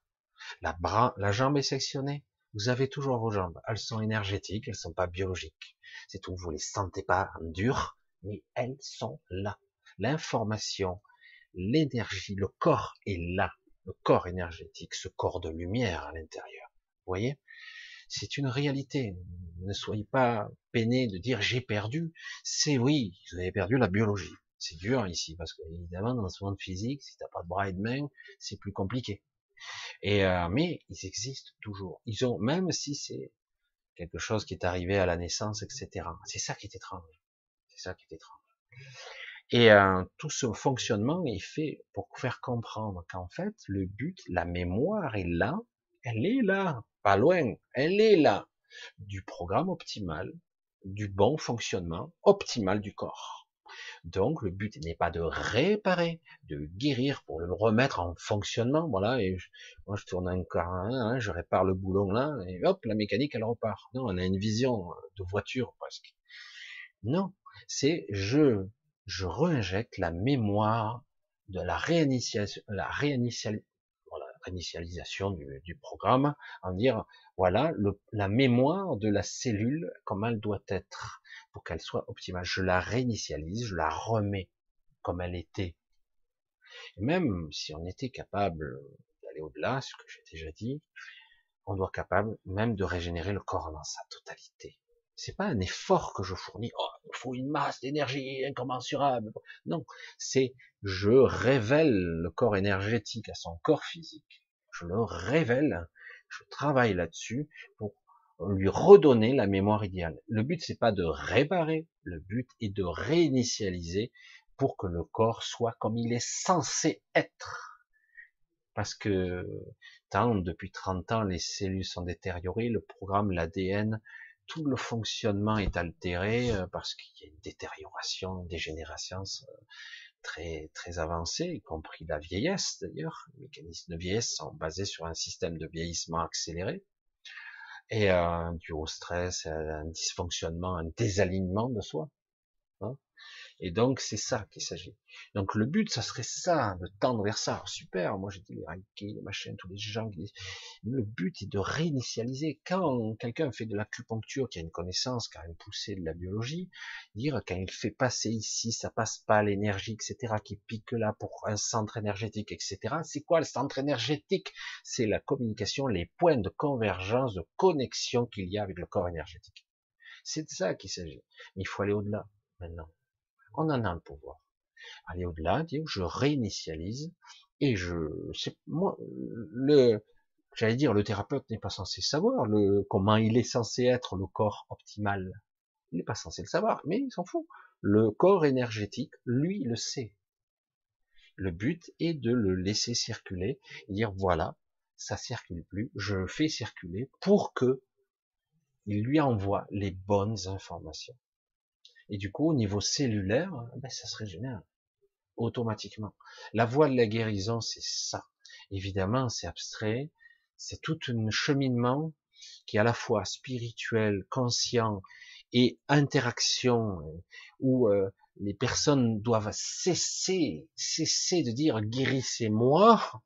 [0.61, 2.25] La, bras, la jambe est sectionnée,
[2.55, 3.61] vous avez toujours vos jambes.
[3.69, 5.77] Elles sont énergétiques, elles sont pas biologiques.
[6.09, 9.59] C'est tout, vous les sentez pas dur, mais elles sont là.
[9.99, 11.01] L'information,
[11.55, 13.53] l'énergie, le corps est là.
[13.85, 16.69] Le corps énergétique, ce corps de lumière à l'intérieur.
[16.73, 17.39] Vous voyez?
[18.09, 19.17] C'est une réalité.
[19.61, 22.13] Ne soyez pas peiné de dire j'ai perdu.
[22.43, 24.35] C'est oui, vous avez perdu la biologie.
[24.59, 27.69] C'est dur ici, parce que évidemment, dans ce monde physique, si t'as pas de bras
[27.69, 29.23] et de mains, c'est plus compliqué.
[30.03, 32.01] Et euh, mais ils existent toujours.
[32.07, 33.33] Ils ont, même si c'est
[33.97, 36.07] quelque chose qui est arrivé à la naissance, etc.
[36.25, 37.03] C'est ça qui est étrange.
[37.69, 38.41] C'est ça qui est étrange.
[39.51, 44.45] Et euh, tout ce fonctionnement est fait pour faire comprendre qu'en fait, le but, la
[44.45, 45.59] mémoire est là,
[46.03, 48.49] elle est là, pas loin, elle est là,
[48.99, 50.33] du programme optimal,
[50.85, 53.46] du bon fonctionnement optimal du corps.
[54.05, 58.89] Donc le but n'est pas de réparer, de guérir pour le remettre en fonctionnement.
[58.89, 59.37] Voilà, et
[59.87, 63.35] moi je tourne un car, hein, je répare le boulon là, et hop, la mécanique
[63.35, 63.81] elle repart.
[63.95, 66.15] Non, on a une vision de voiture presque.
[67.03, 67.33] Non,
[67.69, 68.67] c'est je
[69.07, 71.05] je réinjecte la mémoire
[71.49, 71.79] de la
[72.69, 73.63] la réinitialisation
[74.51, 77.05] du, du, programme, en dire
[77.37, 77.73] voilà
[78.13, 82.45] la mémoire de la cellule comme elle doit être pour qu'elle soit optimale.
[82.45, 84.51] Je la réinitialise, je la remets
[85.03, 85.77] comme elle était.
[86.97, 88.81] Et même si on était capable
[89.23, 90.83] d'aller au-delà, ce que j'ai déjà dit,
[91.67, 94.79] on doit être capable même de régénérer le corps dans sa totalité.
[95.17, 96.71] C'est pas un effort que je fournis.
[96.79, 99.33] Oh, il faut une masse d'énergie incommensurable.
[99.65, 99.85] Non,
[100.19, 104.45] c'est je révèle le corps énergétique à son corps physique.
[104.73, 105.89] Je le révèle.
[106.29, 107.49] Je travaille là-dessus
[107.79, 107.95] pour
[108.41, 110.19] lui redonner la mémoire idéale.
[110.29, 114.13] Le but c'est pas de réparer, le but est de réinitialiser
[114.59, 117.83] pour que le corps soit comme il est censé être.
[118.75, 119.47] Parce que
[120.11, 124.03] tant depuis 30 ans les cellules sont détériorées, le programme, l'ADN,
[124.47, 129.23] tout le fonctionnement est altéré euh, parce qu'il y a une détérioration, une dégénération
[130.39, 133.27] euh, très avancée, y compris la vieillesse d'ailleurs.
[133.35, 136.83] Les mécanismes de vieillesse sont basés sur un système de vieillissement accéléré
[137.91, 142.09] et euh, dû au stress, un dysfonctionnement, un désalignement de soi.
[143.59, 144.95] Et donc c'est ça qu'il s'agit.
[145.35, 147.63] Donc le but, ça serait ça, de tendre vers ça.
[147.65, 150.33] super, moi j'ai dit les Reiki, les machines, tous les gens qui disent.
[150.83, 152.61] Le but est de réinitialiser.
[152.67, 156.13] Quand quelqu'un fait de l'acupuncture, qui a une connaissance, qui a une poussée de la
[156.13, 156.69] biologie,
[157.15, 161.43] dire quand il fait passer ici, ça passe pas l'énergie, etc., qui pique là pour
[161.47, 162.97] un centre énergétique, etc.
[163.05, 164.53] C'est quoi le centre énergétique?
[164.85, 169.09] C'est la communication, les points de convergence, de connexion qu'il y a avec le corps
[169.09, 169.67] énergétique.
[170.25, 171.23] C'est de ça qu'il s'agit.
[171.55, 172.29] Mais il faut aller au-delà
[172.61, 172.91] maintenant.
[173.57, 174.41] On en a le pouvoir.
[175.07, 177.13] Aller au-delà, dire je réinitialise
[177.61, 177.95] et je,
[178.35, 180.05] c'est moi, le,
[180.55, 184.27] j'allais dire, le thérapeute n'est pas censé savoir le, comment il est censé être le
[184.27, 185.31] corps optimal.
[185.93, 187.47] Il n'est pas censé le savoir, mais il s'en fout.
[187.81, 190.15] Le corps énergétique, lui, le sait.
[191.37, 194.57] Le but est de le laisser circuler, et dire voilà,
[194.97, 197.83] ça circule plus, je fais circuler pour que
[198.87, 201.17] il lui envoie les bonnes informations.
[202.09, 204.63] Et du coup, au niveau cellulaire, ben, ça se régénère
[205.37, 206.15] automatiquement.
[206.53, 208.25] La voie de la guérison, c'est ça.
[208.71, 210.11] Évidemment, c'est abstrait,
[210.57, 212.13] c'est tout un cheminement
[212.67, 215.03] qui est à la fois spirituel, conscient
[215.53, 216.99] et interaction,
[217.61, 223.23] où euh, les personnes doivent cesser, cesser de dire guérissez-moi,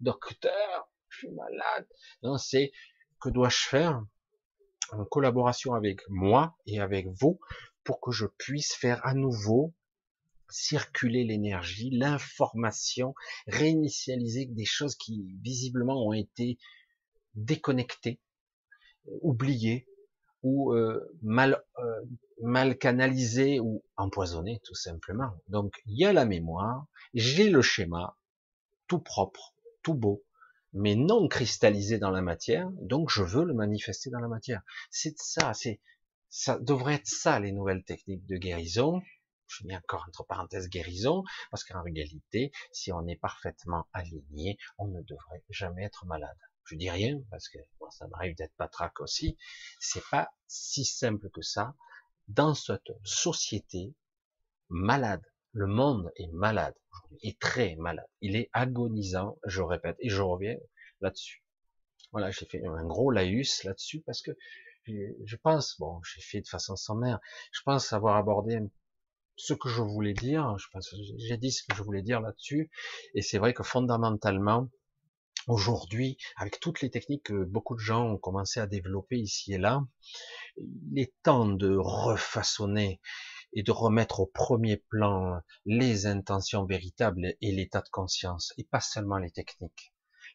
[0.00, 1.86] docteur, je suis malade.
[2.22, 2.72] Non, c'est
[3.20, 4.02] que dois-je faire
[4.92, 7.38] en collaboration avec moi et avec vous
[7.84, 9.72] pour que je puisse faire à nouveau
[10.50, 13.14] circuler l'énergie, l'information,
[13.46, 16.58] réinitialiser des choses qui visiblement ont été
[17.34, 18.20] déconnectées,
[19.22, 19.86] oubliées
[20.42, 22.00] ou euh, mal euh,
[22.42, 25.30] mal canalisées ou empoisonnées tout simplement.
[25.48, 28.16] Donc il y a la mémoire, j'ai le schéma
[28.86, 30.24] tout propre, tout beau,
[30.72, 34.62] mais non cristallisé dans la matière, donc je veux le manifester dans la matière.
[34.90, 35.80] C'est ça, c'est
[36.30, 39.02] ça devrait être ça les nouvelles techniques de guérison.
[39.48, 44.86] Je mets encore entre parenthèses guérison, parce qu'en réalité, si on est parfaitement aligné, on
[44.86, 46.38] ne devrait jamais être malade.
[46.64, 47.58] Je dis rien, parce que
[47.90, 49.36] ça m'arrive d'être patraque aussi.
[49.80, 51.74] C'est pas si simple que ça.
[52.28, 53.92] Dans cette société
[54.68, 58.06] malade, le monde est malade aujourd'hui, est très malade.
[58.20, 60.56] Il est agonisant, je répète, et je reviens
[61.00, 61.42] là-dessus.
[62.12, 64.32] Voilà, j'ai fait un gros laïus là-dessus parce que
[65.24, 67.20] je pense, bon, j'ai fait de façon sommaire,
[67.52, 68.60] je pense avoir abordé
[69.36, 70.56] ce que je voulais dire,
[71.18, 72.70] j'ai dit ce que je voulais dire là-dessus,
[73.14, 74.68] et c'est vrai que fondamentalement,
[75.46, 79.58] aujourd'hui, avec toutes les techniques que beaucoup de gens ont commencé à développer ici et
[79.58, 79.82] là,
[80.56, 83.00] il est temps de refaçonner
[83.52, 88.80] et de remettre au premier plan les intentions véritables et l'état de conscience, et pas
[88.80, 89.89] seulement les techniques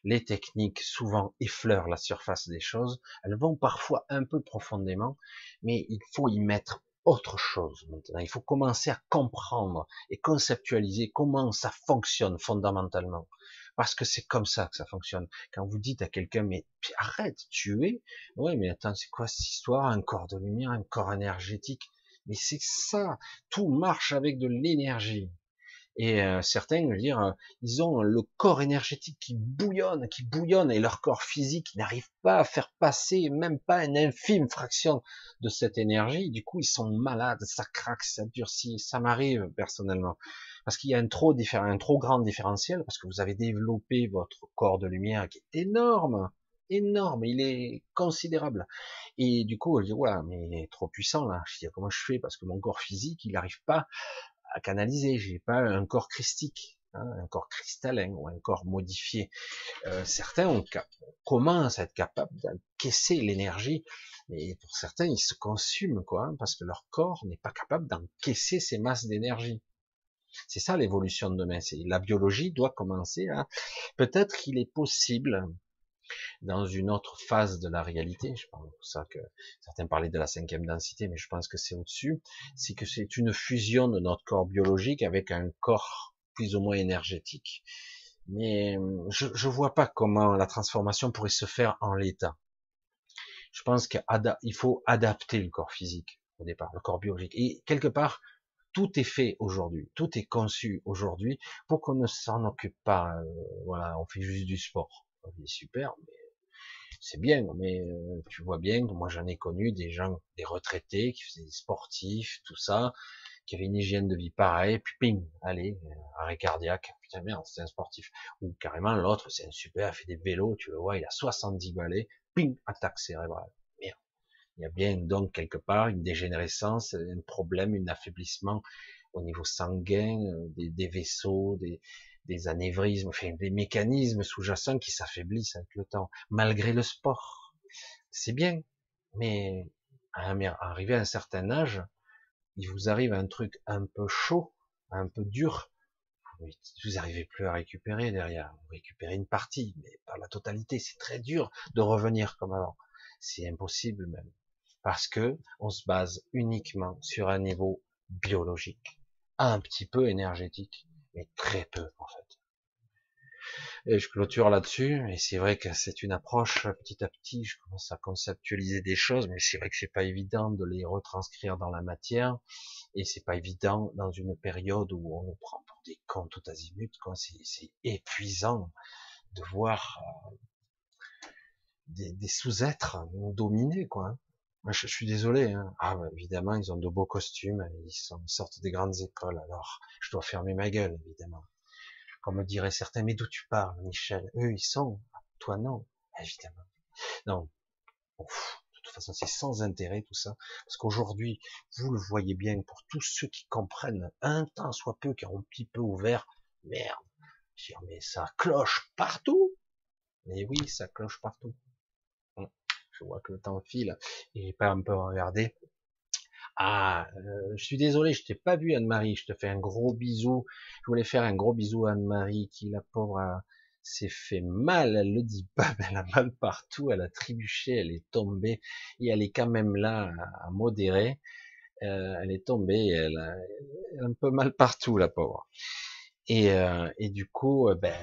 [0.06, 5.18] les techniques souvent effleurent la surface des choses, elles vont parfois un peu profondément,
[5.62, 8.20] mais il faut y mettre autre chose maintenant.
[8.20, 13.28] Il faut commencer à comprendre et conceptualiser comment ça fonctionne fondamentalement.
[13.74, 15.26] Parce que c'est comme ça que ça fonctionne.
[15.52, 16.66] Quand vous dites à quelqu'un, mais
[16.98, 18.00] arrête, tu es,
[18.36, 19.86] ouais, mais attends, c'est quoi cette histoire?
[19.86, 21.90] Un corps de lumière, un corps énergétique?
[22.26, 23.18] Mais c'est ça.
[23.50, 25.30] Tout marche avec de l'énergie.
[25.98, 27.32] Et euh, certains, veux dire, euh,
[27.62, 32.38] ils ont le corps énergétique qui bouillonne, qui bouillonne, et leur corps physique n'arrive pas
[32.38, 35.02] à faire passer même pas une infime fraction
[35.40, 36.30] de cette énergie.
[36.30, 38.78] Du coup, ils sont malades, ça craque, ça durcit.
[38.78, 40.18] Ça m'arrive personnellement,
[40.66, 44.06] parce qu'il y a un trop, un trop grand différentiel, parce que vous avez développé
[44.08, 46.30] votre corps de lumière qui est énorme,
[46.68, 48.66] énorme, il est considérable.
[49.18, 51.42] Et du coup, je dis, voilà, mais il trop puissant là.
[51.46, 52.18] Je dis, comment je fais?
[52.18, 53.86] Parce que mon corps physique, il n'arrive pas
[54.56, 55.18] à canaliser.
[55.18, 59.30] J'ai pas un corps christique, hein, un corps cristallin ou un corps modifié.
[59.86, 60.64] Euh, certains ont,
[61.24, 63.84] commencent à être capables d'encaisser l'énergie,
[64.28, 67.86] mais pour certains, ils se consument quoi, hein, parce que leur corps n'est pas capable
[67.86, 69.60] d'encaisser ces masses d'énergie.
[70.48, 71.60] C'est ça l'évolution de demain.
[71.60, 73.46] C'est la biologie doit commencer à.
[73.96, 75.46] Peut-être qu'il est possible
[76.42, 78.34] dans une autre phase de la réalité.
[78.36, 79.18] Je pense pour ça que
[79.60, 82.20] certains parlaient de la cinquième densité, mais je pense que c'est au-dessus.
[82.54, 86.76] C'est que c'est une fusion de notre corps biologique avec un corps plus ou moins
[86.76, 87.62] énergétique.
[88.28, 88.76] Mais
[89.10, 92.36] je ne vois pas comment la transformation pourrait se faire en l'état.
[93.52, 97.32] Je pense qu'il faut adapter le corps physique au départ, le corps biologique.
[97.34, 98.20] Et quelque part,
[98.72, 103.16] tout est fait aujourd'hui, tout est conçu aujourd'hui pour qu'on ne s'en occupe pas.
[103.16, 103.24] Euh,
[103.64, 105.05] voilà, on fait juste du sport
[105.46, 106.12] super, mais
[107.00, 111.12] c'est bien, mais euh, tu vois bien, moi j'en ai connu des gens, des retraités
[111.12, 112.92] qui faisaient des sportifs, tout ça,
[113.46, 117.42] qui avaient une hygiène de vie pareille, puis ping, allez, euh, arrêt cardiaque, putain merde,
[117.46, 118.10] c'est un sportif.
[118.40, 121.10] Ou carrément l'autre, c'est un super, il fait des vélos, tu le vois, il a
[121.10, 123.50] 70 balais, ping, attaque cérébrale.
[123.80, 123.98] Merde.
[124.58, 128.62] Il y a bien donc quelque part une dégénérescence, un problème, un affaiblissement
[129.12, 131.80] au niveau sanguin, euh, des, des vaisseaux, des,
[132.26, 137.54] des anévrismes, enfin, des mécanismes sous-jacents qui s'affaiblissent avec le temps, malgré le sport.
[138.10, 138.60] C'est bien,
[139.14, 139.66] mais
[140.12, 141.82] à arriver à un certain âge,
[142.56, 144.54] il vous arrive un truc un peu chaud,
[144.90, 145.70] un peu dur,
[146.38, 148.52] vous n'arrivez plus à récupérer derrière.
[148.52, 150.78] Vous récupérez une partie, mais pas la totalité.
[150.78, 152.76] C'est très dur de revenir comme avant.
[153.20, 154.30] C'est impossible même.
[154.82, 158.98] Parce que on se base uniquement sur un niveau biologique,
[159.38, 160.86] un petit peu énergétique
[161.16, 162.38] mais très peu en fait.
[163.86, 167.56] Et je clôture là-dessus, et c'est vrai que c'est une approche petit à petit, je
[167.60, 171.56] commence à conceptualiser des choses, mais c'est vrai que c'est pas évident de les retranscrire
[171.56, 172.36] dans la matière,
[172.94, 176.42] et c'est pas évident dans une période où on nous prend pour des cons tout
[176.46, 176.92] azimut.
[177.14, 178.72] C'est épuisant
[179.32, 180.36] de voir euh,
[181.86, 184.18] des, des sous-êtres nous dominer, quoi.
[184.68, 185.52] Je, suis désolé.
[185.52, 185.74] Hein.
[185.78, 189.38] Ah, bah, évidemment, ils ont de beaux costumes, ils, sont, sortent des grandes écoles.
[189.44, 191.44] Alors, je dois fermer ma gueule, évidemment.
[192.20, 194.28] Comme me diraient certains, mais d'où tu parles, Michel?
[194.34, 195.00] Eux, ils sont?
[195.38, 195.86] Toi, non.
[196.18, 196.64] Évidemment.
[197.26, 197.48] Non.
[198.18, 198.24] de
[198.82, 200.34] toute façon, c'est sans intérêt tout ça,
[200.64, 201.38] parce qu'aujourd'hui,
[201.78, 205.38] vous le voyez bien, pour tous ceux qui comprennent un temps soit peu, qui ont
[205.38, 206.26] un petit peu ouvert,
[206.64, 206.98] merde.
[207.86, 209.54] Mais ça cloche partout.
[210.24, 211.54] Mais oui, ça cloche partout
[212.98, 213.96] je vois que le temps file
[214.34, 215.54] et pas un peu regardé.
[216.56, 219.92] Ah, euh, je suis désolé, je t'ai pas vu Anne-Marie, je te fais un gros
[219.92, 220.46] bisou.
[220.84, 223.20] Je voulais faire un gros bisou à Anne-Marie qui, la pauvre,
[223.86, 227.72] s'est fait mal, elle le dit pas, mais elle a mal partout, elle a trébuché,
[227.72, 228.60] elle est tombée,
[229.00, 230.12] et elle est quand même là
[230.42, 231.18] à, modérer.
[231.82, 233.36] Euh, elle est tombée, elle a,
[234.04, 235.46] un peu mal partout, la pauvre.
[236.28, 237.94] Et, euh, et du coup, euh, ben,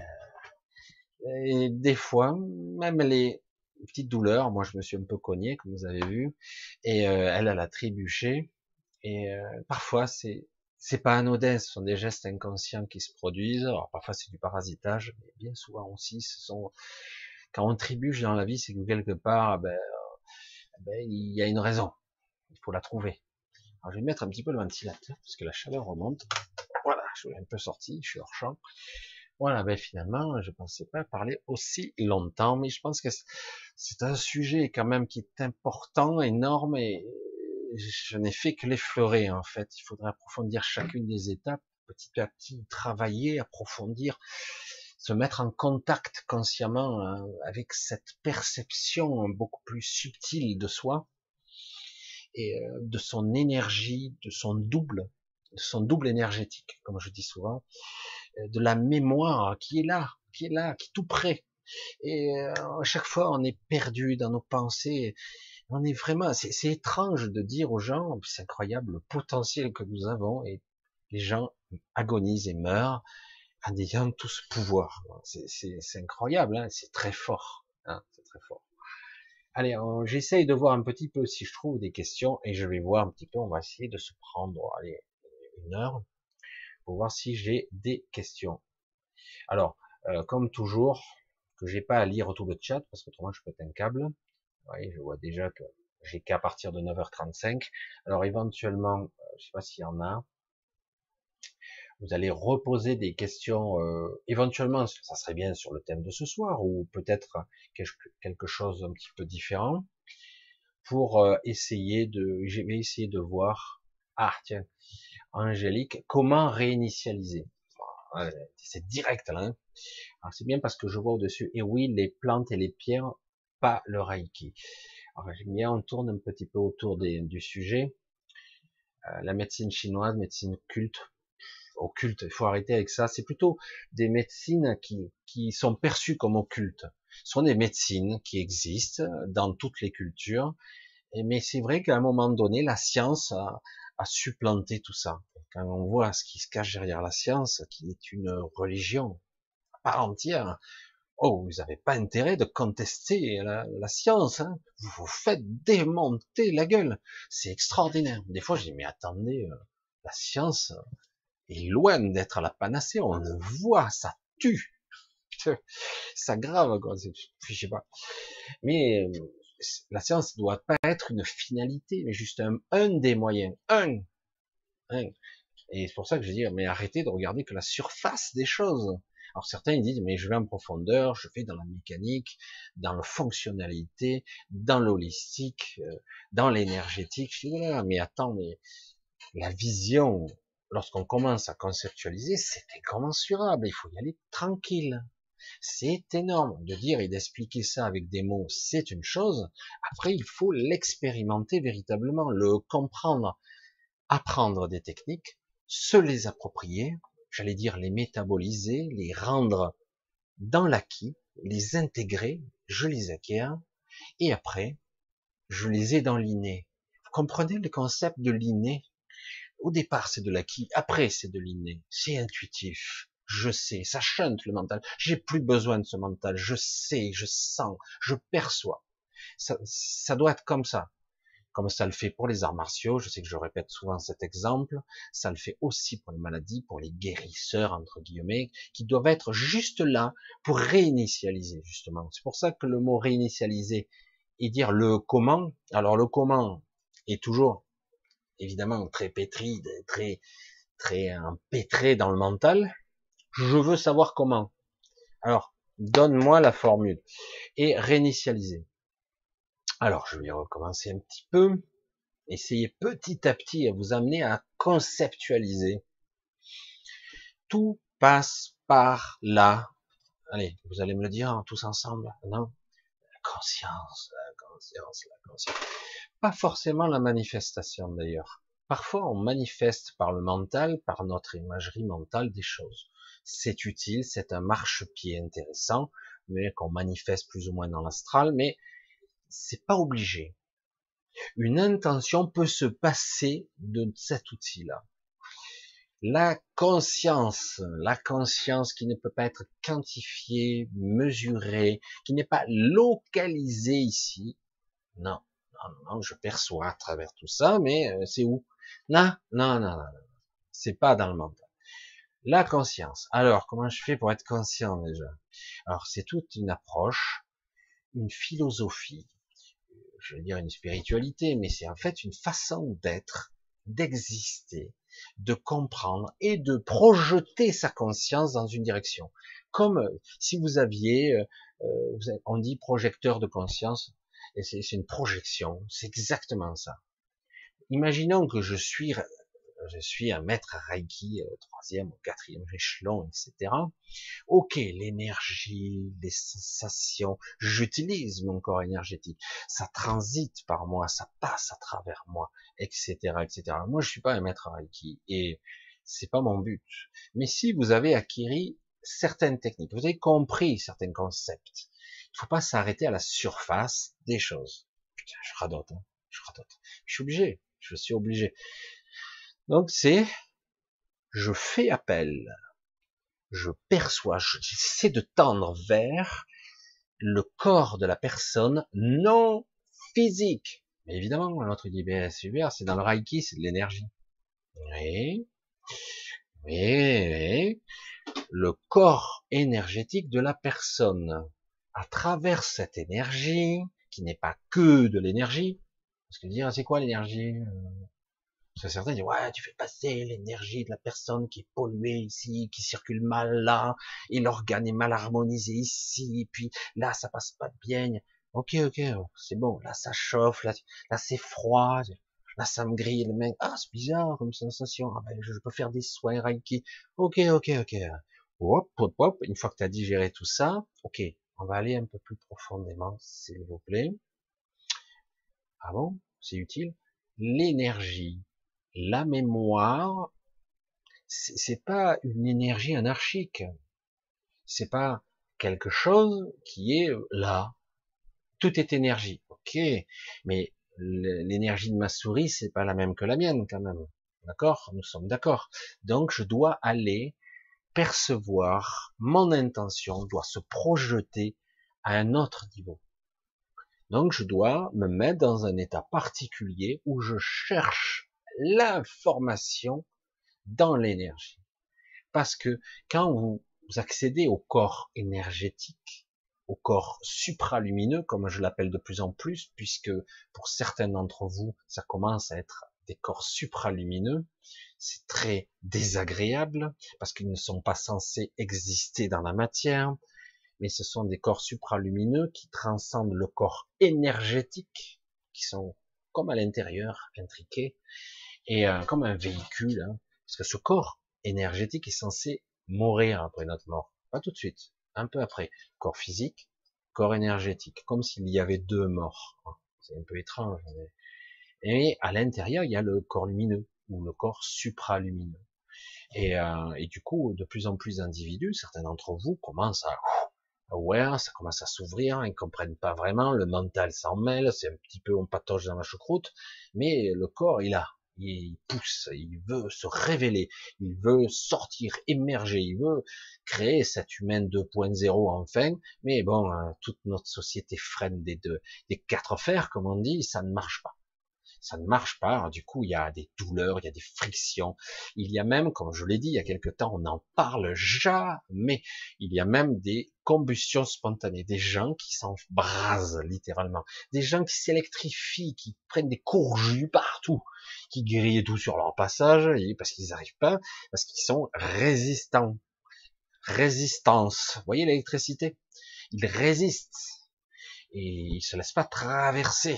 [1.45, 2.37] et des fois,
[2.79, 3.41] même les
[3.85, 6.35] petites douleurs, moi je me suis un peu cogné, comme vous avez vu,
[6.83, 8.51] et elle, elle a trébuché,
[9.03, 9.29] et
[9.67, 10.47] parfois c'est
[10.85, 13.65] c'est pas anodin, ce sont des gestes inconscients qui se produisent.
[13.65, 16.73] Alors parfois c'est du parasitage, mais bien souvent aussi, ce sont
[17.53, 19.77] quand on trébuche dans la vie, c'est que quelque part, ben,
[20.79, 21.91] ben, il y a une raison.
[22.49, 23.21] Il faut la trouver.
[23.81, 26.25] Alors je vais mettre un petit peu le ventilateur parce que la chaleur remonte.
[26.83, 28.57] Voilà, je suis un peu sorti, je suis hors champ.
[29.43, 33.09] Voilà, ben finalement, je pensais pas parler aussi longtemps, mais je pense que
[33.75, 37.05] c'est un sujet quand même qui est important, énorme et
[37.75, 39.67] je n'ai fait que l'effleurer en fait.
[39.77, 44.17] Il faudrait approfondir chacune des étapes, petit à petit, travailler, approfondir,
[44.97, 51.05] se mettre en contact consciemment hein, avec cette perception beaucoup plus subtile de soi
[52.33, 55.09] et euh, de son énergie, de son double,
[55.51, 57.61] de son double énergétique, comme je dis souvent,
[58.37, 61.43] de la mémoire qui est là, qui est là, qui est tout près.
[62.03, 65.15] Et euh, à chaque fois, on est perdu dans nos pensées
[65.69, 70.07] on est vraiment, c'est étrange de dire aux gens, c'est incroyable le potentiel que nous
[70.07, 70.61] avons et
[71.11, 71.49] les gens
[71.95, 73.03] agonisent et meurent
[73.65, 75.03] en ayant tout ce pouvoir.
[75.23, 78.61] C'est incroyable, hein c'est très fort, hein c'est très fort.
[79.55, 82.79] Allez, j'essaye de voir un petit peu si je trouve des questions et je vais
[82.79, 84.99] voir un petit peu, on va essayer de se prendre, allez,
[85.65, 86.03] une heure
[86.85, 88.61] pour voir si j'ai des questions.
[89.47, 89.77] Alors,
[90.09, 91.03] euh, comme toujours,
[91.57, 94.09] que j'ai pas à lire tout le chat parce qu'autrement je pète un câble
[94.65, 95.63] voyez, je vois déjà que
[96.03, 97.69] j'ai qu'à partir de 9h35.
[98.05, 100.25] Alors éventuellement, euh, je sais pas s'il y en a,
[101.99, 106.25] vous allez reposer des questions, euh, éventuellement, ça serait bien sur le thème de ce
[106.25, 107.37] soir, ou peut-être
[108.21, 109.85] quelque chose un petit peu différent,
[110.85, 113.81] pour euh, essayer de, je vais essayer de voir,
[114.17, 114.65] ah tiens,
[115.33, 117.47] Angélique, comment réinitialiser?
[118.57, 119.41] C'est direct là.
[119.41, 119.55] Hein
[120.21, 123.13] Alors c'est bien parce que je vois au-dessus, et oui, les plantes et les pierres
[123.63, 124.53] pas le Reiki.
[125.15, 127.95] Alors, bien, on tourne un petit peu autour du sujet.
[129.07, 130.99] Euh, la médecine chinoise, médecine culte,
[131.77, 133.07] occulte, il faut arrêter avec ça.
[133.07, 133.57] C'est plutôt
[133.93, 136.85] des médecines qui, qui sont perçues comme occultes.
[137.23, 140.55] Ce sont des médecines qui existent dans toutes les cultures.
[141.23, 143.33] Mais c'est vrai qu'à un moment donné, la science
[144.03, 145.21] a supplanté tout ça.
[145.53, 149.19] Quand on voit ce qui se cache derrière la science, qui est une religion
[149.73, 150.59] à part entière,
[151.17, 154.41] Oh, vous n'avez pas intérêt de contester la, science.
[154.41, 154.59] Hein.
[154.79, 156.99] Vous vous faites démonter la gueule.
[157.29, 158.21] C'est extraordinaire.
[158.27, 159.55] Des fois, je dis, mais attendez, euh,
[160.03, 160.73] la science
[161.49, 162.99] est loin d'être à la panacée.
[162.99, 164.73] On le voit, ça tue.
[166.15, 166.95] Ça grave, quoi.
[167.47, 167.85] Je sais pas.
[168.61, 169.19] Mais euh,
[169.91, 173.55] la science doit pas être une finalité, mais juste un, un des moyens.
[173.69, 173.99] Un.
[175.69, 178.45] Et c'est pour ça que je dis, mais arrêtez de regarder que la surface des
[178.45, 178.97] choses.
[179.35, 182.37] Alors certains ils disent mais je vais en profondeur, je vais dans la mécanique,
[182.75, 185.99] dans la fonctionnalité, dans l'holistique, euh,
[186.31, 187.33] dans l'énergétique.
[187.33, 188.59] Je voilà, mais attends, mais
[189.33, 190.27] la vision,
[190.69, 193.67] lorsqu'on commence à conceptualiser, c'est incommensurable.
[193.67, 195.03] Il faut y aller tranquille.
[195.61, 199.49] C'est énorme de dire et d'expliquer ça avec des mots, c'est une chose.
[199.91, 203.39] Après, il faut l'expérimenter véritablement, le comprendre,
[204.09, 206.97] apprendre des techniques, se les approprier,
[207.31, 209.75] j'allais dire les métaboliser, les rendre
[210.37, 213.49] dans l'acquis, les intégrer, je les acquiers,
[214.19, 214.77] et après,
[215.49, 216.67] je les ai dans l'inné.
[217.05, 218.85] Vous comprenez le concept de l'inné?
[219.59, 221.81] Au départ, c'est de l'acquis, après, c'est de l'inné.
[221.89, 223.09] C'est intuitif.
[223.33, 224.81] Je sais, ça chante le mental.
[224.99, 226.37] J'ai plus besoin de ce mental.
[226.37, 228.83] Je sais, je sens, je perçois.
[229.37, 230.91] Ça, ça doit être comme ça
[231.53, 234.23] comme ça le fait pour les arts martiaux, je sais que je répète souvent cet
[234.23, 234.81] exemple,
[235.13, 239.31] ça le fait aussi pour les maladies, pour les guérisseurs, entre guillemets, qui doivent être
[239.31, 242.09] juste là pour réinitialiser, justement.
[242.11, 243.87] C'est pour ça que le mot réinitialiser
[244.39, 246.63] et dire le comment, alors le comment
[247.07, 247.63] est toujours,
[248.39, 250.19] évidemment, très pétri, très,
[250.77, 252.73] très empêtré dans le mental.
[253.33, 254.53] Je veux savoir comment.
[255.21, 257.01] Alors, donne-moi la formule.
[257.57, 258.67] Et réinitialiser.
[259.79, 261.61] Alors, je vais recommencer un petit peu.
[262.27, 265.83] Essayez petit à petit à vous amener à conceptualiser.
[267.49, 269.69] Tout passe par là.
[270.31, 272.51] Allez, vous allez me le dire hein, tous ensemble, non?
[273.11, 275.57] La conscience, la conscience, la conscience.
[276.21, 278.43] Pas forcément la manifestation d'ailleurs.
[278.67, 282.89] Parfois, on manifeste par le mental, par notre imagerie mentale des choses.
[283.23, 285.91] C'est utile, c'est un marchepied intéressant,
[286.27, 288.57] mais qu'on manifeste plus ou moins dans l'astral, mais
[289.29, 290.35] c'est pas obligé.
[291.37, 294.85] Une intention peut se passer de cet outil-là.
[296.01, 303.77] La conscience, la conscience qui ne peut pas être quantifiée, mesurée, qui n'est pas localisée
[303.77, 304.37] ici.
[304.97, 305.19] Non,
[305.53, 308.45] non, non, je perçois à travers tout ça, mais euh, c'est où?
[308.89, 309.99] Là, non, non, non, non.
[310.51, 311.42] c'est pas dans le mental.
[312.25, 313.09] La conscience.
[313.11, 315.11] Alors, comment je fais pour être conscient déjà?
[315.65, 317.25] Alors, c'est toute une approche,
[317.95, 319.09] une philosophie,
[319.99, 323.33] je veux dire une spiritualité, mais c'est en fait une façon d'être,
[323.65, 324.73] d'exister,
[325.17, 329.11] de comprendre et de projeter sa conscience dans une direction.
[329.51, 331.25] Comme euh, si vous aviez, euh,
[331.63, 333.93] euh, on dit projecteur de conscience,
[334.37, 336.77] et c'est une projection, c'est exactement ça.
[337.69, 338.93] Imaginons que je suis
[339.71, 343.51] je suis un maître Reiki, euh, troisième ou quatrième échelon, etc.
[344.27, 351.57] Ok, l'énergie, les sensations, j'utilise mon corps énergétique, ça transite par moi, ça passe à
[351.57, 353.57] travers moi, etc., etc.
[353.67, 355.41] Moi, je suis pas un maître Reiki et
[355.83, 356.63] c'est pas mon but.
[357.15, 361.69] Mais si vous avez acquis certaines techniques, vous avez compris certains concepts,
[362.13, 364.67] il faut pas s'arrêter à la surface des choses.
[364.95, 366.59] Putain, je radote, hein, je radote.
[366.85, 368.33] Je suis obligé, je suis obligé.
[369.47, 370.05] Donc c'est,
[371.11, 372.33] je fais appel,
[373.31, 376.25] je perçois, j'essaie de tendre vers
[376.97, 379.45] le corps de la personne non
[379.93, 380.63] physique.
[380.85, 383.87] Mais évidemment, l'autre dit, ben, super, c'est dans le Reiki, c'est de l'énergie.
[384.55, 385.27] Oui,
[386.45, 387.61] oui,
[388.31, 391.27] le corps énergétique de la personne.
[391.73, 393.59] À travers cette énergie,
[393.89, 395.59] qui n'est pas que de l'énergie,
[396.07, 397.33] parce que dire, c'est quoi l'énergie?
[398.61, 403.01] Parce que tu fais passer l'énergie de la personne qui est polluée ici, qui circule
[403.01, 403.75] mal là,
[404.09, 407.91] et l'organe est mal harmonisé ici, puis là, ça passe pas bien.
[408.33, 408.81] Ok, ok,
[409.15, 410.53] c'est bon, là, ça chauffe, là,
[410.89, 411.81] là c'est froid,
[412.37, 413.35] là, ça me grille le mec.
[413.39, 414.91] Ah, c'est bizarre comme sensation.
[414.95, 416.63] Ah, ben, je peux faire des soins Reiki.
[416.97, 417.75] Ok, ok, ok.
[418.39, 419.17] Hop, hop, hop.
[419.21, 421.01] Une fois que tu as digéré tout ça, ok,
[421.37, 423.91] on va aller un peu plus profondément, s'il vous plaît.
[425.61, 426.73] Ah bon, c'est utile.
[427.17, 428.21] L'énergie,
[428.75, 430.11] la mémoire,
[431.07, 433.43] c'est pas une énergie anarchique.
[434.45, 435.03] C'est pas
[435.37, 437.55] quelque chose qui est là.
[438.39, 439.21] Tout est énergie.
[439.29, 439.57] Ok.
[440.25, 443.85] Mais l'énergie de ma souris, c'est pas la même que la mienne, quand même.
[444.25, 444.71] D'accord?
[444.73, 445.49] Nous sommes d'accord.
[445.83, 447.15] Donc, je dois aller
[447.73, 451.35] percevoir mon intention, doit se projeter
[451.83, 452.79] à un autre niveau.
[453.89, 459.85] Donc, je dois me mettre dans un état particulier où je cherche l'information
[460.45, 461.39] dans l'énergie.
[462.11, 463.43] Parce que quand vous
[463.77, 466.07] accédez au corps énergétique,
[466.47, 469.91] au corps supralumineux, comme je l'appelle de plus en plus, puisque
[470.33, 474.25] pour certains d'entre vous, ça commence à être des corps supralumineux,
[474.77, 479.95] c'est très désagréable, parce qu'ils ne sont pas censés exister dans la matière,
[480.59, 485.01] mais ce sont des corps supralumineux qui transcendent le corps énergétique,
[485.31, 485.75] qui sont
[486.11, 487.75] comme à l'intérieur, intriqués,
[488.47, 493.45] et euh, comme un véhicule, hein, parce que ce corps énergétique est censé mourir après
[493.45, 495.49] notre mort, pas tout de suite, un peu après.
[495.77, 496.49] Corps physique,
[496.93, 499.37] corps énergétique, comme s'il y avait deux morts.
[499.45, 499.51] Hein.
[499.81, 500.61] C'est un peu étrange.
[501.61, 505.39] Et à l'intérieur, il y a le corps lumineux ou le corps supralumineux.
[506.15, 509.99] Et, euh, et du coup, de plus en plus d'individus, certains d'entre vous commencent à
[510.75, 514.75] ouais, ça commence à s'ouvrir, ils comprennent pas vraiment, le mental s'en mêle, c'est un
[514.83, 516.33] petit peu on patoche dans la choucroute,
[516.73, 517.87] mais le corps il a,
[518.17, 520.49] il pousse, il veut se révéler,
[520.79, 523.03] il veut sortir, émerger, il veut
[523.45, 525.73] créer cet humain 2.0 enfin,
[526.03, 528.59] mais bon, hein, toute notre société freine des deux,
[528.89, 530.95] des quatre fers, comme on dit, ça ne marche pas
[531.63, 532.49] ça ne marche pas.
[532.51, 534.75] du coup, il y a des douleurs, il y a des frictions.
[535.15, 537.23] Il y a même, comme je l'ai dit il y a quelque temps, on n'en
[537.35, 538.83] parle jamais.
[539.19, 544.55] Il y a même des combustions spontanées, des gens qui s'embrasent littéralement, des gens qui
[544.55, 547.41] s'électrifient, qui prennent des courjus partout,
[547.89, 550.59] qui grillent tout sur leur passage parce qu'ils n'arrivent pas,
[550.91, 552.57] parce qu'ils sont résistants.
[553.43, 554.53] Résistance.
[554.57, 555.57] Vous voyez l'électricité?
[556.11, 557.29] Ils résistent
[557.91, 559.77] et ils se laissent pas traverser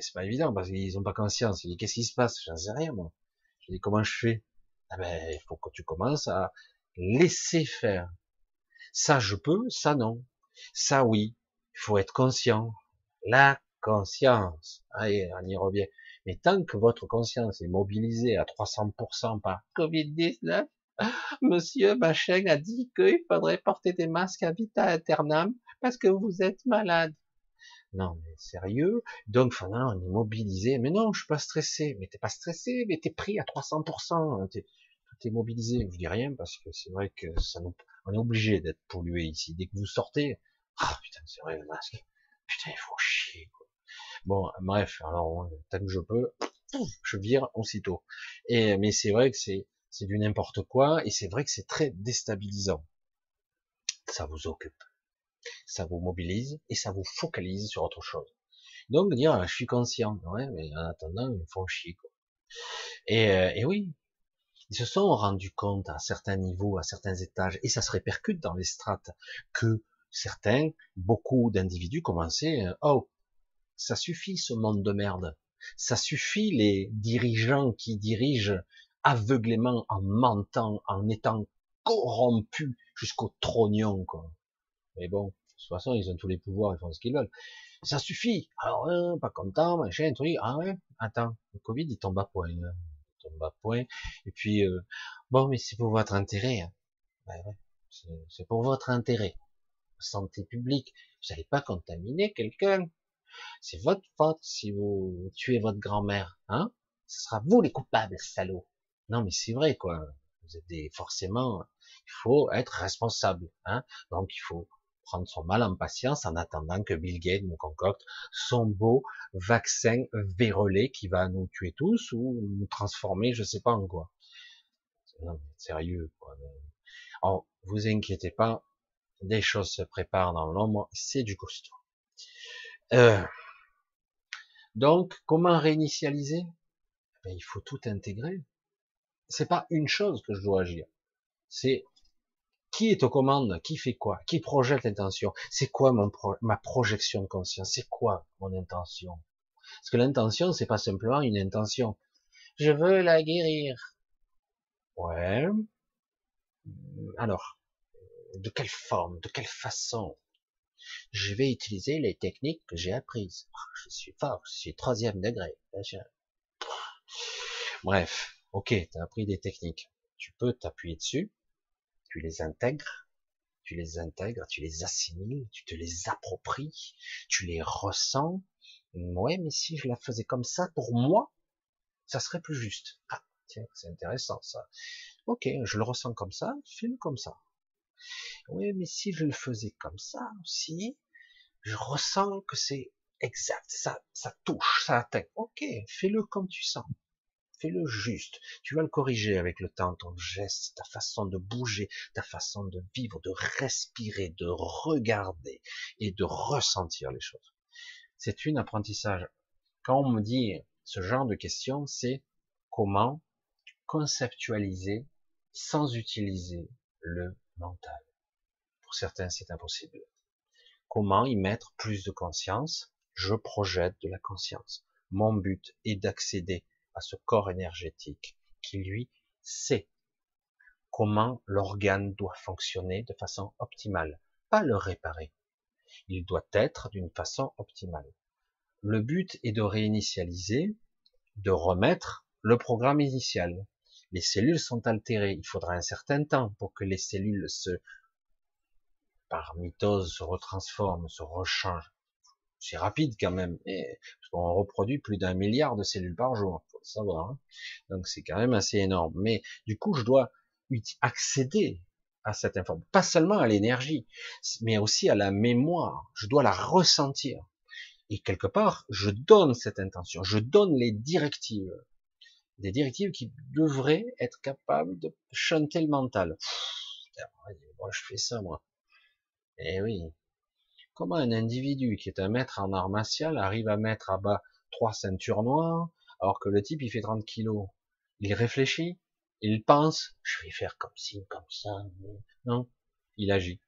[0.00, 1.62] c'est pas évident parce qu'ils ont pas conscience.
[1.62, 2.38] Je dis, qu'est-ce qui se passe?
[2.44, 3.12] J'en sais rien, moi.
[3.60, 4.44] Je dis, comment je fais?
[4.90, 6.52] Ah ben, il faut que tu commences à
[6.96, 8.10] laisser faire.
[8.92, 10.24] Ça, je peux, ça, non.
[10.74, 11.34] Ça, oui.
[11.74, 12.72] Il faut être conscient.
[13.26, 14.82] La conscience.
[14.92, 15.86] Allez, on y revient.
[16.26, 20.66] Mais tant que votre conscience est mobilisée à 300% par Covid-19,
[21.42, 26.42] Monsieur Bachin a dit qu'il faudrait porter des masques à vita aeternam parce que vous
[26.42, 27.14] êtes malade.
[27.92, 29.02] Non, mais sérieux?
[29.26, 30.78] Donc, non, on est mobilisé.
[30.78, 31.96] Mais non, je suis pas stressé.
[32.00, 34.48] Mais t'es pas stressé, mais t'es pris à 300%.
[34.50, 35.86] T'es, tout est mobilisé.
[35.90, 37.74] Je dis rien parce que c'est vrai que ça nous,
[38.06, 39.54] on est obligé d'être pollué ici.
[39.54, 40.38] Dès que vous sortez,
[40.78, 42.04] ah putain, c'est vrai le masque.
[42.46, 43.50] Putain, il faut chier.
[43.56, 43.66] Quoi.
[44.24, 46.32] Bon, bref, alors tant que je peux,
[47.04, 48.02] je vire aussitôt.
[48.48, 51.66] Et mais c'est vrai que c'est c'est du n'importe quoi et c'est vrai que c'est
[51.66, 52.84] très déstabilisant.
[54.08, 54.82] Ça vous occupe,
[55.66, 58.28] ça vous mobilise et ça vous focalise sur autre chose.
[58.88, 62.10] Donc dire je suis conscient, ouais, mais en attendant ils me font chier quoi.
[63.06, 63.92] Et, euh, et oui,
[64.70, 68.40] ils se sont rendus compte à certains niveaux, à certains étages, et ça se répercute
[68.40, 69.10] dans les strates,
[69.52, 73.10] que certains, beaucoup d'individus commençaient, euh, oh,
[73.76, 75.36] ça suffit ce monde de merde,
[75.76, 78.60] ça suffit les dirigeants qui dirigent
[79.02, 81.46] aveuglément en mentant, en étant
[81.82, 84.32] corrompus jusqu'au trognon, quoi.
[84.96, 87.30] Mais bon, de toute façon, ils ont tous les pouvoirs, ils font ce qu'ils veulent.
[87.82, 88.48] Ça suffit.
[88.58, 90.36] Alors, hein, pas content, machin, truc.
[90.40, 92.50] Ah ouais, attends, le Covid, il tombe à point.
[92.50, 92.74] Hein
[93.22, 93.84] tombe à point.
[94.26, 94.80] Et puis, euh,
[95.30, 96.60] bon, mais c'est pour votre intérêt.
[96.60, 96.72] Hein.
[97.26, 97.56] Ben
[98.28, 99.36] c'est pour votre intérêt.
[99.98, 100.92] Santé publique.
[101.22, 102.86] Vous n'allez pas contaminer quelqu'un.
[103.60, 106.40] C'est votre faute si vous tuez votre grand-mère.
[106.48, 106.72] Hein
[107.06, 108.66] Ce sera vous les coupables, salauds.
[109.08, 110.00] Non, mais c'est vrai, quoi.
[110.42, 111.64] Vous êtes des, forcément,
[112.06, 113.48] il faut être responsable.
[113.64, 114.68] Hein Donc, il faut
[115.04, 119.02] prendre son mal en patience en attendant que Bill Gates nous concocte son beau
[119.34, 124.10] vaccin vérolé qui va nous tuer tous ou nous transformer, je sais pas en quoi.
[125.22, 126.36] Non, sérieux, quoi.
[127.22, 128.64] Alors, vous inquiétez pas,
[129.22, 131.74] des choses se préparent dans l'ombre, c'est du costaud.
[132.92, 133.22] Euh,
[134.74, 136.42] donc, comment réinitialiser?
[137.24, 138.42] Ben, Il faut tout intégrer.
[139.28, 140.84] C'est pas une chose que je dois agir,
[141.48, 141.84] c'est
[142.72, 143.60] qui est aux commandes?
[143.62, 144.18] Qui fait quoi?
[144.26, 145.32] Qui projette l'intention?
[145.50, 145.92] C'est quoi
[146.40, 149.20] ma projection de conscience C'est quoi mon intention?
[149.62, 151.96] Parce que l'intention, c'est pas simplement une intention.
[152.56, 153.96] Je veux la guérir.
[154.96, 155.46] Ouais.
[157.18, 157.58] Alors,
[158.34, 159.20] de quelle forme?
[159.20, 160.16] De quelle façon?
[161.12, 163.48] Je vais utiliser les techniques que j'ai apprises.
[163.84, 165.54] Je suis fort, je suis troisième degré.
[167.84, 169.90] Bref, ok, tu as appris des techniques.
[170.16, 171.30] Tu peux t'appuyer dessus
[172.12, 173.08] tu les intègres,
[173.64, 176.94] tu les intègres, tu les assimiles, tu te les appropries,
[177.28, 178.42] tu les ressens.
[178.92, 181.32] Ouais, mais si je la faisais comme ça pour moi,
[182.06, 183.00] ça serait plus juste.
[183.08, 184.68] Ah, tiens, c'est intéressant ça.
[185.24, 187.40] Ok, je le ressens comme ça, fais-le comme ça.
[188.48, 190.98] Oui, mais si je le faisais comme ça aussi,
[191.62, 195.24] je ressens que c'est exact, ça, ça touche, ça atteint.
[195.34, 196.84] Ok, fais-le comme tu sens
[197.62, 198.40] fais-le juste.
[198.64, 202.64] Tu vas le corriger avec le temps, ton geste, ta façon de bouger, ta façon
[202.64, 203.30] de vivre, de
[203.60, 205.62] respirer, de regarder
[206.00, 207.54] et de ressentir les choses.
[208.18, 209.26] C'est un apprentissage.
[209.84, 212.24] Quand on me dit ce genre de questions, c'est
[212.68, 213.22] comment
[213.86, 215.06] conceptualiser
[215.52, 216.68] sans utiliser
[217.00, 218.00] le mental.
[218.82, 219.98] Pour certains, c'est impossible.
[220.88, 222.92] Comment y mettre plus de conscience?
[223.14, 224.84] Je projette de la conscience.
[225.10, 226.64] Mon but est d'accéder
[226.94, 229.10] à ce corps énergétique qui lui
[229.42, 229.88] sait
[230.90, 234.20] comment l'organe doit fonctionner de façon optimale,
[234.50, 235.32] pas le réparer.
[236.08, 238.10] Il doit être d'une façon optimale.
[238.82, 240.76] Le but est de réinitialiser,
[241.36, 243.66] de remettre le programme initial.
[244.10, 245.32] Les cellules sont altérées.
[245.32, 247.70] Il faudra un certain temps pour que les cellules se,
[249.28, 251.92] par mitose, se retransforment, se rechangent
[252.62, 253.98] c'est rapide quand même, et,
[254.30, 257.30] parce reproduit plus d'un milliard de cellules par jour, savoir.
[257.30, 257.38] Hein.
[257.90, 259.14] Donc c'est quand même assez énorme.
[259.16, 260.30] Mais du coup, je dois
[261.00, 261.82] accéder
[262.24, 264.06] à cette information, pas seulement à l'énergie,
[264.62, 266.10] mais aussi à la mémoire.
[266.14, 267.44] Je dois la ressentir.
[268.10, 271.72] Et quelque part, je donne cette intention, je donne les directives,
[272.58, 276.36] des directives qui devraient être capables de chanter le mental.
[277.78, 278.62] moi, je fais ça, moi.
[279.58, 280.02] Eh oui,
[280.94, 284.42] Comment un individu qui est un maître en art martial arrive à mettre à bas
[284.70, 285.88] trois ceintures noires,
[286.22, 287.66] alors que le type il fait 30 kilos
[288.20, 288.98] Il réfléchit,
[289.40, 291.70] il pense, je vais faire comme ci, comme ça.
[292.44, 292.70] Non,
[293.16, 293.60] il agit,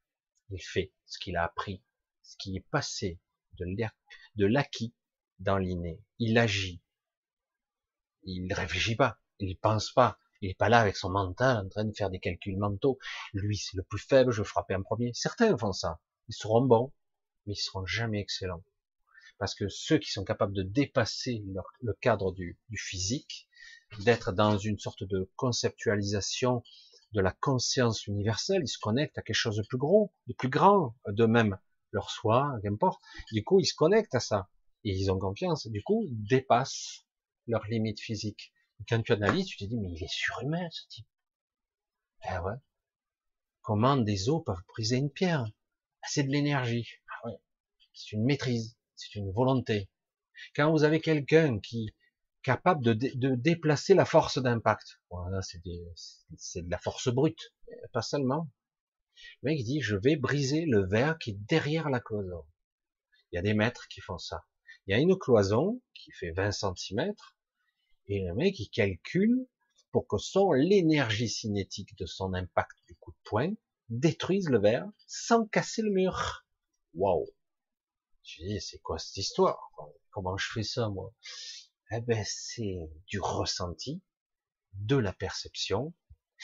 [0.51, 1.83] il fait ce qu'il a appris,
[2.23, 3.19] ce qui est passé
[3.59, 4.95] de l'acquis
[5.41, 6.01] dans l'inné.
[6.21, 6.81] Il agit.
[8.23, 11.69] Il ne réfléchit pas, il pense pas, il est pas là avec son mental en
[11.69, 12.99] train de faire des calculs mentaux.
[13.33, 15.13] Lui, c'est le plus faible, je frapper en premier.
[15.13, 16.01] Certains font ça.
[16.29, 16.93] Ils seront bons,
[17.47, 18.65] mais ils seront jamais excellents.
[19.39, 21.45] Parce que ceux qui sont capables de dépasser
[21.83, 23.49] le cadre du, physique,
[24.01, 26.63] d'être dans une sorte de conceptualisation
[27.13, 30.49] de la conscience universelle, ils se connectent à quelque chose de plus gros, de plus
[30.49, 31.59] grand, de même
[31.93, 33.01] leur soi, qu'importe.
[33.33, 34.49] Du coup, ils se connectent à ça.
[34.85, 35.67] Et ils ont confiance.
[35.69, 37.07] Du coup, ils dépassent
[37.47, 38.53] leurs limites physiques.
[38.89, 41.07] quand tu analyses, tu te dis, mais il est surhumain, ce type.
[42.25, 42.57] Eh ouais.
[43.63, 45.47] Comment des os peuvent briser une pierre?
[46.07, 46.87] C'est de l'énergie.
[47.09, 47.39] Ah ouais.
[47.95, 48.77] C'est une maîtrise.
[49.05, 49.91] C'est une volonté.
[50.57, 51.95] Quand vous avez quelqu'un qui est
[52.43, 57.55] capable de, déplacer la force d'impact, voilà, c'est de la force brute,
[57.93, 58.51] pas seulement.
[59.43, 62.47] Le mec dit, je vais briser le verre qui est derrière la cloison.
[63.31, 64.45] Il y a des maîtres qui font ça.
[64.87, 67.13] Il y a une cloison qui fait 20 cm,
[68.07, 69.47] et le mec, il calcule
[69.93, 73.53] pour que son, l'énergie cinétique de son impact du coup de poing
[73.91, 76.47] détruise le verre sans casser le mur.
[76.95, 77.27] Waouh!
[78.25, 79.71] Je dis, c'est quoi cette histoire?
[80.11, 81.13] Comment je fais ça, moi?
[81.91, 84.01] Eh ben, c'est du ressenti,
[84.73, 85.93] de la perception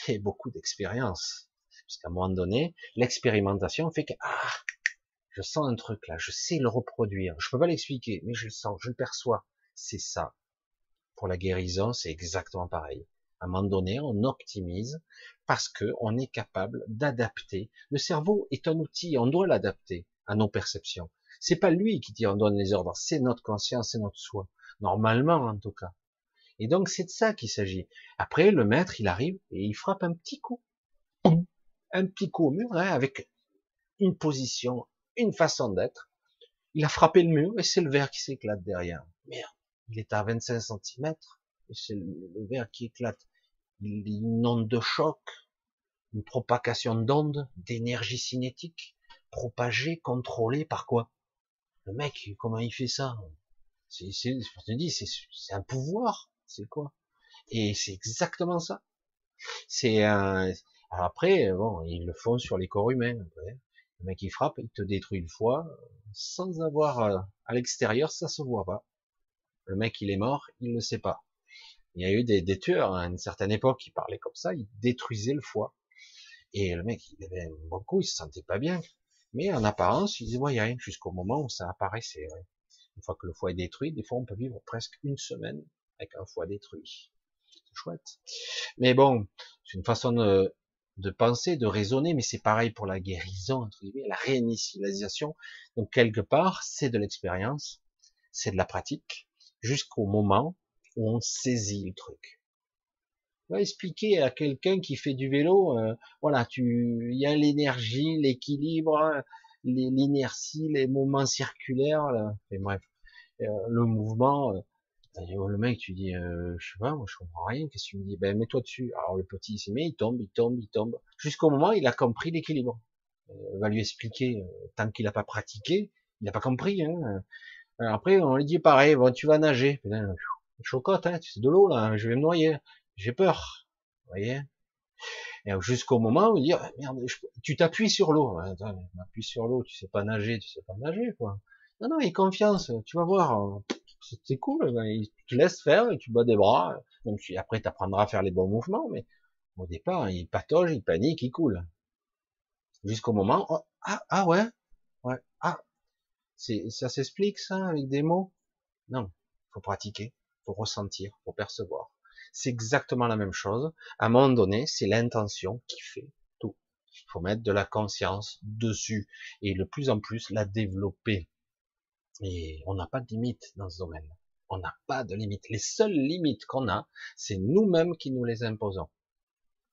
[0.07, 1.49] et beaucoup d'expérience.
[1.87, 4.51] Parce qu'à un moment donné, l'expérimentation fait que, ah,
[5.31, 7.33] je sens un truc là, je sais le reproduire.
[7.39, 9.47] Je peux pas l'expliquer, mais je le sens, je le perçois.
[9.73, 10.35] C'est ça.
[11.15, 13.07] Pour la guérison, c'est exactement pareil.
[13.39, 15.01] À un moment donné, on optimise
[15.47, 17.71] parce que on est capable d'adapter.
[17.89, 21.09] Le cerveau est un outil, on doit l'adapter à nos perceptions.
[21.43, 24.47] C'est pas lui qui dit on donne les ordres, c'est notre conscience, c'est notre soi.
[24.79, 25.91] Normalement, en tout cas.
[26.59, 27.87] Et donc, c'est de ça qu'il s'agit.
[28.19, 30.61] Après, le maître, il arrive et il frappe un petit coup.
[31.93, 33.27] Un petit coup au mur, avec
[33.99, 34.85] une position,
[35.17, 36.11] une façon d'être.
[36.75, 39.03] Il a frappé le mur et c'est le verre qui s'éclate derrière.
[39.25, 39.51] Merde,
[39.89, 41.15] il est à 25 cm
[41.69, 43.19] et c'est le verre qui éclate.
[43.81, 45.19] Il une onde de choc,
[46.13, 48.95] une propagation d'ondes, d'énergie cinétique,
[49.31, 51.11] propagée, contrôlée par quoi?
[51.85, 53.15] Le mec, comment il fait ça?
[53.89, 56.93] C'est, je te dis, c'est un pouvoir, c'est quoi?
[57.49, 58.83] Et c'est exactement ça.
[59.67, 60.51] C'est un,
[60.91, 63.13] après, bon, ils le font sur les corps humains.
[63.15, 65.65] Le mec il frappe, il te détruit une fois,
[66.13, 68.85] sans avoir euh, à l'extérieur, ça se voit pas.
[69.65, 71.23] Le mec il est mort, il ne sait pas.
[71.95, 74.35] Il y a eu des, des tueurs hein, à une certaine époque qui parlaient comme
[74.35, 75.75] ça, ils détruisaient le foie.
[76.53, 78.81] Et le mec, il avait un bon coup, il se sentait pas bien.
[79.33, 82.27] Mais en apparence, il ne voyait rien jusqu'au moment où ça apparaissait.
[82.97, 85.63] Une fois que le foie est détruit, des fois on peut vivre presque une semaine
[85.99, 87.11] avec un foie détruit.
[87.47, 88.19] C'est chouette.
[88.77, 89.27] Mais bon,
[89.63, 90.53] c'est une façon de,
[90.97, 95.35] de penser, de raisonner, mais c'est pareil pour la guérison, entre guillemets, la réinitialisation.
[95.77, 97.81] Donc quelque part, c'est de l'expérience,
[98.31, 99.27] c'est de la pratique,
[99.61, 100.57] jusqu'au moment
[100.95, 102.40] où on saisit le truc.
[103.51, 108.17] Va expliquer à quelqu'un qui fait du vélo, euh, voilà, tu, il y a l'énergie,
[108.17, 109.23] l'équilibre,
[109.63, 112.81] l'inertie, les moments circulaires, là, et bref,
[113.41, 114.61] euh, le mouvement, euh,
[115.17, 117.97] le mec, tu dis, euh, je sais pas, moi je comprends rien, qu'est-ce que tu
[117.97, 118.17] me dis?
[118.17, 118.93] Ben mets-toi dessus.
[118.97, 121.85] Alors le petit il s'y met, il tombe, il tombe, il tombe, jusqu'au moment il
[121.87, 122.79] a compris l'équilibre.
[123.29, 125.91] Euh, va lui expliquer, euh, tant qu'il n'a pas pratiqué,
[126.21, 126.83] il n'a pas compris.
[126.83, 127.23] Hein.
[127.79, 129.79] après, on lui dit pareil, bon, tu vas nager.
[129.83, 130.15] Putain,
[130.63, 132.57] chocotte, hein, c'est de l'eau là, je vais me noyer,
[132.95, 133.67] j'ai peur.
[134.05, 134.41] Vous voyez
[135.45, 136.99] et jusqu'au moment où il dit, ah, merde,
[137.41, 138.37] tu t'appuies sur l'eau.
[138.93, 141.39] M'appuie sur l'eau, tu sais pas nager, tu sais pas nager, quoi.
[141.79, 143.63] Non, non, il confiance, tu vas voir
[144.23, 147.61] c'est cool, ben, il te laisse faire, et tu bats des bras, même si après
[147.61, 149.05] tu apprendras à faire les bons mouvements, mais
[149.57, 151.65] au départ, il patauge, il panique, il coule.
[152.83, 154.43] Jusqu'au moment, oh, ah, ah ouais,
[155.03, 155.59] ouais, ah,
[156.35, 158.33] c'est, ça s'explique ça avec des mots?
[158.89, 159.11] Non,
[159.53, 160.13] faut pratiquer,
[160.45, 161.91] faut ressentir, faut percevoir.
[162.31, 163.71] C'est exactement la même chose.
[163.99, 166.09] À un moment donné, c'est l'intention qui fait
[166.39, 166.55] tout.
[166.93, 169.07] Il faut mettre de la conscience dessus
[169.41, 171.29] et de plus en plus la développer.
[172.21, 174.07] Et on n'a pas de limite dans ce domaine.
[174.49, 175.49] On n'a pas de limite.
[175.49, 178.89] Les seules limites qu'on a, c'est nous-mêmes qui nous les imposons.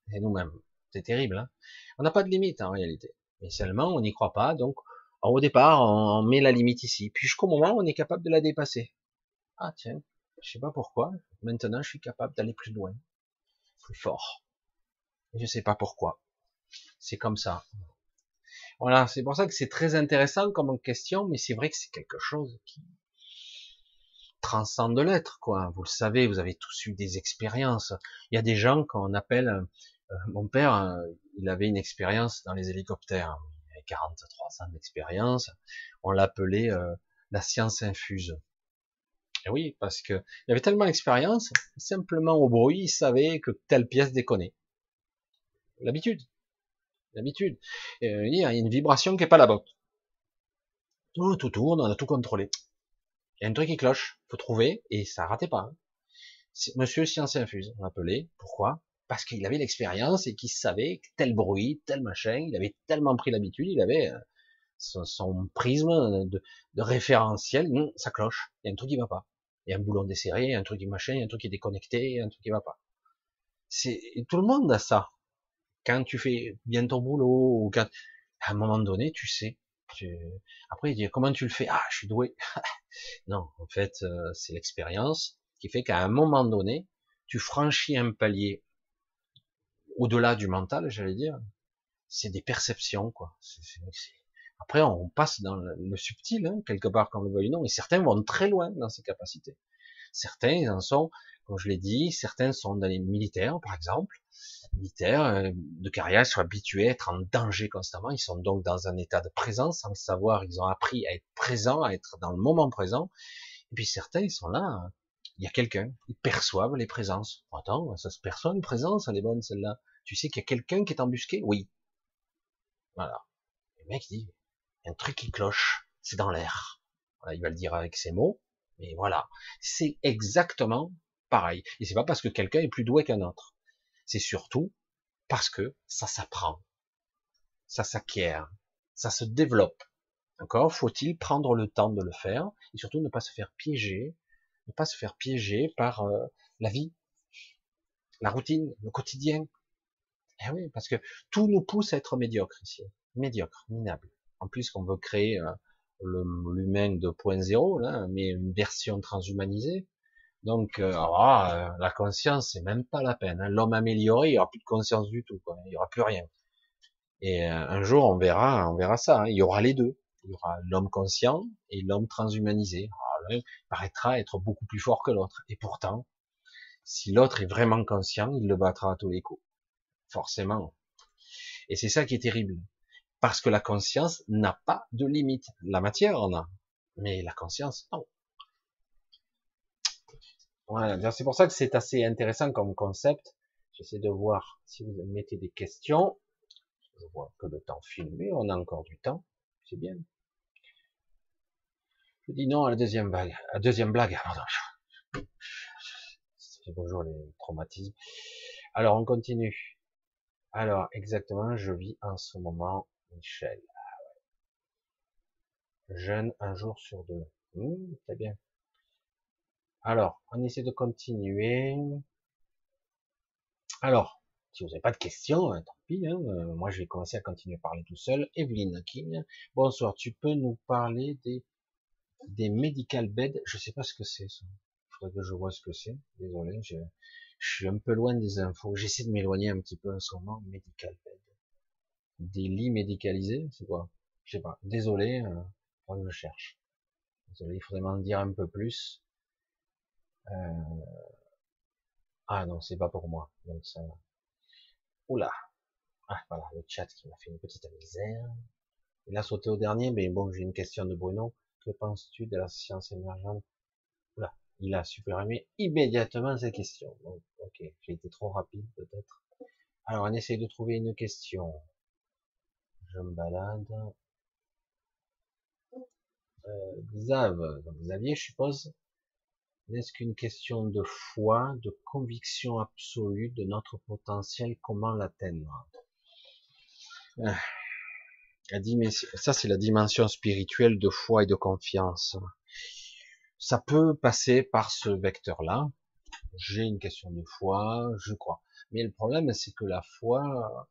[0.09, 0.51] C'est nous-mêmes.
[0.91, 1.37] C'est terrible.
[1.37, 1.49] Hein
[1.97, 3.13] on n'a pas de limite en réalité.
[3.41, 4.55] Mais seulement, on n'y croit pas.
[4.55, 4.75] Donc,
[5.21, 7.09] au départ, on met la limite ici.
[7.13, 8.93] Puis jusqu'au moment on est capable de la dépasser.
[9.57, 10.01] Ah tiens,
[10.41, 11.11] je sais pas pourquoi.
[11.41, 12.93] Maintenant, je suis capable d'aller plus loin,
[13.79, 14.43] plus fort.
[15.39, 16.21] Je sais pas pourquoi.
[16.99, 17.65] C'est comme ça.
[18.79, 21.91] Voilà, c'est pour ça que c'est très intéressant comme question, mais c'est vrai que c'est
[21.91, 22.81] quelque chose qui
[24.41, 25.71] transcende l'être, quoi.
[25.75, 27.93] Vous le savez, vous avez tous eu des expériences.
[28.31, 29.49] Il y a des gens qu'on appelle,
[30.11, 30.95] euh, mon père, euh,
[31.37, 33.37] il avait une expérience dans les hélicoptères.
[33.67, 35.51] Il avait 43 ans d'expérience.
[36.03, 36.95] On l'appelait euh,
[37.31, 38.37] la science infuse.
[39.49, 40.13] Et oui, parce que
[40.47, 44.53] il avait tellement d'expérience, simplement au bruit, il savait que telle pièce déconnait.
[45.79, 46.21] L'habitude
[47.15, 47.57] d'habitude.
[48.03, 49.61] Euh, il y a une vibration qui est pas la bonne.
[51.13, 52.49] Tout, tout tourne, on a tout contrôlé.
[53.39, 55.71] Il y a un truc qui cloche, faut trouver, et ça ratait pas.
[55.71, 55.75] Hein.
[56.75, 58.29] Monsieur Science Infuse, on appelait.
[58.37, 58.81] Pourquoi?
[59.07, 63.15] Parce qu'il avait l'expérience et qu'il savait que tel bruit, tel machin, il avait tellement
[63.15, 64.19] pris l'habitude, il avait euh,
[64.77, 65.89] son, prisme
[66.29, 66.41] de,
[66.77, 68.51] référentiel, ça cloche.
[68.63, 69.25] Il y a un truc qui va pas.
[69.69, 71.21] Il y a un boulon desserré, il y a un truc qui machin, il y
[71.21, 72.79] a un truc qui est déconnecté, il y a un truc qui va pas.
[73.67, 75.11] C'est tout le monde a ça.
[75.85, 77.87] Quand tu fais bien ton boulot ou quand
[78.41, 79.59] à un moment donné, tu sais.
[80.71, 81.67] Après, il dit comment tu le fais?
[81.69, 82.35] Ah, je suis doué.
[83.27, 86.87] non, en fait, euh, c'est l'expérience qui fait qu'à un moment donné,
[87.27, 88.63] tu franchis un palier
[89.97, 91.39] au-delà du mental, j'allais dire.
[92.07, 93.37] C'est des perceptions, quoi.
[94.59, 97.69] Après, on passe dans le subtil, hein, quelque part, quand on le veuille non, et
[97.69, 99.57] certains vont très loin dans ces capacités.
[100.11, 101.09] Certains en sont,
[101.45, 104.15] comme je l'ai dit, certains sont dans les militaires, par exemple,
[104.73, 108.09] militaires euh, de carrière sont habitués à être en danger constamment.
[108.09, 110.43] Ils sont donc dans un état de présence, sans le savoir.
[110.43, 113.11] Ils ont appris à être présents, à être dans le moment présent.
[113.71, 114.61] Et puis certains, ils sont là.
[114.61, 114.93] Hein.
[115.37, 115.91] Il y a quelqu'un.
[116.07, 117.45] Ils perçoivent les présences.
[117.51, 119.79] Attends, ça se perçoit une présence, elle est bonne celle-là.
[120.03, 121.41] Tu sais qu'il y a quelqu'un qui est embusqué?
[121.43, 121.69] Oui.
[122.95, 123.19] Voilà.
[123.77, 124.27] Le mec dit,
[124.85, 125.87] un truc qui cloche.
[126.01, 126.81] C'est dans l'air.
[127.31, 128.41] il va le dire avec ses mots.
[128.79, 129.27] Mais voilà.
[129.59, 130.91] C'est exactement
[131.29, 131.63] pareil.
[131.79, 133.55] Et c'est pas parce que quelqu'un est plus doué qu'un autre
[134.09, 134.73] c'est surtout
[135.27, 136.63] parce que ça s'apprend,
[137.67, 138.49] ça s'acquiert,
[138.95, 139.83] ça se développe.
[140.39, 144.17] Encore faut-il prendre le temps de le faire et surtout ne pas se faire piéger,
[144.65, 146.25] ne pas se faire piéger par euh,
[146.59, 146.91] la vie,
[148.19, 149.45] la routine, le quotidien.
[150.43, 150.95] Eh oui, parce que
[151.29, 152.81] tout nous pousse à être médiocre ici,
[153.13, 154.09] médiocre, minable.
[154.39, 155.51] En plus qu'on veut créer euh,
[156.01, 159.87] l'humain 2.0, là, mais une version transhumanisée,
[160.43, 163.41] donc, euh, ah, euh, la conscience, c'est même pas la peine.
[163.41, 163.49] Hein.
[163.49, 165.41] L'homme amélioré, il n'y aura plus de conscience du tout.
[165.65, 166.23] Il n'y aura plus rien.
[167.21, 169.21] Et un jour, on verra, on verra ça.
[169.21, 169.27] Hein.
[169.27, 169.99] Il y aura les deux.
[170.23, 172.89] Il y aura l'homme conscient et l'homme transhumanisé.
[172.93, 173.39] Ah, l'un
[173.69, 175.43] paraîtra être beaucoup plus fort que l'autre.
[175.49, 176.05] Et pourtant,
[176.85, 179.41] si l'autre est vraiment conscient, il le battra à tous les coups.
[180.09, 180.73] Forcément.
[181.67, 182.55] Et c'est ça qui est terrible.
[183.21, 185.45] Parce que la conscience n'a pas de limite.
[185.63, 186.49] La matière en a.
[186.95, 188.05] Mais la conscience, non.
[190.67, 193.35] Voilà, c'est pour ça que c'est assez intéressant comme concept.
[193.73, 196.19] J'essaie de voir si vous mettez des questions.
[196.99, 199.25] Je vois que le temps filmé, on a encore du temps,
[199.65, 199.95] c'est bien.
[202.27, 203.33] Je dis non à la deuxième blague.
[203.53, 204.41] À deuxième blague, pardon.
[206.37, 207.93] C'est bonjour les traumatismes.
[208.73, 209.79] Alors on continue.
[210.51, 213.61] Alors exactement, je vis en ce moment, Michel.
[213.67, 213.79] Ah
[215.89, 217.25] Jeune un jour sur deux.
[217.55, 218.35] Mmh, très bien.
[219.81, 221.75] Alors, on essaie de continuer.
[223.81, 224.21] Alors,
[224.51, 226.05] si vous n'avez pas de questions, hein, tant pis.
[226.05, 228.29] Hein, euh, moi, je vais commencer à continuer à parler tout seul.
[228.35, 229.23] Evelyne King,
[229.55, 229.93] bonsoir.
[229.95, 231.43] Tu peux nous parler des
[232.27, 233.39] des medical beds?
[233.45, 234.25] Je sais pas ce que c'est.
[234.25, 234.47] Il
[234.99, 235.97] faudrait que je vois ce que c'est.
[236.19, 236.75] Désolé, je,
[237.39, 238.75] suis un peu loin des infos.
[238.75, 240.41] J'essaie de m'éloigner un petit peu en ce moment.
[240.47, 241.28] Medical bed.
[242.19, 243.89] Des lits médicalisés, c'est quoi?
[244.25, 244.59] Je sais pas.
[244.63, 246.59] Désolé, euh, je cherche.
[247.29, 249.01] Désolé, il faudrait m'en dire un peu plus.
[250.31, 250.53] Euh,
[252.27, 253.31] ah non, c'est pas pour moi.
[253.45, 253.81] Donc ça.
[255.07, 255.31] Oula.
[256.07, 258.29] Ah voilà, le chat qui m'a fait une petite misère.
[259.07, 261.33] Il a sauté au dernier, mais bon, j'ai une question de Bruno.
[261.65, 263.43] Que penses-tu de la science émergente?
[264.17, 266.95] Oula, il a supprimé immédiatement sa question.
[267.39, 269.23] ok, j'ai été trop rapide peut-être.
[269.85, 271.53] Alors, on essaye de trouver une question.
[272.93, 273.65] Je me balade.
[275.73, 277.37] Euh, Xav,
[277.81, 278.73] Xavier, je suppose.
[279.67, 285.67] N'est-ce qu'une question de foi, de conviction absolue de notre potentiel Comment l'atteindre?
[287.23, 287.37] Ah.
[289.13, 292.17] Ça, c'est la dimension spirituelle de foi et de confiance.
[293.37, 295.69] Ça peut passer par ce vecteur-là.
[296.35, 298.41] J'ai une question de foi, je crois.
[298.71, 300.67] Mais le problème, c'est que la foi,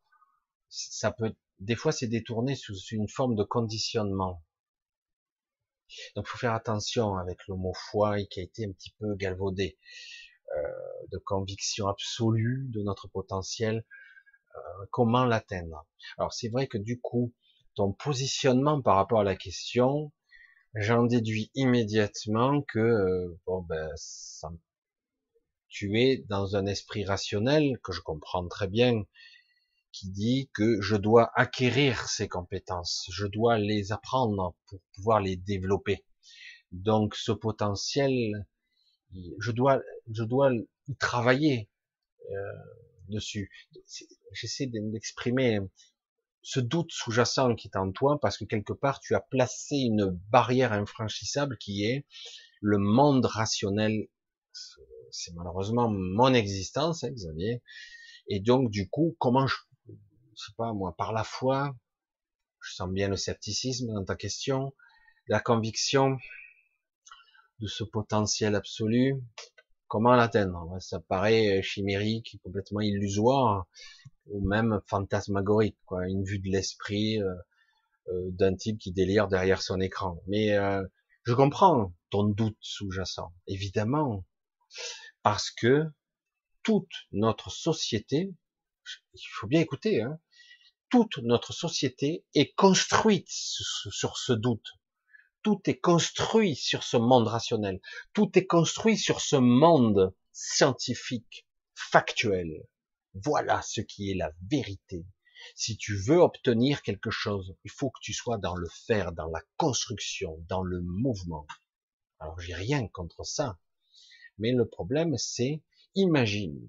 [0.68, 4.42] ça peut, des fois, c'est détourné sous une forme de conditionnement.
[6.14, 9.78] Donc faut faire attention avec le mot foi qui a été un petit peu galvaudé,
[10.56, 10.62] euh,
[11.12, 13.84] de conviction absolue de notre potentiel,
[14.54, 15.86] euh, comment l'atteindre.
[16.18, 17.34] Alors c'est vrai que du coup,
[17.74, 20.12] ton positionnement par rapport à la question,
[20.74, 23.90] j'en déduis immédiatement que euh, bon ben
[25.68, 29.04] tu es dans un esprit rationnel que je comprends très bien,
[29.98, 35.36] qui dit que je dois acquérir ces compétences, je dois les apprendre pour pouvoir les
[35.36, 36.04] développer.
[36.70, 38.46] Donc ce potentiel,
[39.40, 40.52] je dois, je dois
[40.86, 41.68] y travailler
[42.30, 42.34] euh,
[43.08, 43.50] dessus.
[44.32, 45.58] J'essaie d'exprimer
[46.42, 50.16] ce doute sous-jacent qui est en toi parce que quelque part tu as placé une
[50.30, 52.06] barrière infranchissable qui est
[52.60, 54.08] le monde rationnel,
[55.10, 57.62] c'est malheureusement mon existence, hein, Xavier.
[58.28, 59.56] Et donc, du coup, comment je,
[60.38, 61.74] je sais pas moi, par la foi,
[62.62, 64.74] je sens bien le scepticisme dans ta question,
[65.26, 66.16] la conviction
[67.60, 69.16] de ce potentiel absolu,
[69.88, 70.76] comment l'atteindre?
[70.80, 73.66] Ça paraît chimérique, complètement illusoire,
[74.26, 77.34] ou même fantasmagorique, quoi, une vue de l'esprit euh,
[78.08, 80.22] euh, d'un type qui délire derrière son écran.
[80.28, 80.84] Mais euh,
[81.24, 84.24] je comprends ton doute sous-jacent, évidemment,
[85.22, 85.84] parce que
[86.62, 88.32] toute notre société,
[89.14, 90.18] il faut bien écouter, hein,
[90.90, 94.78] toute notre société est construite sur ce doute.
[95.42, 97.80] Tout est construit sur ce monde rationnel.
[98.12, 102.66] Tout est construit sur ce monde scientifique, factuel.
[103.14, 105.06] Voilà ce qui est la vérité.
[105.54, 109.28] Si tu veux obtenir quelque chose, il faut que tu sois dans le faire, dans
[109.28, 111.46] la construction, dans le mouvement.
[112.18, 113.58] Alors j'ai rien contre ça.
[114.38, 115.62] Mais le problème c'est,
[115.94, 116.68] imagine,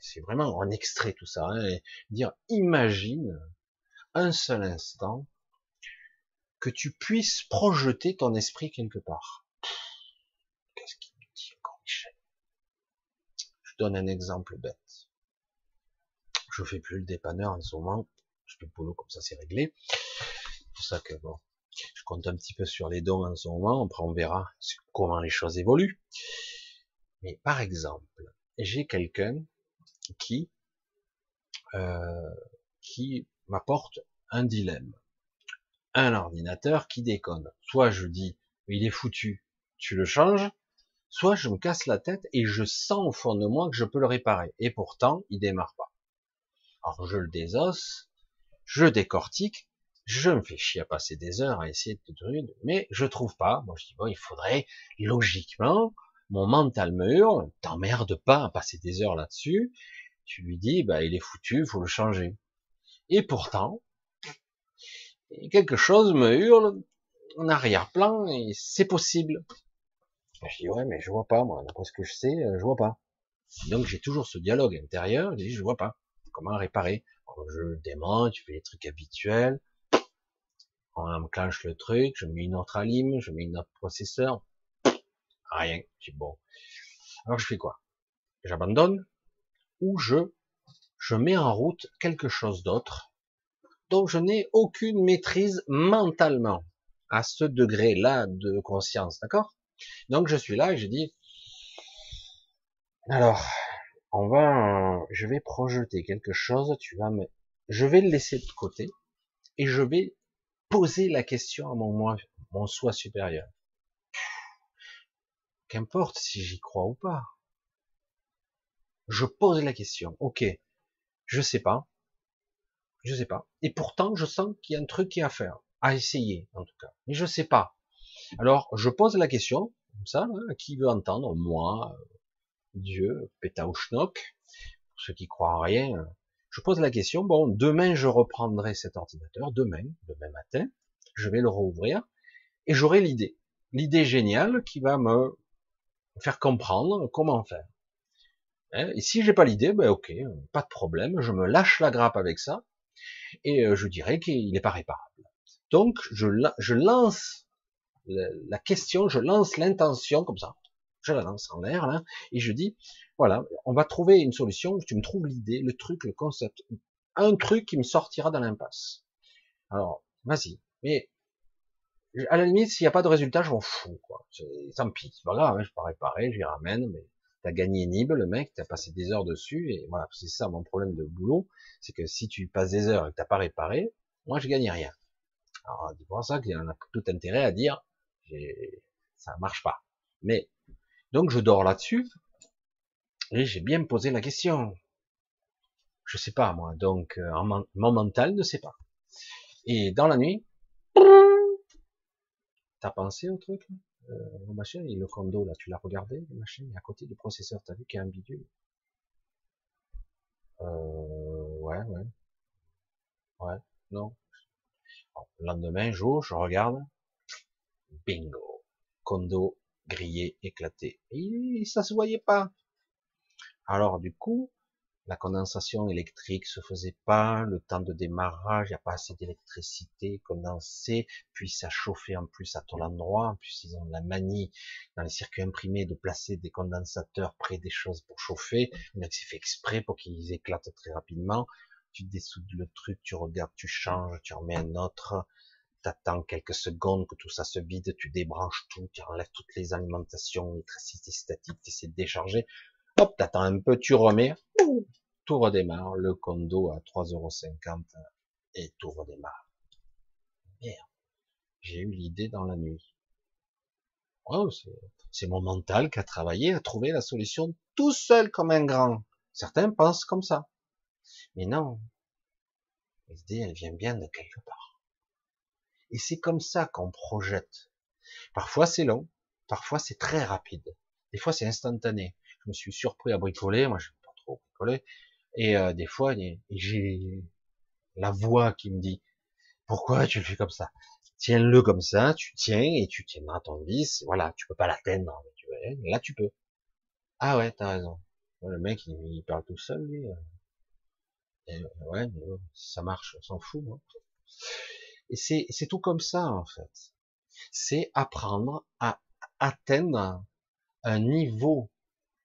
[0.00, 1.78] c'est vraiment un extrait tout ça, hein,
[2.10, 3.38] dire imagine
[4.14, 5.26] un seul instant
[6.60, 9.46] que tu puisses projeter ton esprit quelque part.
[10.74, 12.12] Qu'est-ce qu'il me dit encore Michel
[13.62, 15.08] Je donne un exemple bête.
[16.52, 18.06] Je fais plus le dépanneur en ce moment,
[18.46, 19.74] je fais le boulot comme ça c'est réglé.
[19.78, 21.38] C'est pour ça que bon,
[21.72, 24.48] je compte un petit peu sur les dons en ce moment, après on verra
[24.92, 26.00] comment les choses évoluent.
[27.22, 28.22] Mais par exemple,
[28.58, 29.42] j'ai quelqu'un
[30.18, 30.50] qui
[31.74, 32.34] euh,
[32.80, 34.00] qui m'apporte
[34.30, 34.94] un dilemme.
[35.94, 37.50] Un ordinateur qui déconne.
[37.60, 38.36] Soit je dis
[38.68, 39.44] il est foutu,
[39.78, 40.50] tu le changes,
[41.10, 43.84] soit je me casse la tête et je sens au fond de moi que je
[43.84, 44.54] peux le réparer.
[44.58, 45.92] Et pourtant, il démarre pas.
[46.82, 48.10] Alors je le désosse,
[48.64, 49.68] je décortique,
[50.04, 53.36] je me fais chier à passer des heures à essayer de truc, mais je trouve
[53.36, 53.62] pas.
[53.66, 54.66] Moi je dis bon, il faudrait
[54.98, 55.94] logiquement
[56.32, 59.70] mon mental me hurle, t'emmerdes pas à passer des heures là-dessus.
[60.24, 62.36] Tu lui dis, bah, il est foutu, faut le changer.
[63.10, 63.82] Et pourtant,
[65.50, 66.82] quelque chose me hurle
[67.36, 69.44] en arrière-plan et c'est possible.
[70.50, 72.64] Je dis, ouais, mais je vois pas, moi, d'après ce que je sais, euh, je
[72.64, 72.98] vois pas.
[73.68, 75.98] Donc, j'ai toujours ce dialogue intérieur, je dis, je vois pas.
[76.32, 77.04] Comment réparer?
[77.48, 79.60] je démonte, je fais les trucs habituels.
[80.94, 84.42] On enclenche le truc, je mets une autre alim, je mets une autre processeur.
[85.58, 85.80] Rien.
[86.04, 86.38] C'est bon.
[87.26, 87.80] Alors je fais quoi?
[88.44, 89.06] J'abandonne
[89.80, 90.34] ou je
[90.98, 93.12] je mets en route quelque chose d'autre
[93.90, 96.64] dont je n'ai aucune maîtrise mentalement
[97.10, 99.54] à ce degré-là de conscience, d'accord?
[100.08, 101.14] Donc je suis là et je dis
[103.08, 103.44] alors
[104.12, 107.24] on va je vais projeter quelque chose, tu vas me
[107.68, 108.90] je vais le laisser de côté
[109.58, 110.14] et je vais
[110.68, 112.16] poser la question à mon moi,
[112.52, 113.46] mon soi supérieur.
[115.72, 117.22] Qu'importe si j'y crois ou pas.
[119.08, 120.18] Je pose la question.
[120.20, 120.44] Ok,
[121.24, 121.88] je sais pas.
[123.04, 123.48] Je sais pas.
[123.62, 125.60] Et pourtant, je sens qu'il y a un truc qui est à faire.
[125.80, 126.92] À essayer, en tout cas.
[127.06, 127.74] Mais je sais pas.
[128.38, 131.34] Alors, je pose la question, comme ça, hein, qui veut entendre?
[131.36, 131.96] Moi,
[132.74, 134.36] Dieu, Pétaouchnok,
[134.88, 136.06] pour ceux qui croient en rien.
[136.50, 140.66] Je pose la question, bon, demain je reprendrai cet ordinateur, demain, demain matin,
[141.14, 142.02] je vais le rouvrir,
[142.66, 143.38] et j'aurai l'idée.
[143.72, 145.34] L'idée géniale qui va me
[146.20, 147.66] faire comprendre comment faire.
[148.72, 150.12] Hein, et si j'ai pas l'idée, ben ok,
[150.52, 152.64] pas de problème, je me lâche la grappe avec ça,
[153.44, 155.10] et euh, je dirais qu'il n'est pas réparable.
[155.70, 157.46] Donc je, lance
[158.06, 160.54] la question, je lance l'intention comme ça,
[161.02, 162.76] je la lance en l'air là, et je dis
[163.18, 164.78] voilà, on va trouver une solution.
[164.86, 166.62] Tu me trouves l'idée, le truc, le concept,
[167.16, 169.04] un truc qui me sortira de l'impasse.
[169.70, 171.10] Alors vas-y, mais
[172.28, 174.26] à la limite, s'il n'y a pas de résultat, je m'en fous, quoi.
[174.76, 177.06] Tant pis, grave, hein, je peux réparer, j'y ramène, mais
[177.42, 180.62] t'as gagné Nib, le mec, t'as passé des heures dessus, et voilà, c'est ça mon
[180.62, 181.48] problème de boulot,
[181.80, 183.92] c'est que si tu passes des heures et que t'as pas réparé,
[184.26, 184.90] moi je gagne rien.
[185.64, 187.84] Alors, c'est pour ça qu'il y en a tout intérêt à dire,
[189.16, 189.82] ça marche pas.
[190.22, 190.48] Mais,
[191.12, 192.08] donc je dors là-dessus,
[193.30, 194.74] et j'ai bien posé la question.
[196.04, 198.74] Je sais pas, moi, donc, euh, mon mental ne sait pas.
[199.64, 200.44] Et dans la nuit,
[202.82, 203.66] T'as pensé au truc
[204.10, 204.14] euh,
[204.46, 207.14] le machin et le condo là, tu l'as regardé le machin et à côté du
[207.14, 208.44] processeur, t'as vu qu'il y a un bidule?
[210.62, 212.04] Euh, Ouais, ouais,
[213.40, 213.58] ouais,
[213.90, 214.14] non.
[215.40, 216.84] le lendemain, jour, je regarde,
[218.06, 218.62] bingo,
[219.02, 219.56] condo
[219.88, 222.52] grillé, éclaté, et ça se voyait pas.
[223.66, 224.52] Alors du coup,
[225.06, 229.14] la condensation électrique se faisait pas, le temps de démarrage, il n'y a pas assez
[229.14, 234.00] d'électricité condensée, puis ça chauffait en plus à tout l'endroit, en plus ils ont la
[234.00, 234.52] manie
[234.96, 239.26] dans les circuits imprimés de placer des condensateurs près des choses pour chauffer, donc c'est
[239.26, 241.46] fait exprès pour qu'ils éclatent très rapidement,
[241.92, 245.26] tu dessoudes le truc, tu regardes, tu changes, tu remets un autre,
[245.82, 249.74] t'attends quelques secondes que tout ça se vide, tu débranches tout, tu enlèves toutes les
[249.74, 252.46] alimentations, l'électricité statique, tu essaies de décharger,
[252.98, 254.34] hop, t'attends un peu, tu remets,
[255.24, 257.84] tout redémarre, le condo à 3,50€
[258.54, 259.48] et tout redémarre.
[260.60, 260.76] Merde,
[261.60, 262.94] j'ai eu l'idée dans la nuit.
[264.26, 264.48] Oh,
[265.10, 269.04] c'est mon mental qui a travaillé, a trouvé la solution tout seul comme un grand.
[269.32, 270.48] Certains pensent comme ça.
[271.34, 271.80] Mais non,
[273.08, 274.80] l'idée, elle vient bien de quelque part.
[275.90, 277.70] Et c'est comme ça qu'on projette.
[278.34, 279.08] Parfois c'est long,
[279.48, 280.76] parfois c'est très rapide,
[281.12, 282.14] des fois c'est instantané.
[282.44, 284.84] Je me suis surpris à bricoler, moi je pas trop bricoler,
[285.36, 286.14] et euh, des fois
[286.50, 287.24] j'ai
[287.96, 289.02] la voix qui me dit
[289.66, 290.70] pourquoi tu le fais comme ça?
[291.18, 294.02] Tiens-le comme ça, tu tiens et tu tiendras ton vis.
[294.06, 296.30] Voilà, tu peux pas l'atteindre, mais tu veux, là tu peux.
[297.20, 298.00] Ah ouais, t'as raison.
[298.42, 300.04] Le mec il, parle tout seul lui.
[301.46, 302.06] Et, ouais,
[302.54, 303.62] ça marche, on s'en fout.
[303.64, 303.78] Moi.
[305.10, 306.92] Et c'est c'est tout comme ça en fait.
[307.50, 309.00] C'est apprendre à
[309.38, 310.24] atteindre
[310.82, 311.70] un niveau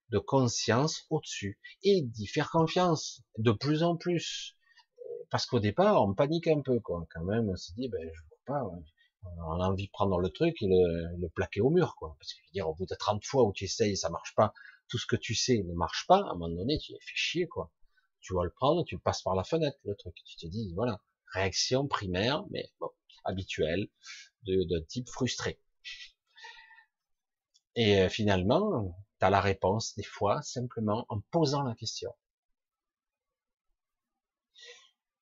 [0.10, 4.56] de conscience au-dessus et d'y faire confiance de plus en plus.
[5.30, 7.06] Parce qu'au départ, on panique un peu, quoi.
[7.14, 8.64] Quand même, on se dit, ben, je vois pas,
[9.24, 12.16] on a envie de prendre le truc et le, plaquer au mur, quoi.
[12.20, 14.34] Parce que, je veux dire, au bout de 30 fois où tu essayes ça marche
[14.36, 14.54] pas,
[14.88, 17.16] tout ce que tu sais ne marche pas, à un moment donné, tu es fait
[17.16, 17.72] chier, quoi.
[18.22, 20.16] Tu vas le prendre, tu passes par la fenêtre, le truc.
[20.26, 21.02] Tu te dis, voilà,
[21.34, 22.70] réaction primaire, mais
[23.26, 23.90] habituelle,
[24.44, 25.60] de, de type frustré.
[27.76, 32.14] Et euh, finalement, tu as la réponse des fois simplement en posant la question.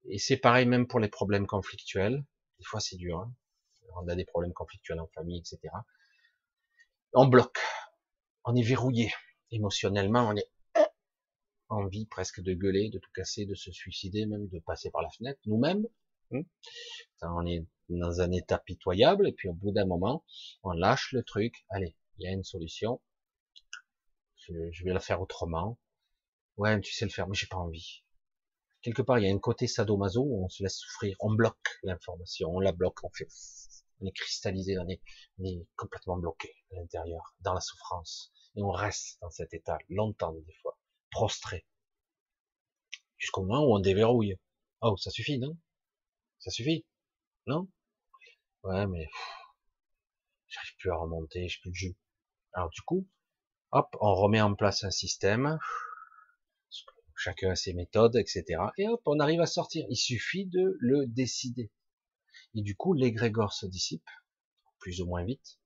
[0.06, 2.24] Et c'est pareil même pour les problèmes conflictuels.
[2.60, 3.20] Des fois c'est dur.
[3.20, 3.34] Hein.
[3.96, 5.74] on a des problèmes conflictuels en famille, etc.
[7.14, 7.60] On bloque.
[8.44, 9.12] On est verrouillé.
[9.52, 10.50] Émotionnellement, on est
[11.70, 15.10] envie presque de gueuler, de tout casser, de se suicider, même de passer par la
[15.10, 15.86] fenêtre, nous-mêmes.
[16.32, 16.42] Hein.
[17.22, 20.24] On est dans un état pitoyable, et puis au bout d'un moment,
[20.64, 21.66] on lâche le truc.
[21.70, 23.02] Allez, il y a une solution
[24.48, 25.78] je, vais la faire autrement.
[26.58, 28.04] Ouais, tu sais le faire, mais j'ai pas envie.
[28.82, 31.80] Quelque part, il y a un côté sadomaso où on se laisse souffrir, on bloque
[31.84, 33.28] l'information, on la bloque, on fait,
[34.00, 35.02] on est cristallisé, on est,
[35.40, 38.32] on est complètement bloqué à l'intérieur, dans la souffrance.
[38.56, 40.78] Et on reste dans cet état longtemps, des fois,
[41.12, 41.66] prostré.
[43.18, 44.38] Jusqu'au moment où on déverrouille.
[44.82, 45.58] Oh, ça suffit, non?
[46.40, 46.86] Ça suffit?
[47.48, 47.68] Non?
[48.64, 49.10] Ouais, mais,
[50.48, 51.98] j'arrive plus à remonter, j'ai plus de jus.
[52.54, 53.08] Alors, du coup,
[53.76, 55.60] Hop, on remet en place un système.
[57.14, 58.46] Chacun a ses méthodes, etc.
[58.78, 59.86] Et hop, on arrive à sortir.
[59.90, 61.74] Il suffit de le décider.
[62.54, 64.08] Et du coup, l'égrégore se dissipe,
[64.80, 65.60] plus ou moins vite.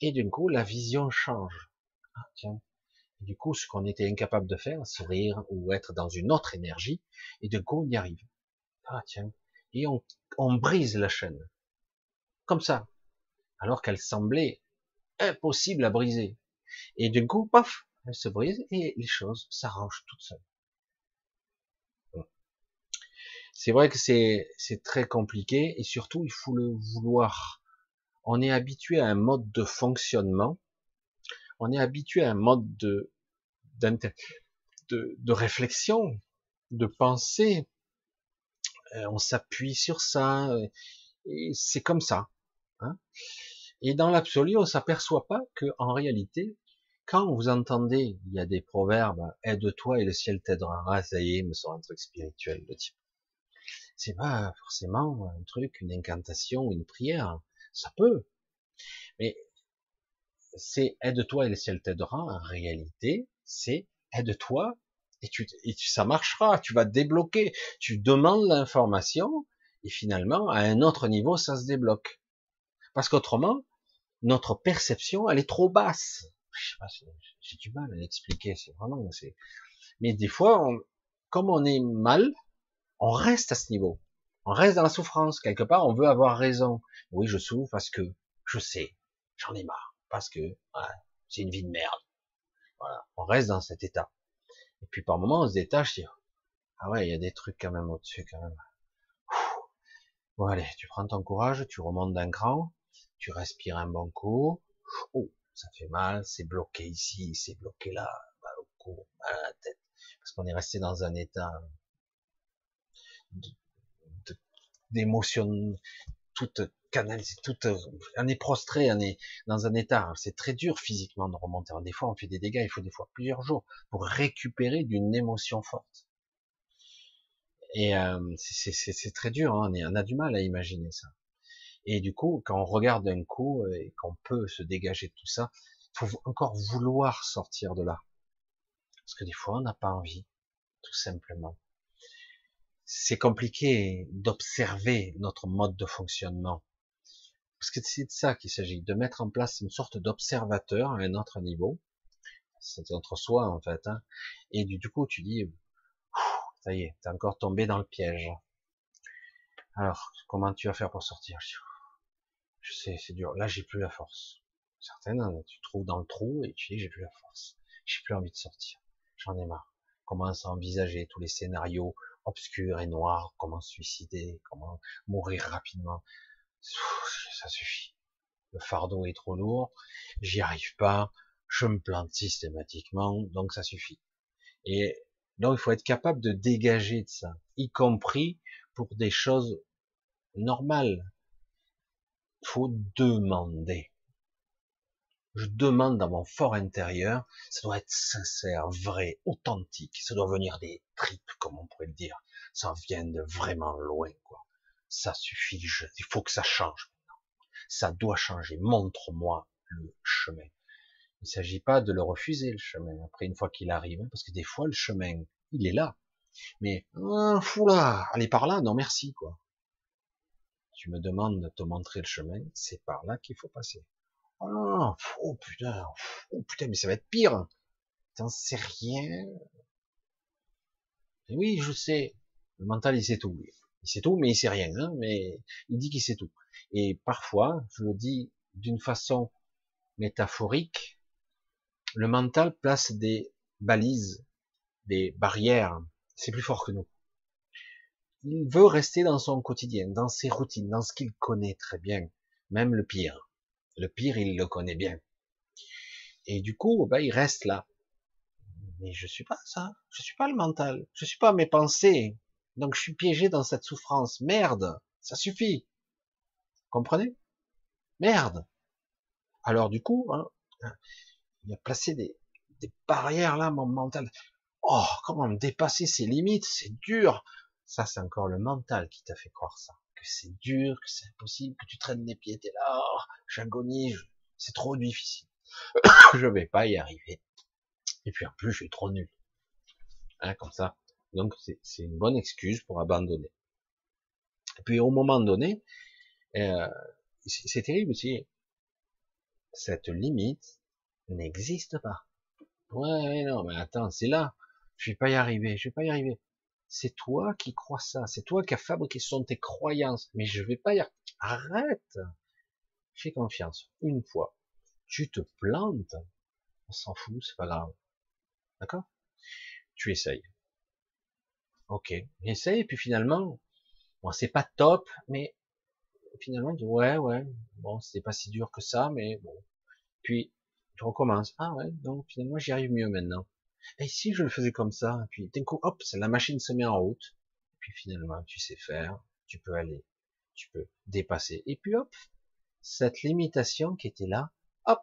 [0.00, 1.68] Et du coup, la vision change.
[2.14, 2.60] Ah, tiens.
[3.22, 7.02] du coup, ce qu'on était incapable de faire, sourire ou être dans une autre énergie,
[7.42, 8.22] et du coup, on y arrive.
[8.84, 9.32] Ah, tiens.
[9.72, 10.04] Et on,
[10.36, 11.40] on brise la chaîne.
[12.44, 12.86] Comme ça.
[13.58, 14.62] Alors qu'elle semblait
[15.18, 16.38] impossible à briser.
[16.96, 20.42] Et du coup, paf, elle se brise et les choses s'arrangent toutes seules.
[23.52, 27.60] C'est vrai que c'est très compliqué et surtout il faut le vouloir.
[28.22, 30.58] On est habitué à un mode de fonctionnement,
[31.58, 33.10] on est habitué à un mode de
[33.80, 36.20] de, de réflexion,
[36.70, 37.68] de pensée.
[38.96, 40.48] Euh, on s'appuie sur ça
[41.26, 42.28] et c'est comme ça.
[42.80, 42.96] Hein
[43.82, 46.56] et dans l'absolu, on s'aperçoit pas que en réalité,
[47.06, 51.38] quand vous entendez, il y a des proverbes, aide-toi et le ciel t'aidera, ça y
[51.38, 52.94] est, me sort un truc spirituel de type.
[53.96, 57.40] C'est pas forcément un truc, une incantation, une prière.
[57.72, 58.26] Ça peut.
[59.18, 59.36] Mais
[60.56, 62.18] c'est aide-toi et le ciel t'aidera.
[62.18, 64.78] En réalité, c'est aide-toi
[65.22, 66.58] et, tu, et ça marchera.
[66.60, 67.52] Tu vas débloquer.
[67.80, 69.46] Tu demandes l'information
[69.82, 72.20] et finalement, à un autre niveau, ça se débloque.
[72.98, 73.64] Parce qu'autrement,
[74.22, 76.86] notre perception, elle est trop basse je sais pas,
[77.38, 79.36] j'ai du mal à l'expliquer, c'est vraiment, c'est,
[80.00, 80.68] mais des fois,
[81.30, 82.32] comme on est mal,
[82.98, 84.00] on reste à ce niveau.
[84.46, 85.38] On reste dans la souffrance.
[85.38, 86.80] Quelque part, on veut avoir raison.
[87.12, 88.02] Oui, je souffre parce que
[88.44, 88.96] je sais,
[89.36, 90.40] j'en ai marre, parce que
[91.28, 92.02] c'est une vie de merde.
[92.80, 94.10] Voilà, on reste dans cet état.
[94.82, 96.00] Et puis par moment, on se détache,
[96.80, 98.56] ah ouais, il y a des trucs quand même au-dessus quand même.
[100.36, 102.72] Bon allez, tu prends ton courage, tu remontes d'un cran,
[103.18, 104.60] tu respires un bon coup.
[105.12, 108.08] Oh, ça fait mal, c'est bloqué ici, c'est bloqué là,
[108.42, 109.78] mal au cou, mal à la tête.
[110.20, 111.50] parce qu'on est resté dans un état
[114.90, 115.76] d'émotion
[116.34, 117.66] toute canalisée, toute,
[118.16, 121.74] on est prostré, on est dans un état, c'est très dur physiquement de remonter.
[121.82, 125.14] Des fois, on fait des dégâts, il faut des fois plusieurs jours pour récupérer d'une
[125.14, 126.06] émotion forte.
[127.74, 131.08] Et euh, c'est très dur, hein, on, a du mal à imaginer ça.
[131.90, 135.26] Et du coup, quand on regarde d'un coup et qu'on peut se dégager de tout
[135.26, 138.02] ça, il faut encore vouloir sortir de là.
[138.98, 140.26] Parce que des fois, on n'a pas envie,
[140.82, 141.56] tout simplement.
[142.84, 146.62] C'est compliqué d'observer notre mode de fonctionnement.
[147.58, 150.98] Parce que c'est de ça qu'il s'agit, de mettre en place une sorte d'observateur à
[150.98, 151.80] un autre niveau.
[152.60, 153.86] C'est entre soi, en fait.
[153.86, 154.02] Hein.
[154.52, 155.50] Et du, coup, tu dis,
[156.60, 158.28] ça y est, t'es encore tombé dans le piège.
[159.74, 161.38] Alors, comment tu vas faire pour sortir?
[162.74, 163.34] C'est dur.
[163.34, 164.40] Là, j'ai plus la force.
[164.80, 167.56] Certaines, hein, tu trouves dans le trou et tu dis, j'ai plus la force.
[167.84, 168.78] J'ai plus envie de sortir.
[169.16, 169.74] J'en ai marre.
[170.04, 176.02] Commence à envisager tous les scénarios obscurs et noirs, comment se suicider, comment mourir rapidement?
[176.60, 177.94] Ça suffit.
[178.52, 179.72] Le fardeau est trop lourd,
[180.20, 181.12] j'y arrive pas,
[181.48, 184.00] je me plante systématiquement, donc ça suffit.
[184.64, 184.96] Et
[185.38, 188.40] donc il faut être capable de dégager de ça, y compris
[188.74, 189.60] pour des choses
[190.34, 191.02] normales.
[192.44, 193.92] Faut demander.
[195.34, 200.58] Je demande dans mon fort intérieur, ça doit être sincère, vrai, authentique, ça doit venir
[200.58, 202.16] des tripes, comme on pourrait le dire.
[202.52, 204.44] Ça vient de vraiment loin, quoi.
[204.88, 207.20] Ça suffit, il faut que ça change maintenant.
[207.68, 208.58] Ça doit changer.
[208.60, 210.48] Montre-moi le chemin.
[211.20, 214.08] Il ne s'agit pas de le refuser, le chemin, après une fois qu'il arrive, hein,
[214.10, 215.96] parce que des fois, le chemin, il est là.
[216.60, 219.38] Mais, ah, fou là, allez par là, non merci, quoi.
[220.78, 223.84] Tu me demandes de te montrer le chemin, c'est par là qu'il faut passer.
[224.38, 225.84] Oh, oh putain,
[226.30, 227.48] oh putain, mais ça va être pire.
[228.14, 229.26] T'en sais rien.
[231.30, 232.14] Oui, je sais.
[232.58, 233.36] Le mental, il sait tout.
[233.82, 234.70] Il sait tout, mais il sait rien.
[234.78, 236.30] Hein, mais il dit qu'il sait tout.
[236.70, 239.32] Et parfois, je le dis d'une façon
[239.96, 241.00] métaphorique,
[241.96, 244.24] le mental place des balises,
[244.86, 245.80] des barrières.
[246.14, 246.86] C'est plus fort que nous.
[248.24, 252.08] Il veut rester dans son quotidien, dans ses routines, dans ce qu'il connaît très bien,
[252.50, 253.30] même le pire.
[253.76, 254.98] Le pire, il le connaît bien.
[256.26, 257.66] Et du coup, bah, il reste là.
[258.80, 259.72] Mais je suis pas ça.
[259.90, 260.86] Je suis pas le mental.
[260.92, 262.18] Je suis pas mes pensées.
[262.56, 264.20] Donc je suis piégé dans cette souffrance.
[264.20, 264.78] Merde.
[265.00, 265.66] Ça suffit.
[266.70, 267.16] Comprenez?
[268.00, 268.46] Merde.
[269.42, 270.28] Alors du coup, hein,
[271.44, 272.14] il a placé des,
[272.86, 274.10] barrières là, mon mental.
[274.62, 277.24] Oh, comment me dépasser ses limites, c'est dur.
[277.68, 279.74] Ça, c'est encore le mental qui t'a fait croire ça.
[279.94, 283.94] Que c'est dur, que c'est impossible, que tu traînes les pieds, t'es là, oh, j'agonie,
[284.38, 285.28] c'est trop difficile.
[286.14, 287.20] je vais pas y arriver.
[288.06, 289.08] Et puis en plus, je suis trop nul.
[290.20, 290.78] Hein, comme ça.
[291.12, 293.30] Donc c'est une bonne excuse pour abandonner.
[294.58, 295.62] Et puis au moment donné,
[296.36, 296.68] euh,
[297.26, 298.26] c'est terrible aussi.
[299.52, 300.58] Cette limite,
[301.10, 302.06] n'existe pas.
[302.70, 304.34] Ouais, non, mais attends, c'est là.
[304.76, 306.18] Je vais pas y arriver, je vais pas y arriver.
[306.68, 310.10] C'est toi qui crois ça, c'est toi qui as fabriqué, ce tes croyances.
[310.14, 310.84] Mais je vais pas y.
[311.20, 311.98] Arrête.
[312.94, 313.70] Fais confiance.
[313.80, 314.36] Une fois.
[314.86, 315.94] Tu te plantes.
[316.68, 317.72] On s'en fout, c'est pas grave.
[318.60, 318.84] D'accord?
[319.74, 320.22] Tu essayes.
[321.68, 321.92] Ok.
[322.22, 323.40] Essaye, et puis finalement,
[324.02, 325.36] bon, c'est pas top, mais
[326.20, 327.26] finalement, tu dis, ouais, ouais,
[327.58, 329.44] bon, c'était pas si dur que ça, mais bon.
[330.02, 330.32] Puis,
[330.78, 331.34] tu recommences.
[331.38, 333.26] Ah ouais, donc finalement j'y arrive mieux maintenant.
[333.78, 336.64] Et si je le faisais comme ça, puis d'un coup, hop, la machine se met
[336.64, 337.16] en route,
[337.52, 339.84] et puis finalement tu sais faire, tu peux aller,
[340.34, 341.92] tu peux dépasser, et puis hop,
[342.60, 344.30] cette limitation qui était là,
[344.66, 344.80] hop,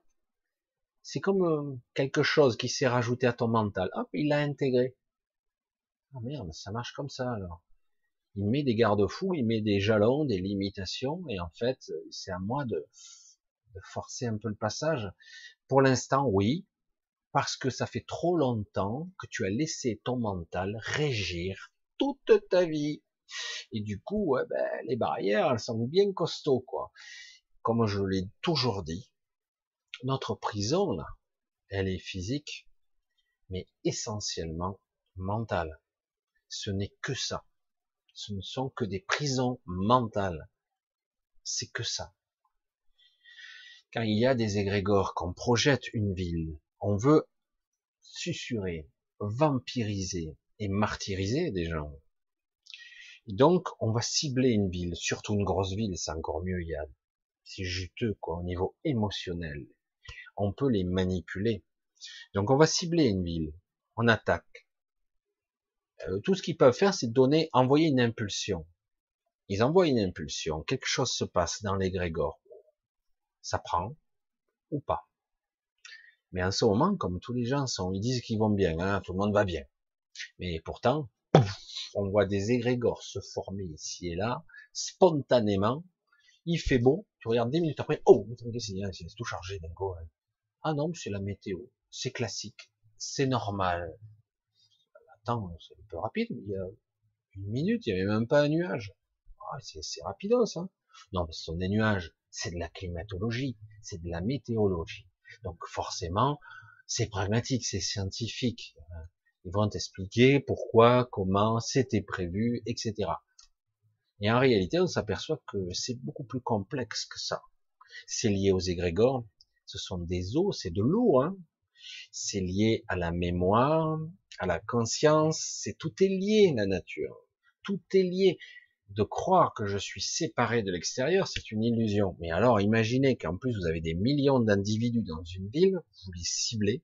[1.01, 4.95] c'est comme euh, quelque chose qui s'est rajouté à ton mental, hop, il l'a intégré.
[6.15, 7.61] Ah merde, ça marche comme ça alors.
[8.37, 12.39] Il met des garde-fous, il met des jalons, des limitations, et en fait, c'est à
[12.39, 12.85] moi de
[13.83, 15.09] forcer un peu le passage.
[15.67, 16.65] Pour l'instant, oui,
[17.35, 22.63] parce que ça fait trop longtemps que tu as laissé ton mental régir toute ta
[22.63, 23.03] vie.
[23.73, 26.93] Et du coup, ben, les barrières, elles sont bien costauds, quoi.
[27.61, 29.11] Comme je l'ai toujours dit,
[30.03, 30.95] notre prison,
[31.67, 32.69] elle est physique,
[33.49, 34.79] mais essentiellement
[35.17, 35.81] mentale.
[36.47, 37.43] Ce n'est que ça.
[38.13, 40.49] Ce ne sont que des prisons mentales.
[41.43, 42.13] C'est que ça
[43.95, 47.27] quand il y a des égrégores, qu'on projette une ville, on veut
[48.01, 48.89] susurrer,
[49.19, 51.91] vampiriser et martyriser des gens.
[53.27, 56.75] donc, on va cibler une ville, surtout une grosse ville, c'est encore mieux, il y
[56.75, 56.85] a,
[57.43, 59.67] c'est juteux, quoi, au niveau émotionnel.
[60.37, 61.63] On peut les manipuler.
[62.33, 63.53] Donc, on va cibler une ville,
[63.95, 64.67] on attaque.
[66.07, 68.67] Euh, tout ce qu'ils peuvent faire, c'est donner, envoyer une impulsion.
[69.47, 72.41] Ils envoient une impulsion, quelque chose se passe dans l'égrégore.
[73.41, 73.95] Ça prend
[74.71, 75.07] ou pas.
[76.35, 78.99] Mais en ce moment, comme tous les gens sont, ils disent qu'ils vont bien, hein,
[79.05, 79.63] tout le monde va bien.
[80.37, 81.09] Mais pourtant,
[81.95, 84.43] on voit des égrégores se former ici et là,
[84.73, 85.85] spontanément.
[86.45, 88.27] Il fait beau, tu regardes 10 minutes après, oh,
[88.59, 89.93] c'est tout chargé d'un coup.
[89.93, 90.09] Hein.
[90.61, 91.57] Ah non, c'est la météo,
[91.89, 93.97] c'est classique, c'est normal.
[95.21, 96.65] Attends, c'est un peu rapide, il y a
[97.37, 98.91] une minute, il n'y avait même pas un nuage.
[99.39, 100.67] Ah, c'est rapidos, ça.
[101.13, 105.07] Non, mais ce sont des nuages, c'est de la climatologie, c'est de la météorologie.
[105.43, 106.39] Donc forcément,
[106.87, 108.75] c'est pragmatique, c'est scientifique.
[109.43, 112.93] Ils vont t'expliquer pourquoi, comment, c'était prévu, etc.
[114.21, 117.41] Et en réalité, on s'aperçoit que c'est beaucoup plus complexe que ça.
[118.07, 119.25] C'est lié aux égrégores,
[119.65, 121.37] ce sont des eaux, c'est de l'eau, hein.
[122.11, 123.99] C'est lié à la mémoire,
[124.39, 127.15] à la conscience, c'est tout est lié la nature.
[127.63, 128.37] Tout est lié
[128.89, 132.15] de croire que je suis séparé de l'extérieur, c'est une illusion.
[132.19, 136.23] Mais alors, imaginez qu'en plus vous avez des millions d'individus dans une ville, vous les
[136.23, 136.83] ciblez,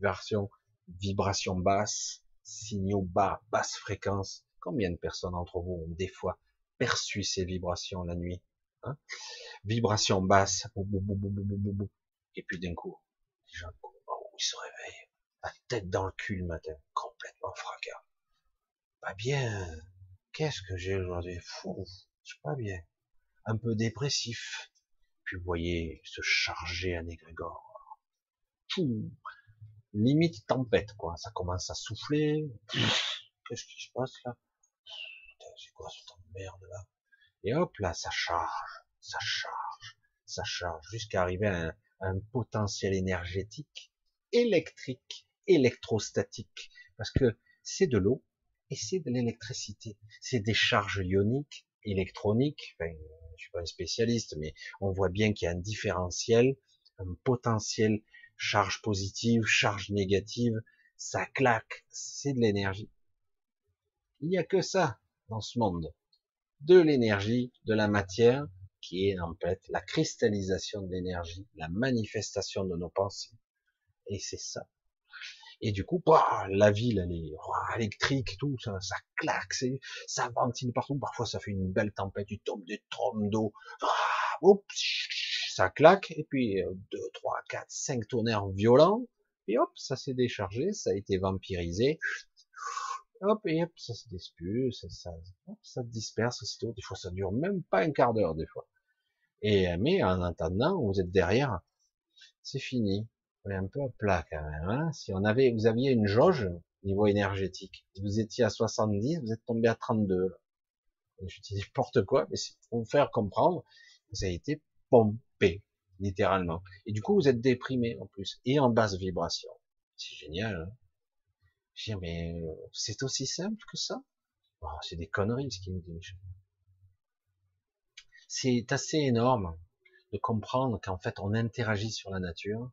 [0.00, 0.50] version
[0.88, 4.44] vibration basse, signaux bas, basse fréquence.
[4.60, 6.38] Combien de personnes d'entre vous ont des fois
[6.78, 8.40] perçu ces vibrations la nuit
[8.82, 8.96] hein?
[9.64, 10.66] Vibration basse,
[12.36, 12.98] et puis d'un coup,
[13.48, 15.08] les gens, oh, ils se réveillent,
[15.42, 18.03] la tête dans le cul le matin, complètement fracas
[19.04, 19.66] pas bien.
[20.32, 21.38] Qu'est-ce que j'ai aujourd'hui?
[21.42, 21.84] Fou,
[22.22, 22.78] je pas bien.
[23.44, 24.70] Un peu dépressif.
[25.24, 28.00] Puis vous voyez se charger un égrégore.
[29.92, 31.16] Limite tempête, quoi.
[31.16, 32.46] Ça commence à souffler.
[32.72, 34.34] Qu'est-ce qui se passe là?
[35.58, 36.84] C'est quoi cette merde là?
[37.44, 43.92] Et hop là, ça charge, ça charge, ça charge, jusqu'à arriver à un potentiel énergétique,
[44.32, 46.70] électrique, électrostatique.
[46.96, 48.24] Parce que c'est de l'eau,
[48.70, 49.96] et c'est de l'électricité.
[50.20, 52.76] C'est des charges ioniques, électroniques.
[52.78, 52.90] Enfin,
[53.36, 56.56] je suis pas un spécialiste, mais on voit bien qu'il y a un différentiel,
[56.98, 58.02] un potentiel
[58.36, 60.54] charge positive, charge négative.
[60.96, 62.90] Ça claque, c'est de l'énergie.
[64.20, 65.92] Il n'y a que ça dans ce monde.
[66.60, 68.46] De l'énergie, de la matière,
[68.80, 73.36] qui est en fait la cristallisation de l'énergie, la manifestation de nos pensées.
[74.06, 74.66] Et c'est ça
[75.66, 76.02] et du coup,
[76.50, 77.32] la ville, elle est
[77.76, 79.54] électrique, tout, ça, ça claque,
[80.06, 80.98] ça ventile partout.
[80.98, 83.54] Parfois, ça fait une belle tempête, tu tombes des trompes d'eau,
[85.48, 86.56] ça claque, et puis
[86.92, 89.06] 2, 3, 4, 5 tonnerres violents,
[89.48, 91.98] et hop, ça s'est déchargé, ça a été vampirisé,
[93.22, 95.12] hop, et hop, ça se dispute, ça, ça,
[95.62, 96.74] ça disperse aussitôt.
[96.74, 98.68] Des fois, ça dure même pas un quart d'heure, des fois.
[99.40, 101.60] Et, mais en attendant, vous êtes derrière,
[102.42, 103.08] c'est fini
[103.44, 104.68] on est un peu à plat quand même.
[104.68, 106.48] Hein si on avait, vous aviez une jauge
[106.82, 110.36] niveau énergétique, vous étiez à 70, vous êtes tombé à 32.
[111.26, 113.64] Je dis n'importe quoi, mais c'est pour vous faire comprendre,
[114.10, 115.62] vous avez été pompé,
[116.00, 116.62] littéralement.
[116.86, 119.50] Et du coup, vous êtes déprimé en plus, et en basse vibration.
[119.96, 120.54] C'est génial.
[120.54, 120.76] Hein
[121.74, 124.02] je dis, mais euh, c'est aussi simple que ça?
[124.60, 126.00] Oh, C'est des conneries ce qu'il me dit.
[128.28, 129.58] C'est assez énorme
[130.12, 132.70] de comprendre qu'en fait, on interagit sur la nature,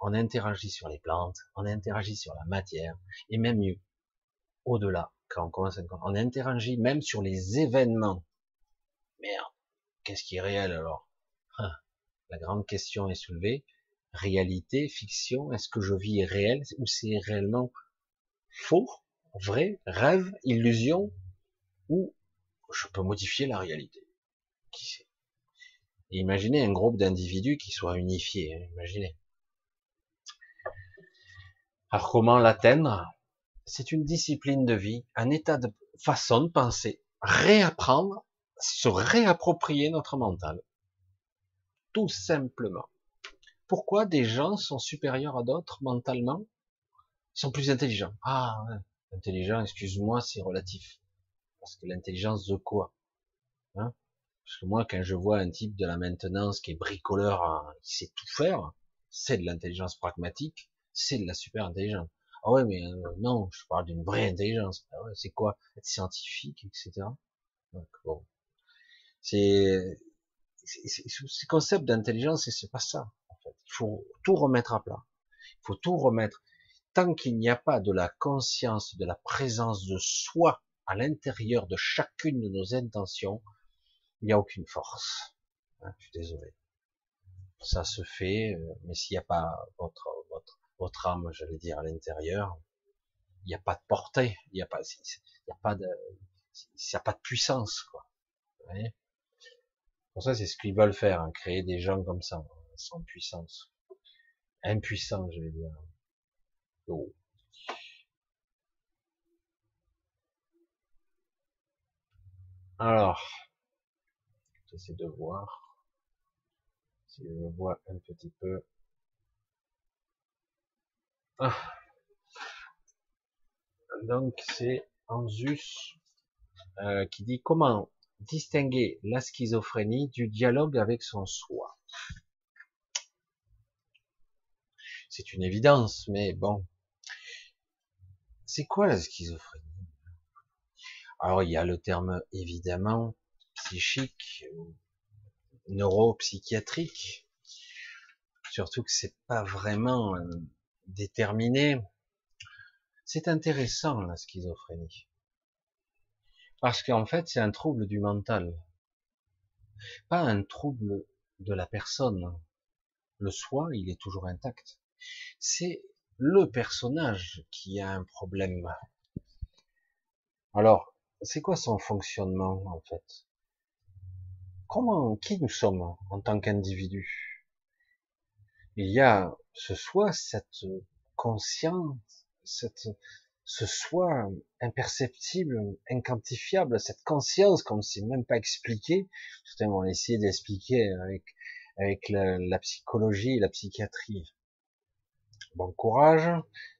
[0.00, 2.98] on interagit sur les plantes, on interagit sur la matière,
[3.28, 3.78] et même mieux,
[4.64, 8.24] au-delà, quand on commence à, on interagit même sur les événements.
[9.20, 9.52] Merde,
[10.04, 11.08] qu'est-ce qui est réel alors?
[11.58, 11.70] Hein,
[12.30, 13.64] La grande question est soulevée.
[14.12, 17.70] Réalité, fiction, est-ce que je vis réel ou c'est réellement
[18.48, 18.88] faux,
[19.44, 21.12] vrai, rêve, illusion,
[21.88, 22.14] ou
[22.72, 24.00] je peux modifier la réalité?
[24.72, 25.06] Qui sait?
[26.10, 29.16] Imaginez un groupe d'individus qui soit unifié, hein, imaginez.
[31.92, 33.04] Alors comment l'atteindre
[33.66, 38.24] C'est une discipline de vie, un état de façon de penser, réapprendre,
[38.60, 40.62] se réapproprier notre mental.
[41.92, 42.88] Tout simplement.
[43.66, 46.46] Pourquoi des gens sont supérieurs à d'autres mentalement?
[47.34, 48.14] Ils sont plus intelligents.
[48.22, 48.54] Ah,
[49.12, 51.00] intelligent, excuse-moi, c'est relatif.
[51.58, 52.94] Parce que l'intelligence de quoi?
[53.74, 53.92] Hein?
[54.44, 57.74] Parce que moi, quand je vois un type de la maintenance qui est bricoleur, hein,
[57.82, 58.72] qui sait tout faire,
[59.08, 62.08] c'est de l'intelligence pragmatique c'est de la super intelligence.
[62.42, 64.86] Ah ouais, mais euh, non, je parle d'une vraie intelligence.
[64.92, 67.06] Ah c'est quoi Être scientifique, etc.
[67.72, 68.24] Donc bon,
[69.20, 69.98] c'est
[70.64, 73.12] ce concept d'intelligence, c'est pas ça.
[73.28, 75.04] En fait, il faut tout remettre à plat.
[75.52, 76.42] Il faut tout remettre.
[76.94, 81.66] Tant qu'il n'y a pas de la conscience, de la présence de soi à l'intérieur
[81.66, 83.42] de chacune de nos intentions,
[84.22, 85.34] il n'y a aucune force.
[85.82, 86.54] Hein, je suis désolé.
[87.60, 89.46] Ça se fait, euh, mais s'il n'y a pas
[89.78, 90.19] votre
[90.80, 92.58] votre âme, j'allais dire, à l'intérieur,
[93.44, 95.86] il n'y a pas de portée, il n'y a pas, il a pas de,
[96.74, 98.06] il a pas de puissance, quoi.
[98.58, 98.94] Vous voyez?
[100.12, 102.44] Pour ça, c'est ce qu'ils veulent faire, hein, créer des gens comme ça,
[102.76, 103.70] sans puissance.
[104.64, 105.70] Impuissants, je vais dire.
[106.88, 107.12] Oh.
[112.78, 113.22] Alors,
[114.70, 115.86] j'essaie de voir
[117.06, 118.64] si je vois un petit peu.
[121.42, 121.56] Ah.
[124.02, 125.96] Donc c'est Anzus
[126.82, 127.90] euh, qui dit comment
[128.20, 131.78] distinguer la schizophrénie du dialogue avec son soi.
[135.08, 136.66] C'est une évidence, mais bon.
[138.44, 139.64] C'est quoi la schizophrénie?
[141.20, 143.16] Alors il y a le terme évidemment
[143.54, 144.44] psychique,
[145.68, 147.26] neuropsychiatrique,
[148.50, 150.14] surtout que c'est pas vraiment
[150.90, 151.80] déterminé.
[153.04, 155.08] C'est intéressant la schizophrénie.
[156.60, 158.54] Parce qu'en fait, c'est un trouble du mental.
[160.08, 161.04] Pas un trouble
[161.38, 162.38] de la personne.
[163.18, 164.78] Le soi, il est toujours intact.
[165.38, 165.82] C'est
[166.18, 168.68] le personnage qui a un problème.
[170.52, 173.24] Alors, c'est quoi son fonctionnement, en fait?
[174.66, 177.46] Comment, qui nous sommes en tant qu'individu?
[178.76, 180.64] Il y a ce soi, cette
[181.16, 182.88] conscience, cette,
[183.44, 185.58] ce soi imperceptible,
[185.90, 189.08] inquantifiable, cette conscience qu'on ne sait même pas expliquer.
[189.44, 191.24] Certains vont essayer d'expliquer avec,
[191.78, 194.32] avec la, psychologie et la psychiatrie.
[195.56, 196.30] Bon courage,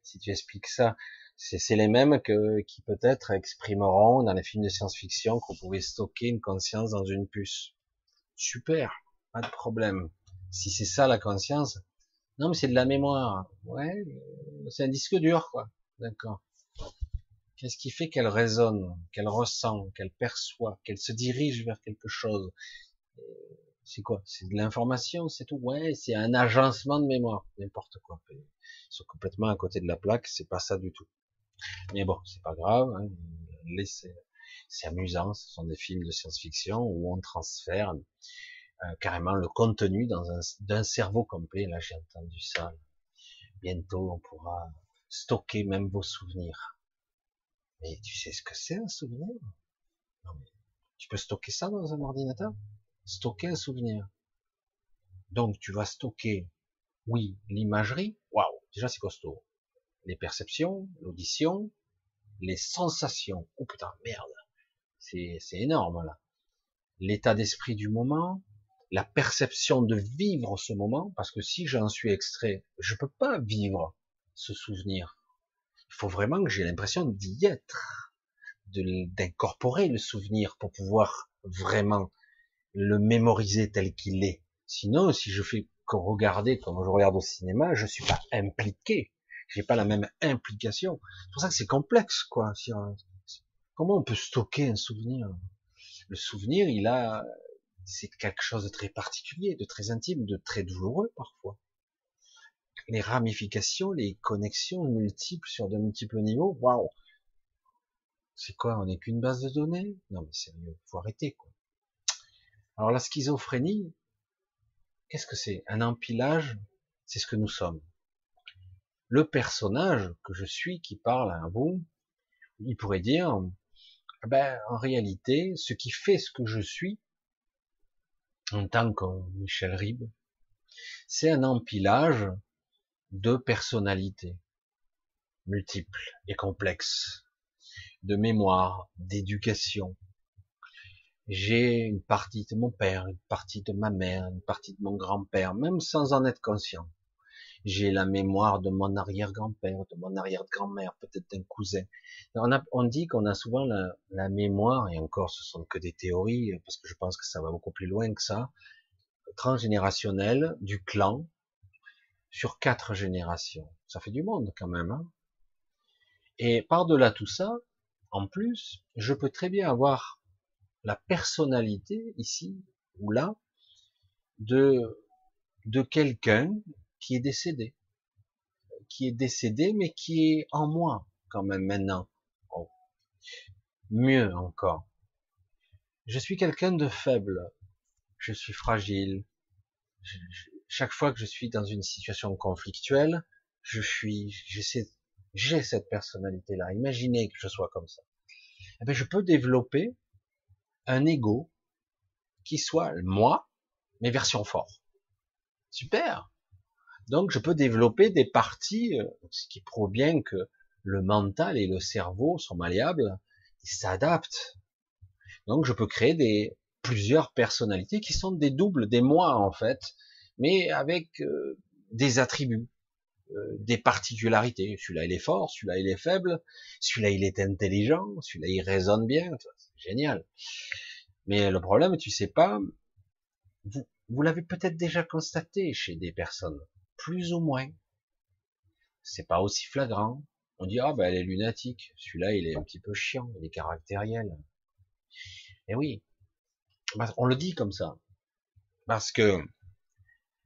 [0.03, 0.97] si tu expliques ça.
[1.37, 6.29] C'est les mêmes que, qui peut-être exprimeront dans les films de science-fiction qu'on pouvait stocker
[6.29, 7.73] une conscience dans une puce.
[8.37, 8.93] Super,
[9.33, 10.11] pas de problème.
[10.51, 11.79] Si c'est ça la conscience,
[12.41, 13.49] non mais c'est de la mémoire.
[13.65, 14.05] Ouais,
[14.71, 15.71] c'est un disque dur quoi.
[16.01, 16.43] D'accord.
[17.57, 22.51] Qu'est-ce qui fait qu'elle résonne, qu'elle ressent, qu'elle perçoit, qu'elle se dirige vers quelque chose?
[23.85, 24.23] C'est quoi?
[24.25, 25.59] C'est de l'information, c'est tout?
[25.63, 28.21] Ouais, c'est un agencement de mémoire, n'importe quoi.
[28.31, 28.43] Ils
[28.89, 31.07] sont complètement à côté de la plaque, c'est pas ça du tout.
[31.93, 32.89] Mais bon, c'est pas grave.
[32.97, 33.09] Hein.
[34.69, 35.35] C'est amusant.
[35.35, 37.93] Ce sont des films de science-fiction où on transfère
[38.83, 40.09] euh, carrément le contenu
[40.61, 41.67] d'un cerveau complet.
[41.67, 42.73] Là, j'ai entendu ça.
[43.63, 44.73] Bientôt, on pourra
[45.09, 46.79] stocker même vos souvenirs.
[47.83, 49.29] Mais tu sais ce que c'est un souvenir?
[50.25, 50.47] Non, mais
[50.99, 52.53] Tu peux stocker ça dans un ordinateur?
[53.05, 54.09] Stocker un souvenir.
[55.31, 56.49] Donc tu vas stocker,
[57.07, 58.19] oui, l'imagerie.
[58.33, 59.45] Waouh, déjà c'est costaud.
[60.05, 61.71] Les perceptions, l'audition,
[62.41, 63.49] les sensations.
[63.57, 64.33] Oh putain, merde.
[64.99, 66.19] C'est, c'est énorme là.
[66.99, 68.43] L'état d'esprit du moment,
[68.91, 73.39] la perception de vivre ce moment, parce que si j'en suis extrait, je peux pas
[73.39, 73.95] vivre
[74.35, 75.17] ce souvenir.
[75.77, 78.13] Il faut vraiment que j'ai l'impression d'y être,
[78.67, 82.11] d'incorporer le souvenir pour pouvoir vraiment
[82.75, 84.43] le mémoriser tel qu'il est.
[84.67, 89.13] Sinon, si je fais que regarder comme je regarde au cinéma, je suis pas impliqué.
[89.49, 91.01] J'ai pas la même implication.
[91.03, 92.53] C'est pour ça que c'est complexe, quoi.
[93.75, 95.29] Comment on peut stocker un souvenir?
[96.09, 97.25] Le souvenir, il a,
[97.85, 101.59] c'est quelque chose de très particulier, de très intime, de très douloureux parfois
[102.91, 106.57] les ramifications, les connexions multiples sur de multiples niveaux.
[106.61, 106.89] Waouh
[108.35, 109.97] C'est quoi On n'est qu'une base de données?
[110.11, 111.51] Non mais sérieux, faut arrêter quoi.
[112.77, 113.95] Alors la schizophrénie,
[115.09, 115.63] qu'est-ce que c'est?
[115.69, 116.59] Un empilage,
[117.07, 117.81] c'est ce que nous sommes.
[119.09, 121.85] Le personnage que je suis qui parle à vous,
[122.61, 123.39] il pourrait dire,
[124.27, 126.99] ben en réalité, ce qui fait ce que je suis,
[128.53, 129.05] en tant que
[129.35, 130.09] Michel Ribes,
[131.07, 132.27] c'est un empilage
[133.13, 134.37] de personnalités
[135.47, 137.25] multiples et complexes,
[138.03, 139.97] de mémoire, d'éducation.
[141.29, 144.97] J'ai une partie de mon père, une partie de ma mère, une partie de mon
[144.97, 146.89] grand-père, même sans en être conscient.
[147.65, 151.83] J'ai la mémoire de mon arrière-grand-père, de mon arrière-grand-mère, peut-être d'un cousin.
[152.35, 155.93] On, on, dit qu'on a souvent la, la, mémoire, et encore ce sont que des
[155.93, 158.51] théories, parce que je pense que ça va beaucoup plus loin que ça,
[159.37, 161.29] transgénérationnelle du clan,
[162.31, 163.69] sur quatre générations.
[163.89, 164.91] Ça fait du monde quand même.
[164.91, 165.05] Hein
[166.39, 167.53] et par-delà tout ça,
[168.11, 170.21] en plus, je peux très bien avoir
[170.85, 172.65] la personnalité ici
[172.99, 173.35] ou là
[174.39, 175.05] de,
[175.67, 176.51] de quelqu'un
[177.01, 177.75] qui est décédé.
[178.89, 182.09] Qui est décédé, mais qui est en moi quand même maintenant.
[182.51, 182.69] Oh.
[183.91, 184.89] Mieux encore.
[186.07, 187.39] Je suis quelqu'un de faible.
[188.19, 189.25] Je suis fragile.
[190.69, 193.25] chaque fois que je suis dans une situation conflictuelle,
[193.63, 194.35] je suis,
[195.35, 196.73] j'ai cette personnalité-là.
[196.73, 198.03] Imaginez que je sois comme ça.
[198.81, 199.97] Eh bien, je peux développer
[200.87, 201.51] un ego
[202.45, 203.49] qui soit moi,
[204.01, 204.81] mais version fort.
[205.71, 206.33] Super.
[207.11, 210.37] Donc, je peux développer des parties, euh, ce qui prouve bien que
[210.85, 213.19] le mental et le cerveau sont malléables,
[213.65, 214.57] ils s'adaptent.
[215.49, 219.81] Donc, je peux créer des plusieurs personnalités qui sont des doubles, des moi en fait,
[220.39, 221.59] mais avec euh,
[221.91, 222.69] des attributs,
[223.33, 224.77] euh, des particularités.
[224.81, 226.41] Celui-là il est fort, celui-là il est faible,
[226.79, 229.29] celui-là il est intelligent, celui-là il raisonne bien,
[229.59, 230.25] c'est génial.
[231.27, 232.61] Mais le problème, tu sais pas,
[233.65, 236.59] vous, vous l'avez peut-être déjà constaté chez des personnes,
[237.01, 237.69] plus ou moins.
[239.03, 240.23] C'est pas aussi flagrant.
[240.59, 243.47] On dit ah ben elle est lunatique, celui-là il est un petit peu chiant, il
[243.47, 244.29] est caractériel.
[245.69, 246.03] Et oui,
[247.17, 247.97] on le dit comme ça,
[248.87, 249.39] parce que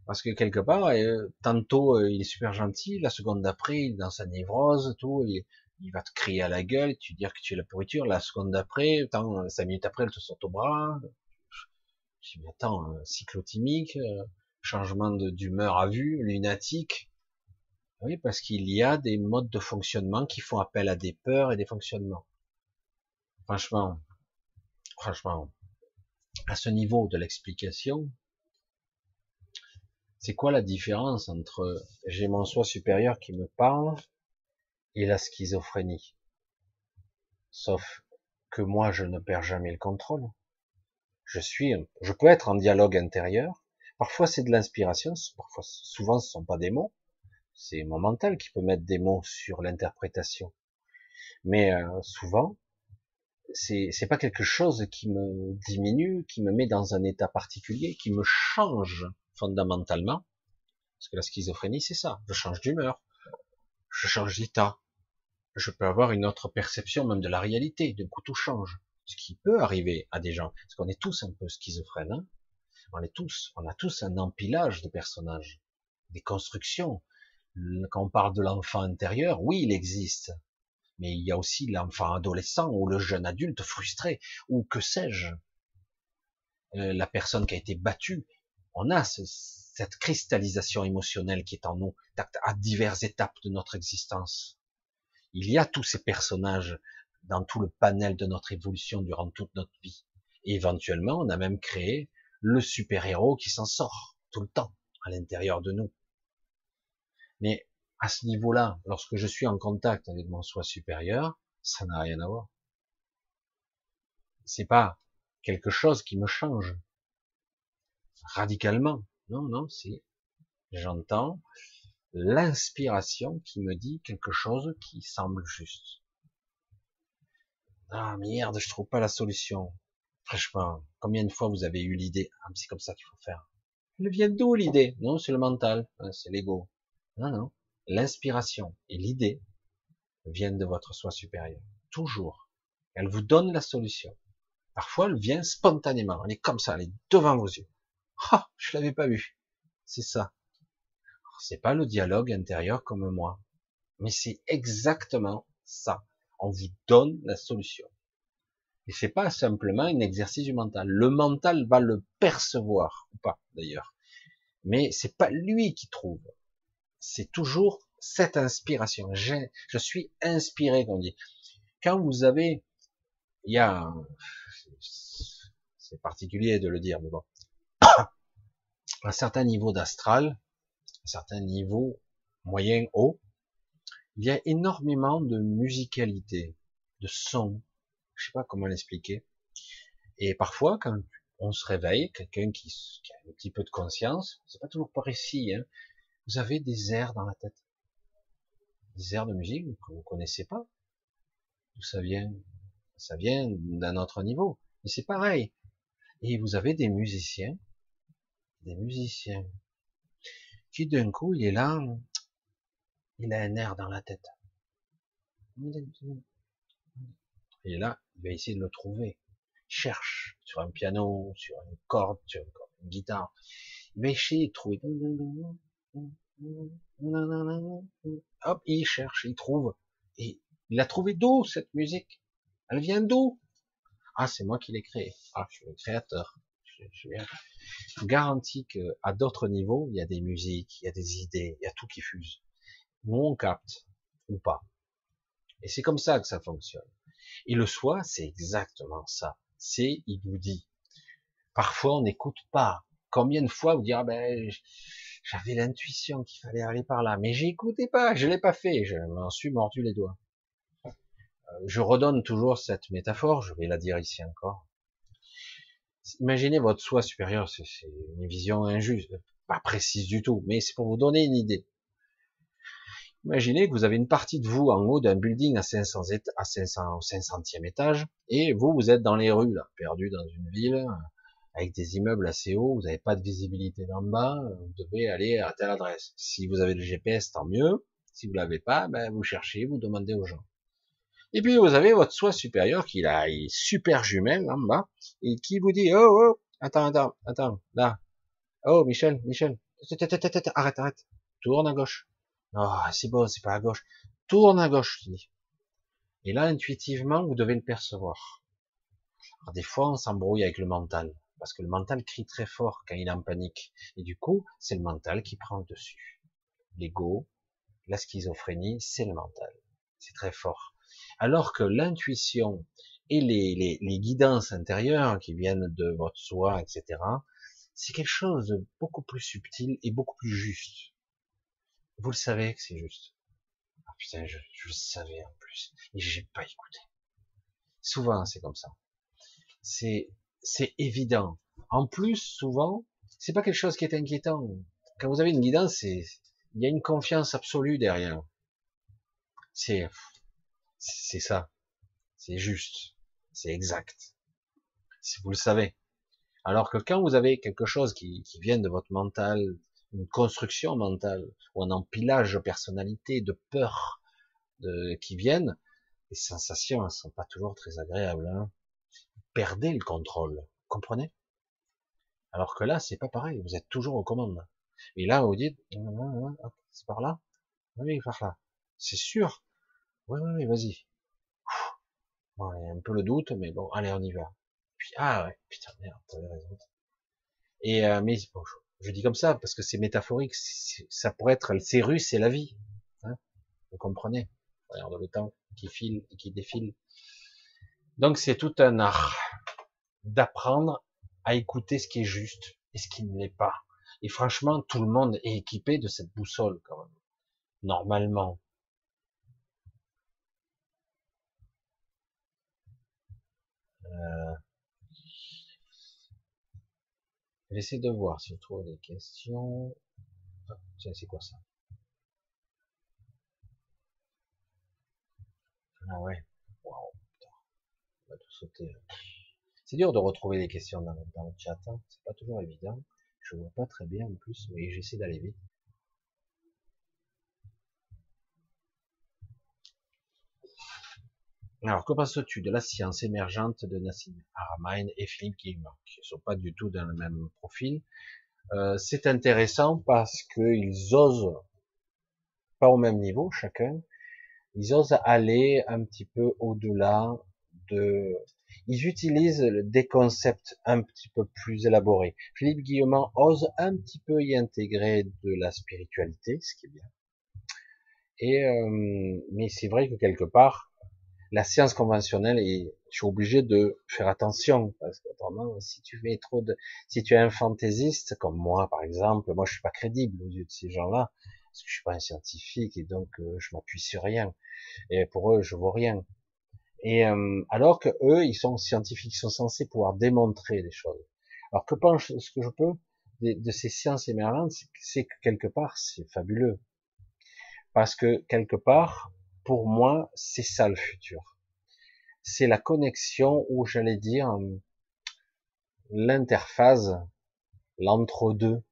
[0.06, 3.94] parce que quelque part, euh, tantôt euh, il est super gentil, la seconde d'après il
[3.94, 7.40] est dans sa névrose, tout, il, va te crier à la gueule, tu dire que
[7.42, 10.48] tu es la pourriture, la seconde d'après, tant cinq minutes après, elle te saute au
[10.48, 11.00] bras.
[12.20, 13.98] Je dis, mais attends, euh, cyclotimique,
[14.64, 17.10] changement d'humeur à vue, lunatique.
[18.00, 21.52] Oui, parce qu'il y a des modes de fonctionnement qui font appel à des peurs
[21.52, 22.26] et des fonctionnements.
[23.44, 24.00] Franchement,
[24.98, 25.52] franchement,
[26.48, 28.10] à ce niveau de l'explication,
[30.18, 33.94] c'est quoi la différence entre j'ai mon soi supérieur qui me parle
[34.94, 36.16] et la schizophrénie?
[37.50, 38.02] Sauf
[38.50, 40.24] que moi, je ne perds jamais le contrôle.
[41.26, 43.63] Je suis, je peux être en dialogue intérieur.
[44.04, 45.14] Parfois, c'est de l'inspiration.
[45.34, 46.92] Parfois, souvent, ce sont pas des mots.
[47.54, 50.52] C'est mon mental qui peut mettre des mots sur l'interprétation.
[51.42, 52.58] Mais euh, souvent,
[53.54, 57.96] c'est c'est pas quelque chose qui me diminue, qui me met dans un état particulier,
[57.96, 60.26] qui me change fondamentalement.
[60.98, 62.20] Parce que la schizophrénie, c'est ça.
[62.28, 63.00] Je change d'humeur,
[63.88, 64.76] je change d'état,
[65.56, 67.94] je peux avoir une autre perception même de la réalité.
[67.94, 68.82] Du coup, tout change.
[69.06, 72.12] Ce qui peut arriver à des gens, parce qu'on est tous un peu schizophrènes.
[72.12, 72.26] Hein
[72.92, 75.60] on est tous, on a tous un empilage de personnages,
[76.10, 77.02] des constructions.
[77.90, 80.32] Quand on parle de l'enfant intérieur, oui, il existe,
[80.98, 85.28] mais il y a aussi l'enfant adolescent ou le jeune adulte frustré ou que sais-je,
[86.74, 88.26] euh, la personne qui a été battue.
[88.74, 91.94] On a cette cristallisation émotionnelle qui est en nous
[92.42, 94.58] à diverses étapes de notre existence
[95.34, 96.78] il y a tous ces personnages
[97.24, 100.06] dans tout le panel de notre évolution durant toute notre vie.
[100.44, 102.08] Et éventuellement, on a même créé
[102.44, 104.74] le super-héros qui s'en sort tout le temps
[105.06, 105.90] à l'intérieur de nous.
[107.40, 107.66] Mais
[108.00, 112.20] à ce niveau-là, lorsque je suis en contact avec mon soi supérieur, ça n'a rien
[112.20, 112.50] à voir.
[114.44, 115.00] C'est pas
[115.40, 116.76] quelque chose qui me change
[118.34, 119.02] radicalement.
[119.30, 120.02] Non, non, c'est
[120.70, 121.40] j'entends,
[122.12, 126.02] l'inspiration qui me dit quelque chose qui semble juste.
[127.90, 129.72] Ah merde, je trouve pas la solution.
[130.24, 132.30] Franchement, combien de fois vous avez eu l'idée?
[132.42, 133.50] Ah, c'est comme ça qu'il faut faire.
[134.00, 134.96] Elle vient d'où l'idée?
[135.00, 136.68] Non, c'est le mental, hein, c'est l'ego.
[137.16, 137.52] Non, non.
[137.86, 139.42] L'inspiration et l'idée
[140.26, 141.60] viennent de votre soi supérieur.
[141.90, 142.48] Toujours.
[142.94, 144.16] Elle vous donne la solution.
[144.74, 146.24] Parfois, elle vient spontanément.
[146.24, 147.68] Elle est comme ça, elle est devant vos yeux.
[148.30, 149.36] Ah, je l'avais pas vu.
[149.84, 150.32] C'est ça
[151.40, 153.40] c'est pas le dialogue intérieur comme moi,
[153.98, 156.04] mais c'est exactement ça.
[156.38, 157.86] On vous donne la solution.
[158.86, 160.86] Et c'est pas simplement un exercice du mental.
[160.86, 163.94] Le mental va le percevoir ou pas d'ailleurs,
[164.64, 166.20] mais c'est pas lui qui trouve.
[167.00, 169.08] C'est toujours cette inspiration.
[169.14, 171.16] Je suis inspiré, qu'on dit.
[171.82, 172.64] Quand vous avez,
[173.44, 173.92] il y a,
[175.78, 177.22] c'est particulier de le dire, mais bon,
[179.04, 180.38] un certain niveau d'astral,
[181.04, 182.00] certain niveau
[182.44, 183.20] moyen haut,
[184.16, 186.56] il y a énormément de musicalité,
[187.00, 187.62] de son.
[188.14, 189.24] Je sais pas comment l'expliquer.
[190.18, 190.96] Et parfois, quand
[191.38, 192.72] on se réveille, quelqu'un qui,
[193.12, 195.64] a un petit peu de conscience, c'est pas toujours précis, hein,
[196.26, 197.64] vous avez des airs dans la tête.
[198.96, 200.64] Des airs de musique que vous connaissez pas.
[201.74, 202.32] D'où ça vient?
[202.96, 204.58] Ça vient d'un autre niveau.
[204.82, 205.52] Mais c'est pareil.
[206.22, 207.58] Et vous avez des musiciens,
[208.62, 209.44] des musiciens
[210.72, 211.78] qui d'un coup, il est là,
[213.18, 214.26] il a un air dans la tête.
[217.64, 219.18] Et là, il va essayer de le trouver.
[219.68, 223.34] Cherche sur un piano, sur une corde, sur une, guitare.
[223.96, 224.80] Il va essayer de trouver.
[228.44, 229.74] Hop, il cherche, il trouve.
[230.18, 232.20] Et il a trouvé d'où cette musique?
[232.68, 233.40] Elle vient d'où?
[234.16, 235.12] Ah, c'est moi qui l'ai créée.
[235.34, 236.38] Ah, je suis le créateur
[236.92, 241.56] je garantis qu'à d'autres niveaux, il y a des musiques, il y a des idées,
[241.60, 242.42] il y a tout qui fuse.
[243.04, 243.86] nous on capte
[244.28, 244.62] ou pas.
[245.62, 246.82] Et c'est comme ça que ça fonctionne.
[247.46, 249.36] Et le soi, c'est exactement ça.
[249.56, 250.66] C'est, il vous dit.
[251.54, 252.84] Parfois, on n'écoute pas.
[253.10, 254.50] Combien de fois vous dire, ah ben,
[255.24, 258.96] j'avais l'intuition qu'il fallait aller par là, mais j'écoutais pas, je l'ai pas fait, je
[258.96, 260.18] m'en suis mordu les doigts.
[260.84, 260.90] Euh,
[261.66, 264.66] je redonne toujours cette métaphore, je vais la dire ici encore.
[266.20, 267.64] Imaginez votre soi supérieur, c'est
[268.18, 269.14] une vision injuste,
[269.46, 271.66] pas précise du tout, mais c'est pour vous donner une idée.
[273.24, 276.02] Imaginez que vous avez une partie de vous en haut d'un building à 500
[276.36, 280.26] à 500 au 500e étage, et vous, vous êtes dans les rues, là, perdu dans
[280.26, 280.86] une ville,
[281.54, 285.38] avec des immeubles assez hauts, vous n'avez pas de visibilité d'en bas, vous devez aller
[285.38, 286.12] à telle adresse.
[286.16, 287.86] Si vous avez le GPS, tant mieux.
[288.12, 290.42] Si vous l'avez pas, ben, vous cherchez, vous demandez aux gens.
[291.32, 294.88] Et puis vous avez votre soi supérieur qui a est super jumelle en bas
[295.20, 297.98] et qui vous dit oh oh attends attends attends là
[298.64, 299.58] oh Michel Michel
[300.54, 301.06] arrête arrête
[301.42, 302.06] tourne à gauche
[302.54, 303.84] oh c'est bon c'est pas à gauche.
[304.26, 305.10] Tourne à gauche je
[306.26, 308.42] et là intuitivement vous devez le percevoir.
[309.42, 312.82] Alors, des fois on s'embrouille avec le mental parce que le mental crie très fort
[312.88, 313.72] quand il est en panique.
[313.96, 316.22] Et du coup c'est le mental qui prend le dessus.
[316.78, 317.26] L'ego
[317.86, 319.52] la schizophrénie c'est le mental.
[319.98, 320.74] C'est très fort.
[321.18, 322.64] Alors que l'intuition
[323.10, 326.84] et les, les, les, guidances intérieures qui viennent de votre soi, etc.,
[327.74, 330.93] c'est quelque chose de beaucoup plus subtil et beaucoup plus juste.
[332.04, 333.14] Vous le savez que c'est juste.
[333.86, 336.78] Ah putain, je, je, le savais en plus, et j'ai pas écouté.
[337.80, 338.68] Souvent, c'est comme ça.
[339.62, 340.10] C'est,
[340.42, 341.38] c'est évident.
[341.70, 342.84] En plus, souvent,
[343.18, 344.46] c'est pas quelque chose qui est inquiétant.
[345.00, 346.04] Quand vous avez une guidance, c'est,
[346.54, 348.20] il y a une confiance absolue derrière.
[349.54, 349.88] C'est,
[350.76, 351.50] c'est ça.
[352.18, 352.96] C'est juste.
[353.32, 354.14] C'est exact.
[355.00, 355.74] Si vous le savez.
[356.44, 359.56] Alors que quand vous avez quelque chose qui, qui vient de votre mental,
[359.94, 361.24] une construction mentale,
[361.54, 364.02] ou un empilage de personnalité, de peur,
[364.60, 365.56] de, qui viennent,
[366.10, 368.26] les sensations ne sont pas toujours très agréables.
[368.26, 368.50] Hein.
[369.32, 370.46] Perdez le contrôle.
[370.68, 371.12] comprenez?
[372.32, 373.40] Alors que là, c'est pas pareil.
[373.42, 374.44] Vous êtes toujours aux commandes.
[374.96, 375.58] Et là, vous dites,
[376.72, 377.20] c'est par là?
[377.76, 378.36] Oui, par là.
[378.76, 379.44] C'est sûr?
[380.08, 380.86] Oui, oui, oui, vas-y.
[382.36, 384.34] Bon, il y a un peu le doute, mais bon, allez, on y va.
[384.76, 386.58] Puis, ah ouais, putain, merde, t'avais raison.
[387.62, 388.42] Et, euh, mais bon,
[388.80, 392.28] je, dis comme ça, parce que c'est métaphorique, ça pourrait être, c'est russe, c'est la
[392.28, 392.56] vie.
[393.02, 393.16] Hein
[393.70, 394.28] Vous comprenez
[394.68, 396.74] Regarde le temps qui file et qui défile.
[397.98, 399.16] Donc c'est tout un art
[400.02, 400.84] d'apprendre
[401.24, 403.54] à écouter ce qui est juste et ce qui ne l'est pas.
[404.02, 406.94] Et franchement, tout le monde est équipé de cette boussole quand même.
[407.62, 408.40] Normalement.
[417.54, 419.72] J'essaie de voir si je trouve des questions.
[420.48, 420.56] Ah,
[420.92, 421.36] c'est quoi ça?
[425.88, 426.24] Ah ouais.
[426.64, 427.30] Waouh, putain.
[428.08, 428.74] On va tout sauter.
[429.66, 431.56] C'est dur de retrouver des questions dans, dans le chat.
[431.68, 431.80] Hein.
[431.88, 432.82] C'est pas toujours évident.
[433.20, 435.36] Je vois pas très bien en plus, mais j'essaie d'aller vite.
[441.66, 446.04] Alors, que penses-tu de la science émergente de Nassim Haramein et Philippe Guillemot, qui ne
[446.04, 447.80] sont pas du tout dans le même profil?
[448.52, 451.34] Euh, C'est intéressant parce qu'ils osent,
[452.58, 453.80] pas au même niveau chacun,
[454.54, 457.16] ils osent aller un petit peu au-delà
[457.70, 458.12] de...
[458.66, 462.14] Ils utilisent des concepts un petit peu plus élaborés.
[462.34, 466.90] Philippe Guillemot ose un petit peu y intégrer de la spiritualité, ce qui est bien.
[468.18, 470.70] Et euh, mais c'est vrai que quelque part,
[471.32, 475.08] la science conventionnelle et je suis obligé de faire attention parce que
[475.60, 476.56] si tu fais trop de
[476.88, 480.28] si tu es un fantaisiste comme moi par exemple moi je suis pas crédible aux
[480.28, 481.10] yeux de ces gens-là
[481.50, 484.34] parce que je suis pas un scientifique et donc euh, je m'appuie sur rien
[484.90, 486.04] et pour eux je vois rien.
[486.82, 491.04] Et euh, alors que eux ils sont scientifiques ils sont censés pouvoir démontrer des choses.
[491.52, 492.72] Alors que pense ce que je peux
[493.22, 496.60] de, de ces sciences émergentes c'est que quelque part c'est fabuleux.
[497.72, 499.10] Parce que quelque part
[499.44, 501.36] pour moi, c'est ça le futur.
[502.22, 504.30] C'est la connexion ou j'allais dire
[505.90, 506.90] l'interface,
[507.78, 508.62] l'entre-deux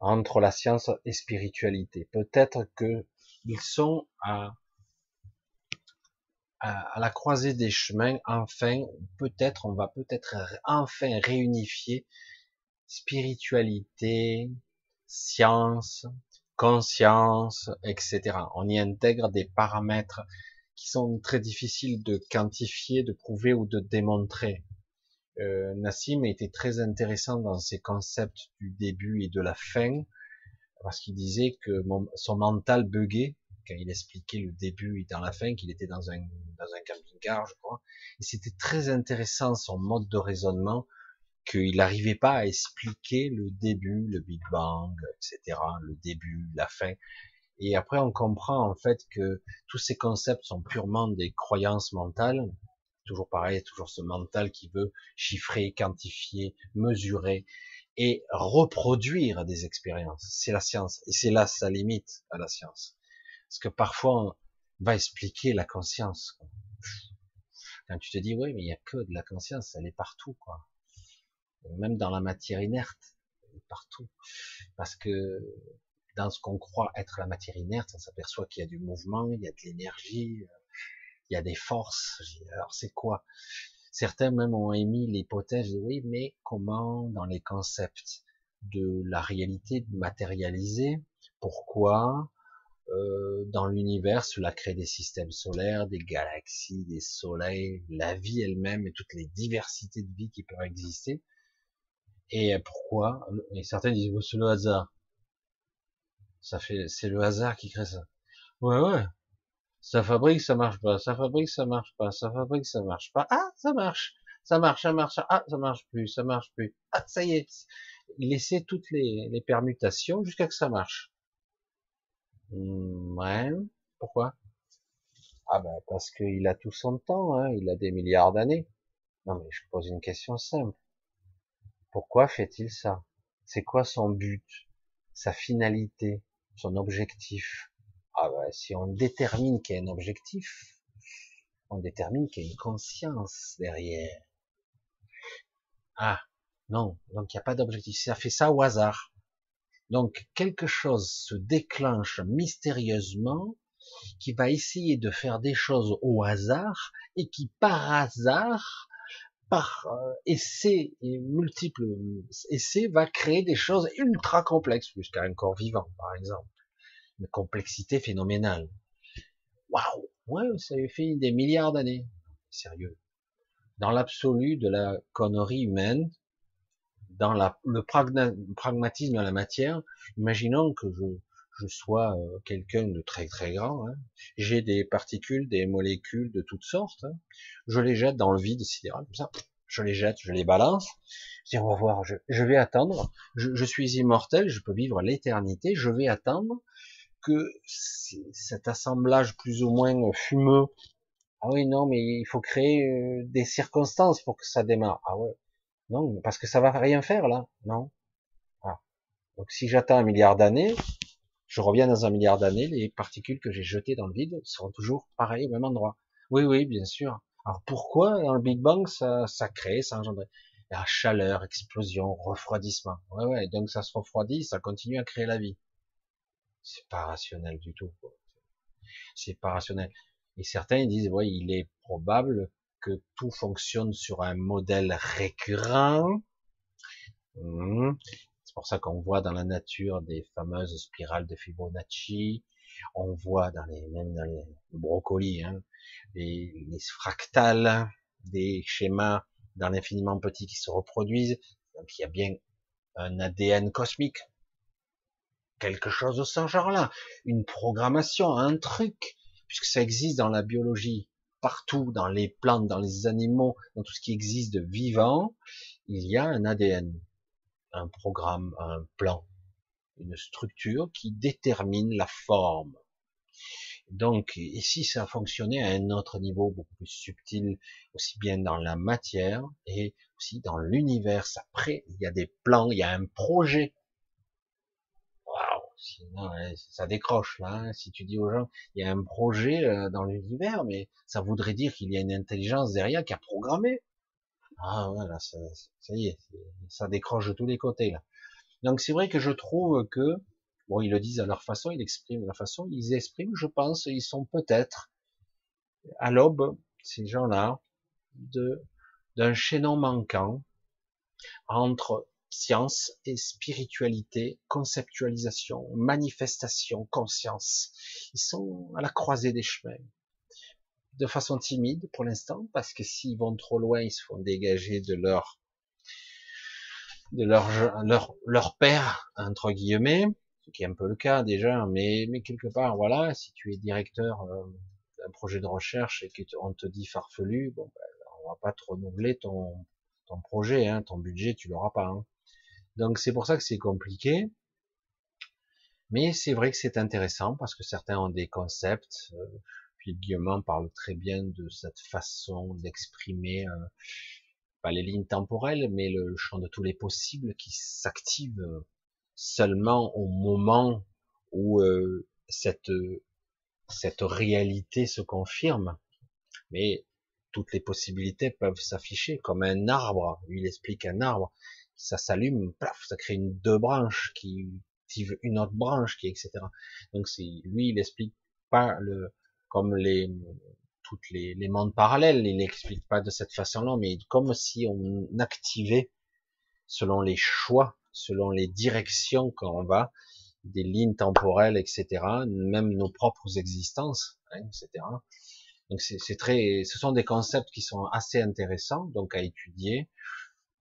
[0.00, 2.08] entre la science et spiritualité.
[2.12, 3.06] Peut-être que
[3.44, 4.54] ils sont à,
[6.60, 8.18] à, la croisée des chemins.
[8.26, 8.82] Enfin,
[9.18, 12.06] peut-être, on va peut-être enfin réunifier
[12.86, 14.50] spiritualité,
[15.06, 16.06] science,
[16.60, 18.36] conscience, etc.
[18.54, 20.20] On y intègre des paramètres
[20.76, 24.62] qui sont très difficiles de quantifier, de prouver ou de démontrer.
[25.38, 30.02] Euh, Nassim était très intéressant dans ses concepts du début et de la fin,
[30.82, 31.82] parce qu'il disait que
[32.16, 36.10] son mental buguait quand il expliquait le début et dans la fin, qu'il était dans
[36.10, 37.80] un, dans un camping-car, je crois.
[38.18, 40.86] Et c'était très intéressant son mode de raisonnement,
[41.44, 46.92] qu'il n'arrivait pas à expliquer le début, le Big Bang, etc., le début, la fin.
[47.58, 52.40] Et après, on comprend en fait que tous ces concepts sont purement des croyances mentales.
[53.04, 57.44] Toujours pareil, toujours ce mental qui veut chiffrer, quantifier, mesurer
[57.96, 60.26] et reproduire des expériences.
[60.30, 61.02] C'est la science.
[61.06, 62.96] Et c'est là sa limite à la science.
[63.48, 64.34] Parce que parfois, on
[64.80, 66.38] va expliquer la conscience.
[67.88, 69.96] Quand tu te dis, oui, mais il n'y a que de la conscience, elle est
[69.96, 70.69] partout, quoi.
[71.78, 73.14] Même dans la matière inerte,
[73.68, 74.08] partout.
[74.76, 75.40] Parce que
[76.16, 79.30] dans ce qu'on croit être la matière inerte, on s'aperçoit qu'il y a du mouvement,
[79.32, 80.46] il y a de l'énergie,
[81.28, 82.20] il y a des forces.
[82.52, 83.24] Alors c'est quoi?
[83.92, 88.24] Certains même ont émis l'hypothèse oui, mais comment dans les concepts
[88.62, 91.02] de la réalité matérialisée,
[91.40, 92.30] pourquoi
[92.90, 98.86] euh, dans l'univers cela crée des systèmes solaires, des galaxies, des soleils, la vie elle-même
[98.86, 101.22] et toutes les diversités de vie qui peuvent exister?
[102.32, 104.92] Et pourquoi Et certains disent c'est le hasard.
[106.42, 108.02] Ça fait, c'est le hasard qui crée ça.
[108.60, 109.04] Ouais, ouais.
[109.80, 110.98] Ça fabrique, ça marche pas.
[110.98, 112.10] Ça fabrique, ça marche pas.
[112.12, 113.26] Ça fabrique, ça marche pas.
[113.30, 114.14] Ah, ça marche.
[114.44, 115.20] Ça marche, ça marche.
[115.28, 116.74] Ah, ça marche plus, ça marche plus.
[116.92, 117.66] Ah, ça y est.
[118.18, 121.12] Laissez toutes les, les permutations jusqu'à que ça marche.
[122.50, 123.50] Hmm, ouais.
[123.98, 124.34] Pourquoi?
[125.48, 127.34] Ah ben parce qu'il a tout son temps.
[127.38, 127.50] Hein.
[127.50, 128.66] Il a des milliards d'années.
[129.26, 130.76] Non mais je pose une question simple.
[131.90, 133.04] Pourquoi fait-il ça?
[133.44, 134.44] C'est quoi son but
[135.12, 136.22] Sa finalité
[136.56, 137.70] son objectif?
[138.14, 140.76] Ah bah, si on détermine qu'il y a un objectif,
[141.70, 144.22] on détermine qu'il y a une conscience derrière.
[145.96, 146.20] Ah,
[146.68, 147.98] non, donc il n'y a pas d'objectif.
[147.98, 149.12] Ça fait ça au hasard.
[149.90, 153.56] Donc quelque chose se déclenche mystérieusement
[154.18, 158.88] qui va essayer de faire des choses au hasard et qui par hasard,
[159.50, 161.84] par euh, essai et multiples
[162.50, 166.48] essais, va créer des choses ultra complexes jusqu'à un corps vivant par exemple
[167.20, 168.68] une complexité phénoménale.
[169.68, 172.06] Waouh, ouais, ça fait des milliards d'années.
[172.50, 172.96] Sérieux.
[173.78, 176.10] Dans l'absolu de la connerie humaine,
[177.10, 179.82] dans la, le pragmatisme de la matière,
[180.16, 181.04] imaginons que je,
[181.60, 183.94] je sois euh, quelqu'un de très très grand, hein.
[184.36, 187.18] j'ai des particules, des molécules de toutes sortes, hein.
[187.66, 189.30] je les jette dans le vide sidéral, comme ça,
[189.66, 190.88] je les jette, je les balance,
[191.44, 194.74] je dis on va voir, je, je vais attendre, je, je, suis immortel, je peux
[194.74, 196.62] vivre l'éternité, je vais attendre
[197.22, 197.52] que
[198.32, 200.66] cet assemblage plus ou moins fumeux,
[201.42, 205.00] ah oui, non, mais il faut créer euh, des circonstances pour que ça démarre.
[205.06, 205.34] Ah ouais,
[205.88, 207.90] non, parce que ça va rien faire là, non.
[208.62, 208.78] Ah.
[209.38, 210.74] Donc si j'attends un milliard d'années,
[211.50, 214.70] je reviens dans un milliard d'années, les particules que j'ai jetées dans le vide seront
[214.70, 215.98] toujours pareilles au même endroit.
[216.30, 217.18] Oui, oui, bien sûr.
[217.44, 220.22] Alors pourquoi dans le Big Bang ça, ça crée, ça engendre
[220.70, 222.98] la chaleur, explosion, refroidissement?
[223.10, 225.56] Ouais, ouais, donc ça se refroidit, ça continue à créer la vie.
[226.62, 227.92] C'est pas rationnel du tout.
[229.16, 229.90] C'est pas rationnel.
[230.36, 232.48] Et certains disent, oui, il est probable
[232.80, 236.22] que tout fonctionne sur un modèle récurrent.
[237.34, 237.94] Hmm.
[238.60, 242.44] Pour ça qu'on voit dans la nature des fameuses spirales de Fibonacci.
[242.94, 244.42] On voit dans les, même dans les
[244.74, 245.62] brocolis, hein,
[246.14, 247.88] les, les fractales,
[248.26, 249.24] des schémas
[249.56, 251.40] dans l'infiniment petit qui se reproduisent.
[251.74, 252.34] Donc il y a bien
[252.96, 254.18] un ADN cosmique
[255.58, 256.90] quelque chose de ce genre-là,
[257.24, 259.16] une programmation, un truc,
[259.46, 261.08] puisque ça existe dans la biologie,
[261.40, 265.34] partout, dans les plantes, dans les animaux, dans tout ce qui existe de vivant,
[265.86, 266.92] il y a un ADN,
[267.72, 269.24] un programme, un plan,
[269.98, 272.74] une structure qui détermine la forme.
[273.90, 277.58] Donc, ici, ça a fonctionné à un autre niveau beaucoup plus subtil,
[277.94, 281.26] aussi bien dans la matière et aussi dans l'univers.
[281.36, 283.74] Après, il y a des plans, il y a un projet
[285.80, 287.54] Sinon, ça décroche là.
[287.54, 287.72] Hein.
[287.72, 291.22] Si tu dis aux gens, il y a un projet euh, dans l'univers, mais ça
[291.22, 293.80] voudrait dire qu'il y a une intelligence derrière qui a programmé.
[294.62, 295.38] Ah voilà, ça,
[295.90, 296.18] y est,
[296.68, 298.02] ça décroche de tous les côtés là.
[298.62, 300.16] Donc c'est vrai que je trouve que,
[300.68, 303.46] bon, ils le disent à leur façon, ils expriment à leur façon, ils expriment, je
[303.46, 304.90] pense, ils sont peut-être
[305.98, 307.60] à l'aube, ces gens-là,
[309.16, 310.42] d'un chaînon manquant
[311.48, 317.72] entre science et spiritualité, conceptualisation, manifestation, conscience.
[318.14, 319.74] Ils sont à la croisée des chemins.
[321.00, 324.80] De façon timide pour l'instant, parce que s'ils vont trop loin, ils se font dégager
[324.80, 325.40] de leur
[327.12, 327.48] de leur
[327.84, 330.06] leur, leur père entre guillemets.
[330.42, 333.52] ce qui est un peu le cas déjà, mais, mais quelque part, voilà, si tu
[333.52, 334.44] es directeur euh,
[334.98, 337.82] d'un projet de recherche et qu'on te dit farfelu, bon, ben,
[338.22, 339.66] on va pas te renouveler ton,
[340.06, 341.86] ton projet, hein, ton budget, tu l'auras pas.
[341.86, 342.04] Hein.
[342.76, 344.30] Donc c'est pour ça que c'est compliqué.
[345.90, 349.12] Mais c'est vrai que c'est intéressant parce que certains ont des concepts.
[349.14, 349.26] Euh,
[349.80, 353.66] puis Guillaume parle très bien de cette façon d'exprimer euh,
[354.62, 358.40] pas les lignes temporelles, mais le champ de tous les possibles qui s'active
[359.14, 360.84] seulement au moment
[361.32, 362.70] où euh, cette
[363.68, 365.78] cette réalité se confirme.
[366.50, 366.84] Mais
[367.32, 370.20] toutes les possibilités peuvent s'afficher comme un arbre.
[370.28, 371.32] Il explique un arbre,
[371.76, 372.52] ça s'allume,
[372.82, 374.50] ça crée une deux branches qui
[375.22, 376.30] une autre branche qui etc.
[376.92, 378.14] Donc c'est lui, il explique
[378.50, 379.12] pas le
[379.50, 380.10] comme les
[380.90, 385.06] toutes les, les mondes parallèles, il n'explique pas de cette façon-là, mais comme si on
[385.20, 385.90] activait
[386.66, 389.92] selon les choix, selon les directions qu'on va,
[390.42, 391.86] des lignes temporelles, etc.,
[392.26, 394.68] même nos propres existences, hein, etc.
[395.70, 399.88] Donc c'est très, ce sont des concepts qui sont assez intéressants, donc à étudier.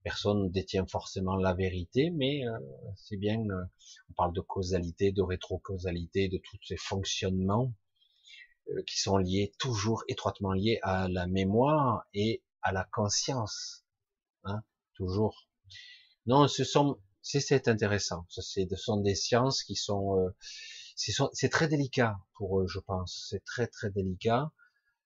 [0.03, 2.57] Personne ne détient forcément la vérité, mais euh,
[2.95, 3.39] c'est bien.
[3.39, 3.63] Euh,
[4.09, 7.73] on parle de causalité, de rétrocausalité, de tous ces fonctionnements
[8.85, 13.85] qui sont liés toujours étroitement liés à la mémoire et à la conscience,
[14.43, 15.47] hein, toujours.
[16.25, 18.25] Non, ce sont, c'est intéressant.
[18.29, 18.41] Ce
[18.75, 20.29] sont des sciences qui sont, euh,
[20.95, 23.27] c'est très délicat pour eux, je pense.
[23.29, 24.51] C'est très très délicat.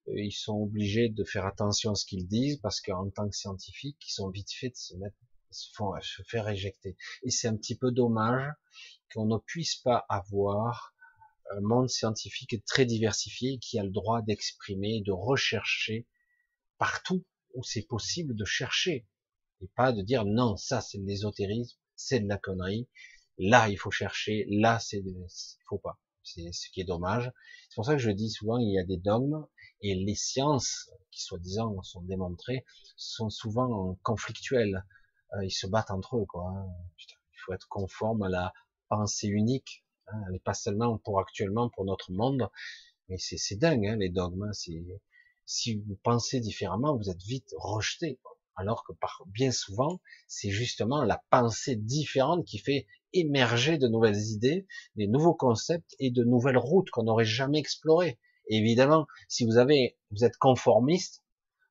[0.10, 3.36] Euh, ils sont obligés de faire attention à ce qu'ils disent parce qu'en tant que
[3.36, 5.16] scientifiques, ils sont vite fait de se mettre,
[5.52, 6.98] se, font, se faire éjecter.
[7.24, 8.52] Et c'est un petit peu dommage
[9.14, 10.93] qu'on ne puisse pas avoir
[11.52, 16.08] un monde scientifique très diversifié qui a le droit d'exprimer, de rechercher
[16.78, 19.08] partout où c'est possible de chercher
[19.62, 22.90] et pas de dire non, ça c'est de l'ésotérisme, c'est de la connerie,
[23.38, 26.00] là il faut chercher, là c'est, il faut pas.
[26.24, 27.32] C'est ce qui est dommage.
[27.70, 29.46] C'est pour ça que je dis souvent il y a des dogmes
[29.82, 32.66] et les sciences qui soi-disant sont démontrées
[32.96, 34.86] sont souvent conflictuelles.
[35.34, 36.48] Euh, ils se battent entre eux quoi.
[36.48, 36.68] Hein.
[36.98, 38.54] il faut être conforme à la
[38.88, 39.83] pensée unique
[40.14, 42.50] Hein, pas seulement pour actuellement, pour notre monde,
[43.10, 44.44] mais c'est dingue, hein, les dogmes.
[44.44, 44.54] Hein,
[45.46, 48.20] si vous pensez différemment, vous êtes vite rejeté.
[48.56, 54.22] Alors que par, bien souvent, c'est justement la pensée différente qui fait émerger de nouvelles
[54.32, 58.20] idées, des nouveaux concepts et de nouvelles routes qu'on n'aurait jamais explorées.
[58.48, 61.24] évidemment, si vous avez, vous êtes conformiste,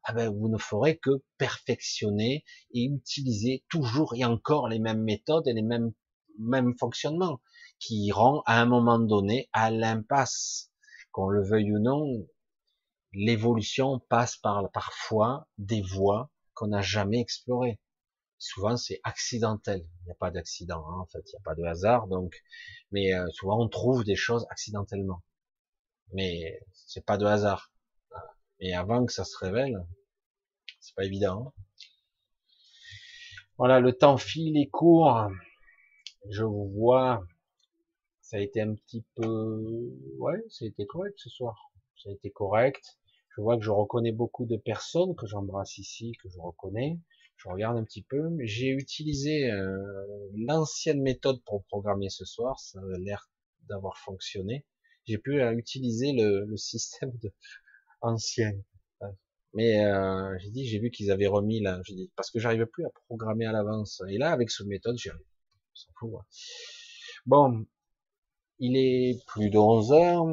[0.03, 5.47] ah ben, vous ne ferez que perfectionner et utiliser toujours et encore les mêmes méthodes
[5.47, 5.93] et les mêmes,
[6.39, 7.41] mêmes fonctionnements
[7.83, 10.70] qui rend à un moment donné à l'impasse.
[11.11, 12.27] Qu'on le veuille ou non,
[13.12, 17.81] l'évolution passe par parfois des voies qu'on n'a jamais explorées.
[18.39, 19.85] Souvent c'est accidentel.
[20.01, 22.35] Il n'y a pas d'accident, hein, en fait, il n'y a pas de hasard, donc.
[22.93, 25.23] Mais euh, souvent on trouve des choses accidentellement.
[26.12, 27.73] Mais c'est pas de hasard.
[28.61, 29.77] Et avant que ça se révèle,
[30.81, 31.49] c'est pas évident.
[31.49, 31.62] Hein.
[33.59, 35.28] Voilà, le temps file et court.
[36.31, 37.23] Je vous vois
[38.33, 41.70] ça a été un petit peu, ouais, ça a été correct ce soir.
[42.02, 42.83] Ça a été correct.
[43.36, 46.99] Je vois que je reconnais beaucoup de personnes que j'embrasse ici, que je reconnais.
[47.36, 48.31] Je regarde un petit peu.
[48.41, 49.77] J'ai utilisé euh,
[50.35, 52.59] l'ancienne méthode pour programmer ce soir.
[52.59, 53.31] Ça a l'air
[53.69, 54.65] d'avoir fonctionné.
[55.05, 57.35] J'ai pu euh, utiliser le, le, système de
[58.01, 58.52] ancien.
[59.52, 62.65] Mais euh, j'ai dit, j'ai vu qu'ils avaient remis là, j'ai dit parce que j'arrivais
[62.65, 64.01] plus à programmer à l'avance.
[64.09, 65.20] Et là, avec cette méthode, j'y arrive.
[65.99, 66.12] Fout.
[67.27, 67.67] Bon,
[68.65, 70.25] il est plus de 11 heures.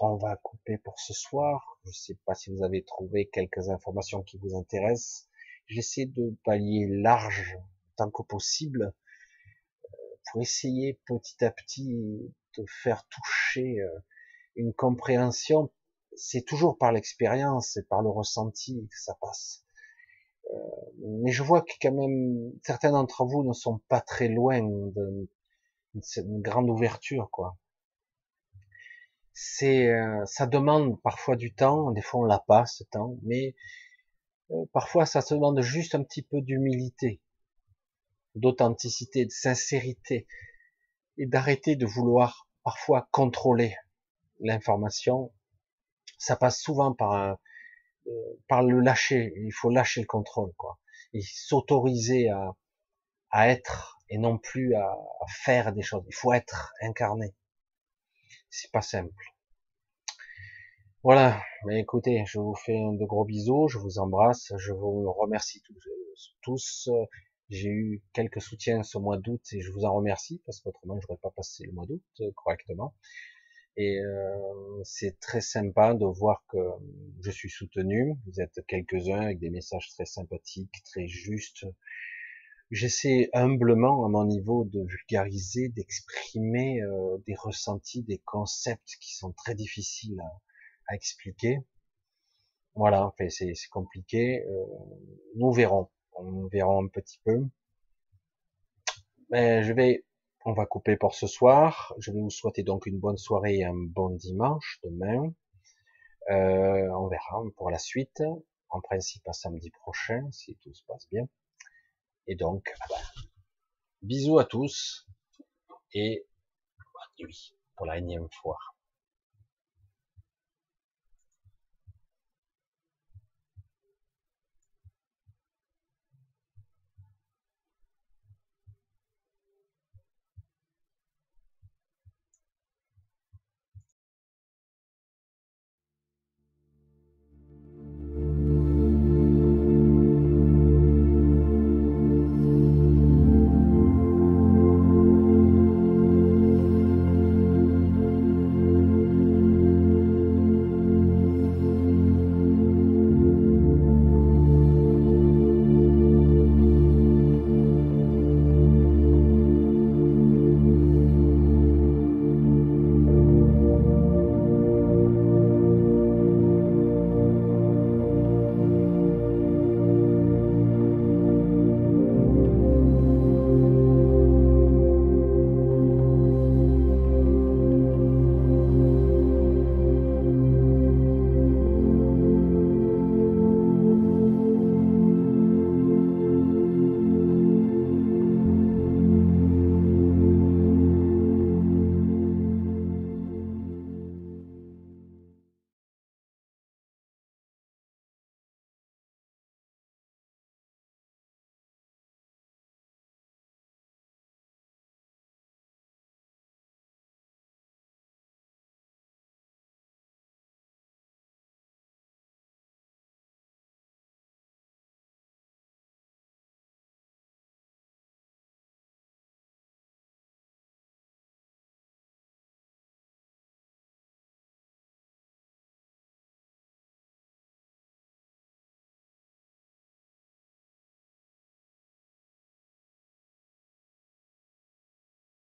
[0.00, 1.78] On va couper pour ce soir.
[1.84, 5.28] Je ne sais pas si vous avez trouvé quelques informations qui vous intéressent.
[5.68, 7.56] J'essaie de pallier large
[7.96, 8.92] tant que possible
[9.84, 9.98] euh,
[10.32, 11.94] pour essayer petit à petit
[12.58, 14.00] de faire toucher euh,
[14.56, 15.70] une compréhension.
[16.16, 19.64] C'est toujours par l'expérience et par le ressenti que ça passe.
[20.52, 20.56] Euh,
[21.22, 25.28] mais je vois que quand même certains d'entre vous ne sont pas très loin de,
[26.02, 27.56] c'est une grande ouverture, quoi.
[29.32, 33.54] C'est, euh, ça demande parfois du temps, des fois on l'a pas ce temps, mais
[34.50, 37.20] euh, parfois ça se demande juste un petit peu d'humilité,
[38.34, 40.26] d'authenticité, de sincérité,
[41.18, 43.76] et d'arrêter de vouloir parfois contrôler
[44.40, 45.32] l'information.
[46.18, 47.34] Ça passe souvent par euh,
[48.48, 49.32] par le lâcher.
[49.36, 50.78] Il faut lâcher le contrôle, quoi,
[51.12, 52.56] et s'autoriser à,
[53.30, 54.96] à être et non plus à,
[55.28, 56.04] faire des choses.
[56.08, 57.34] Il faut être incarné.
[58.50, 59.24] C'est pas simple.
[61.02, 61.40] Voilà.
[61.66, 66.36] Mais écoutez, je vous fais de gros bisous, je vous embrasse, je vous remercie tous.
[66.42, 66.90] tous.
[67.48, 71.06] J'ai eu quelques soutiens ce mois d'août et je vous en remercie parce qu'autrement je
[71.08, 72.94] n'aurais pas passé le mois d'août euh, correctement.
[73.76, 76.58] Et euh, c'est très sympa de voir que
[77.22, 78.14] je suis soutenu.
[78.26, 81.66] Vous êtes quelques-uns avec des messages très sympathiques, très justes.
[82.70, 89.32] J'essaie humblement à mon niveau de vulgariser, d'exprimer euh, des ressentis, des concepts qui sont
[89.32, 90.20] très difficiles
[90.88, 91.58] à, expliquer.
[92.74, 94.44] Voilà, c'est compliqué.
[94.44, 94.64] Euh,
[95.36, 97.44] nous verrons, on verra un petit peu.
[99.30, 100.04] Mais je vais
[100.44, 101.94] on va couper pour ce soir.
[101.98, 105.34] Je vais vous souhaiter donc une bonne soirée et un bon dimanche demain.
[106.30, 108.22] Euh, on verra pour la suite.
[108.70, 111.26] En principe à samedi prochain, si tout se passe bien.
[112.30, 113.22] Et donc, ah bah,
[114.02, 115.04] bisous à tous
[115.94, 116.24] et
[116.78, 118.56] bonne nuit pour la énième fois.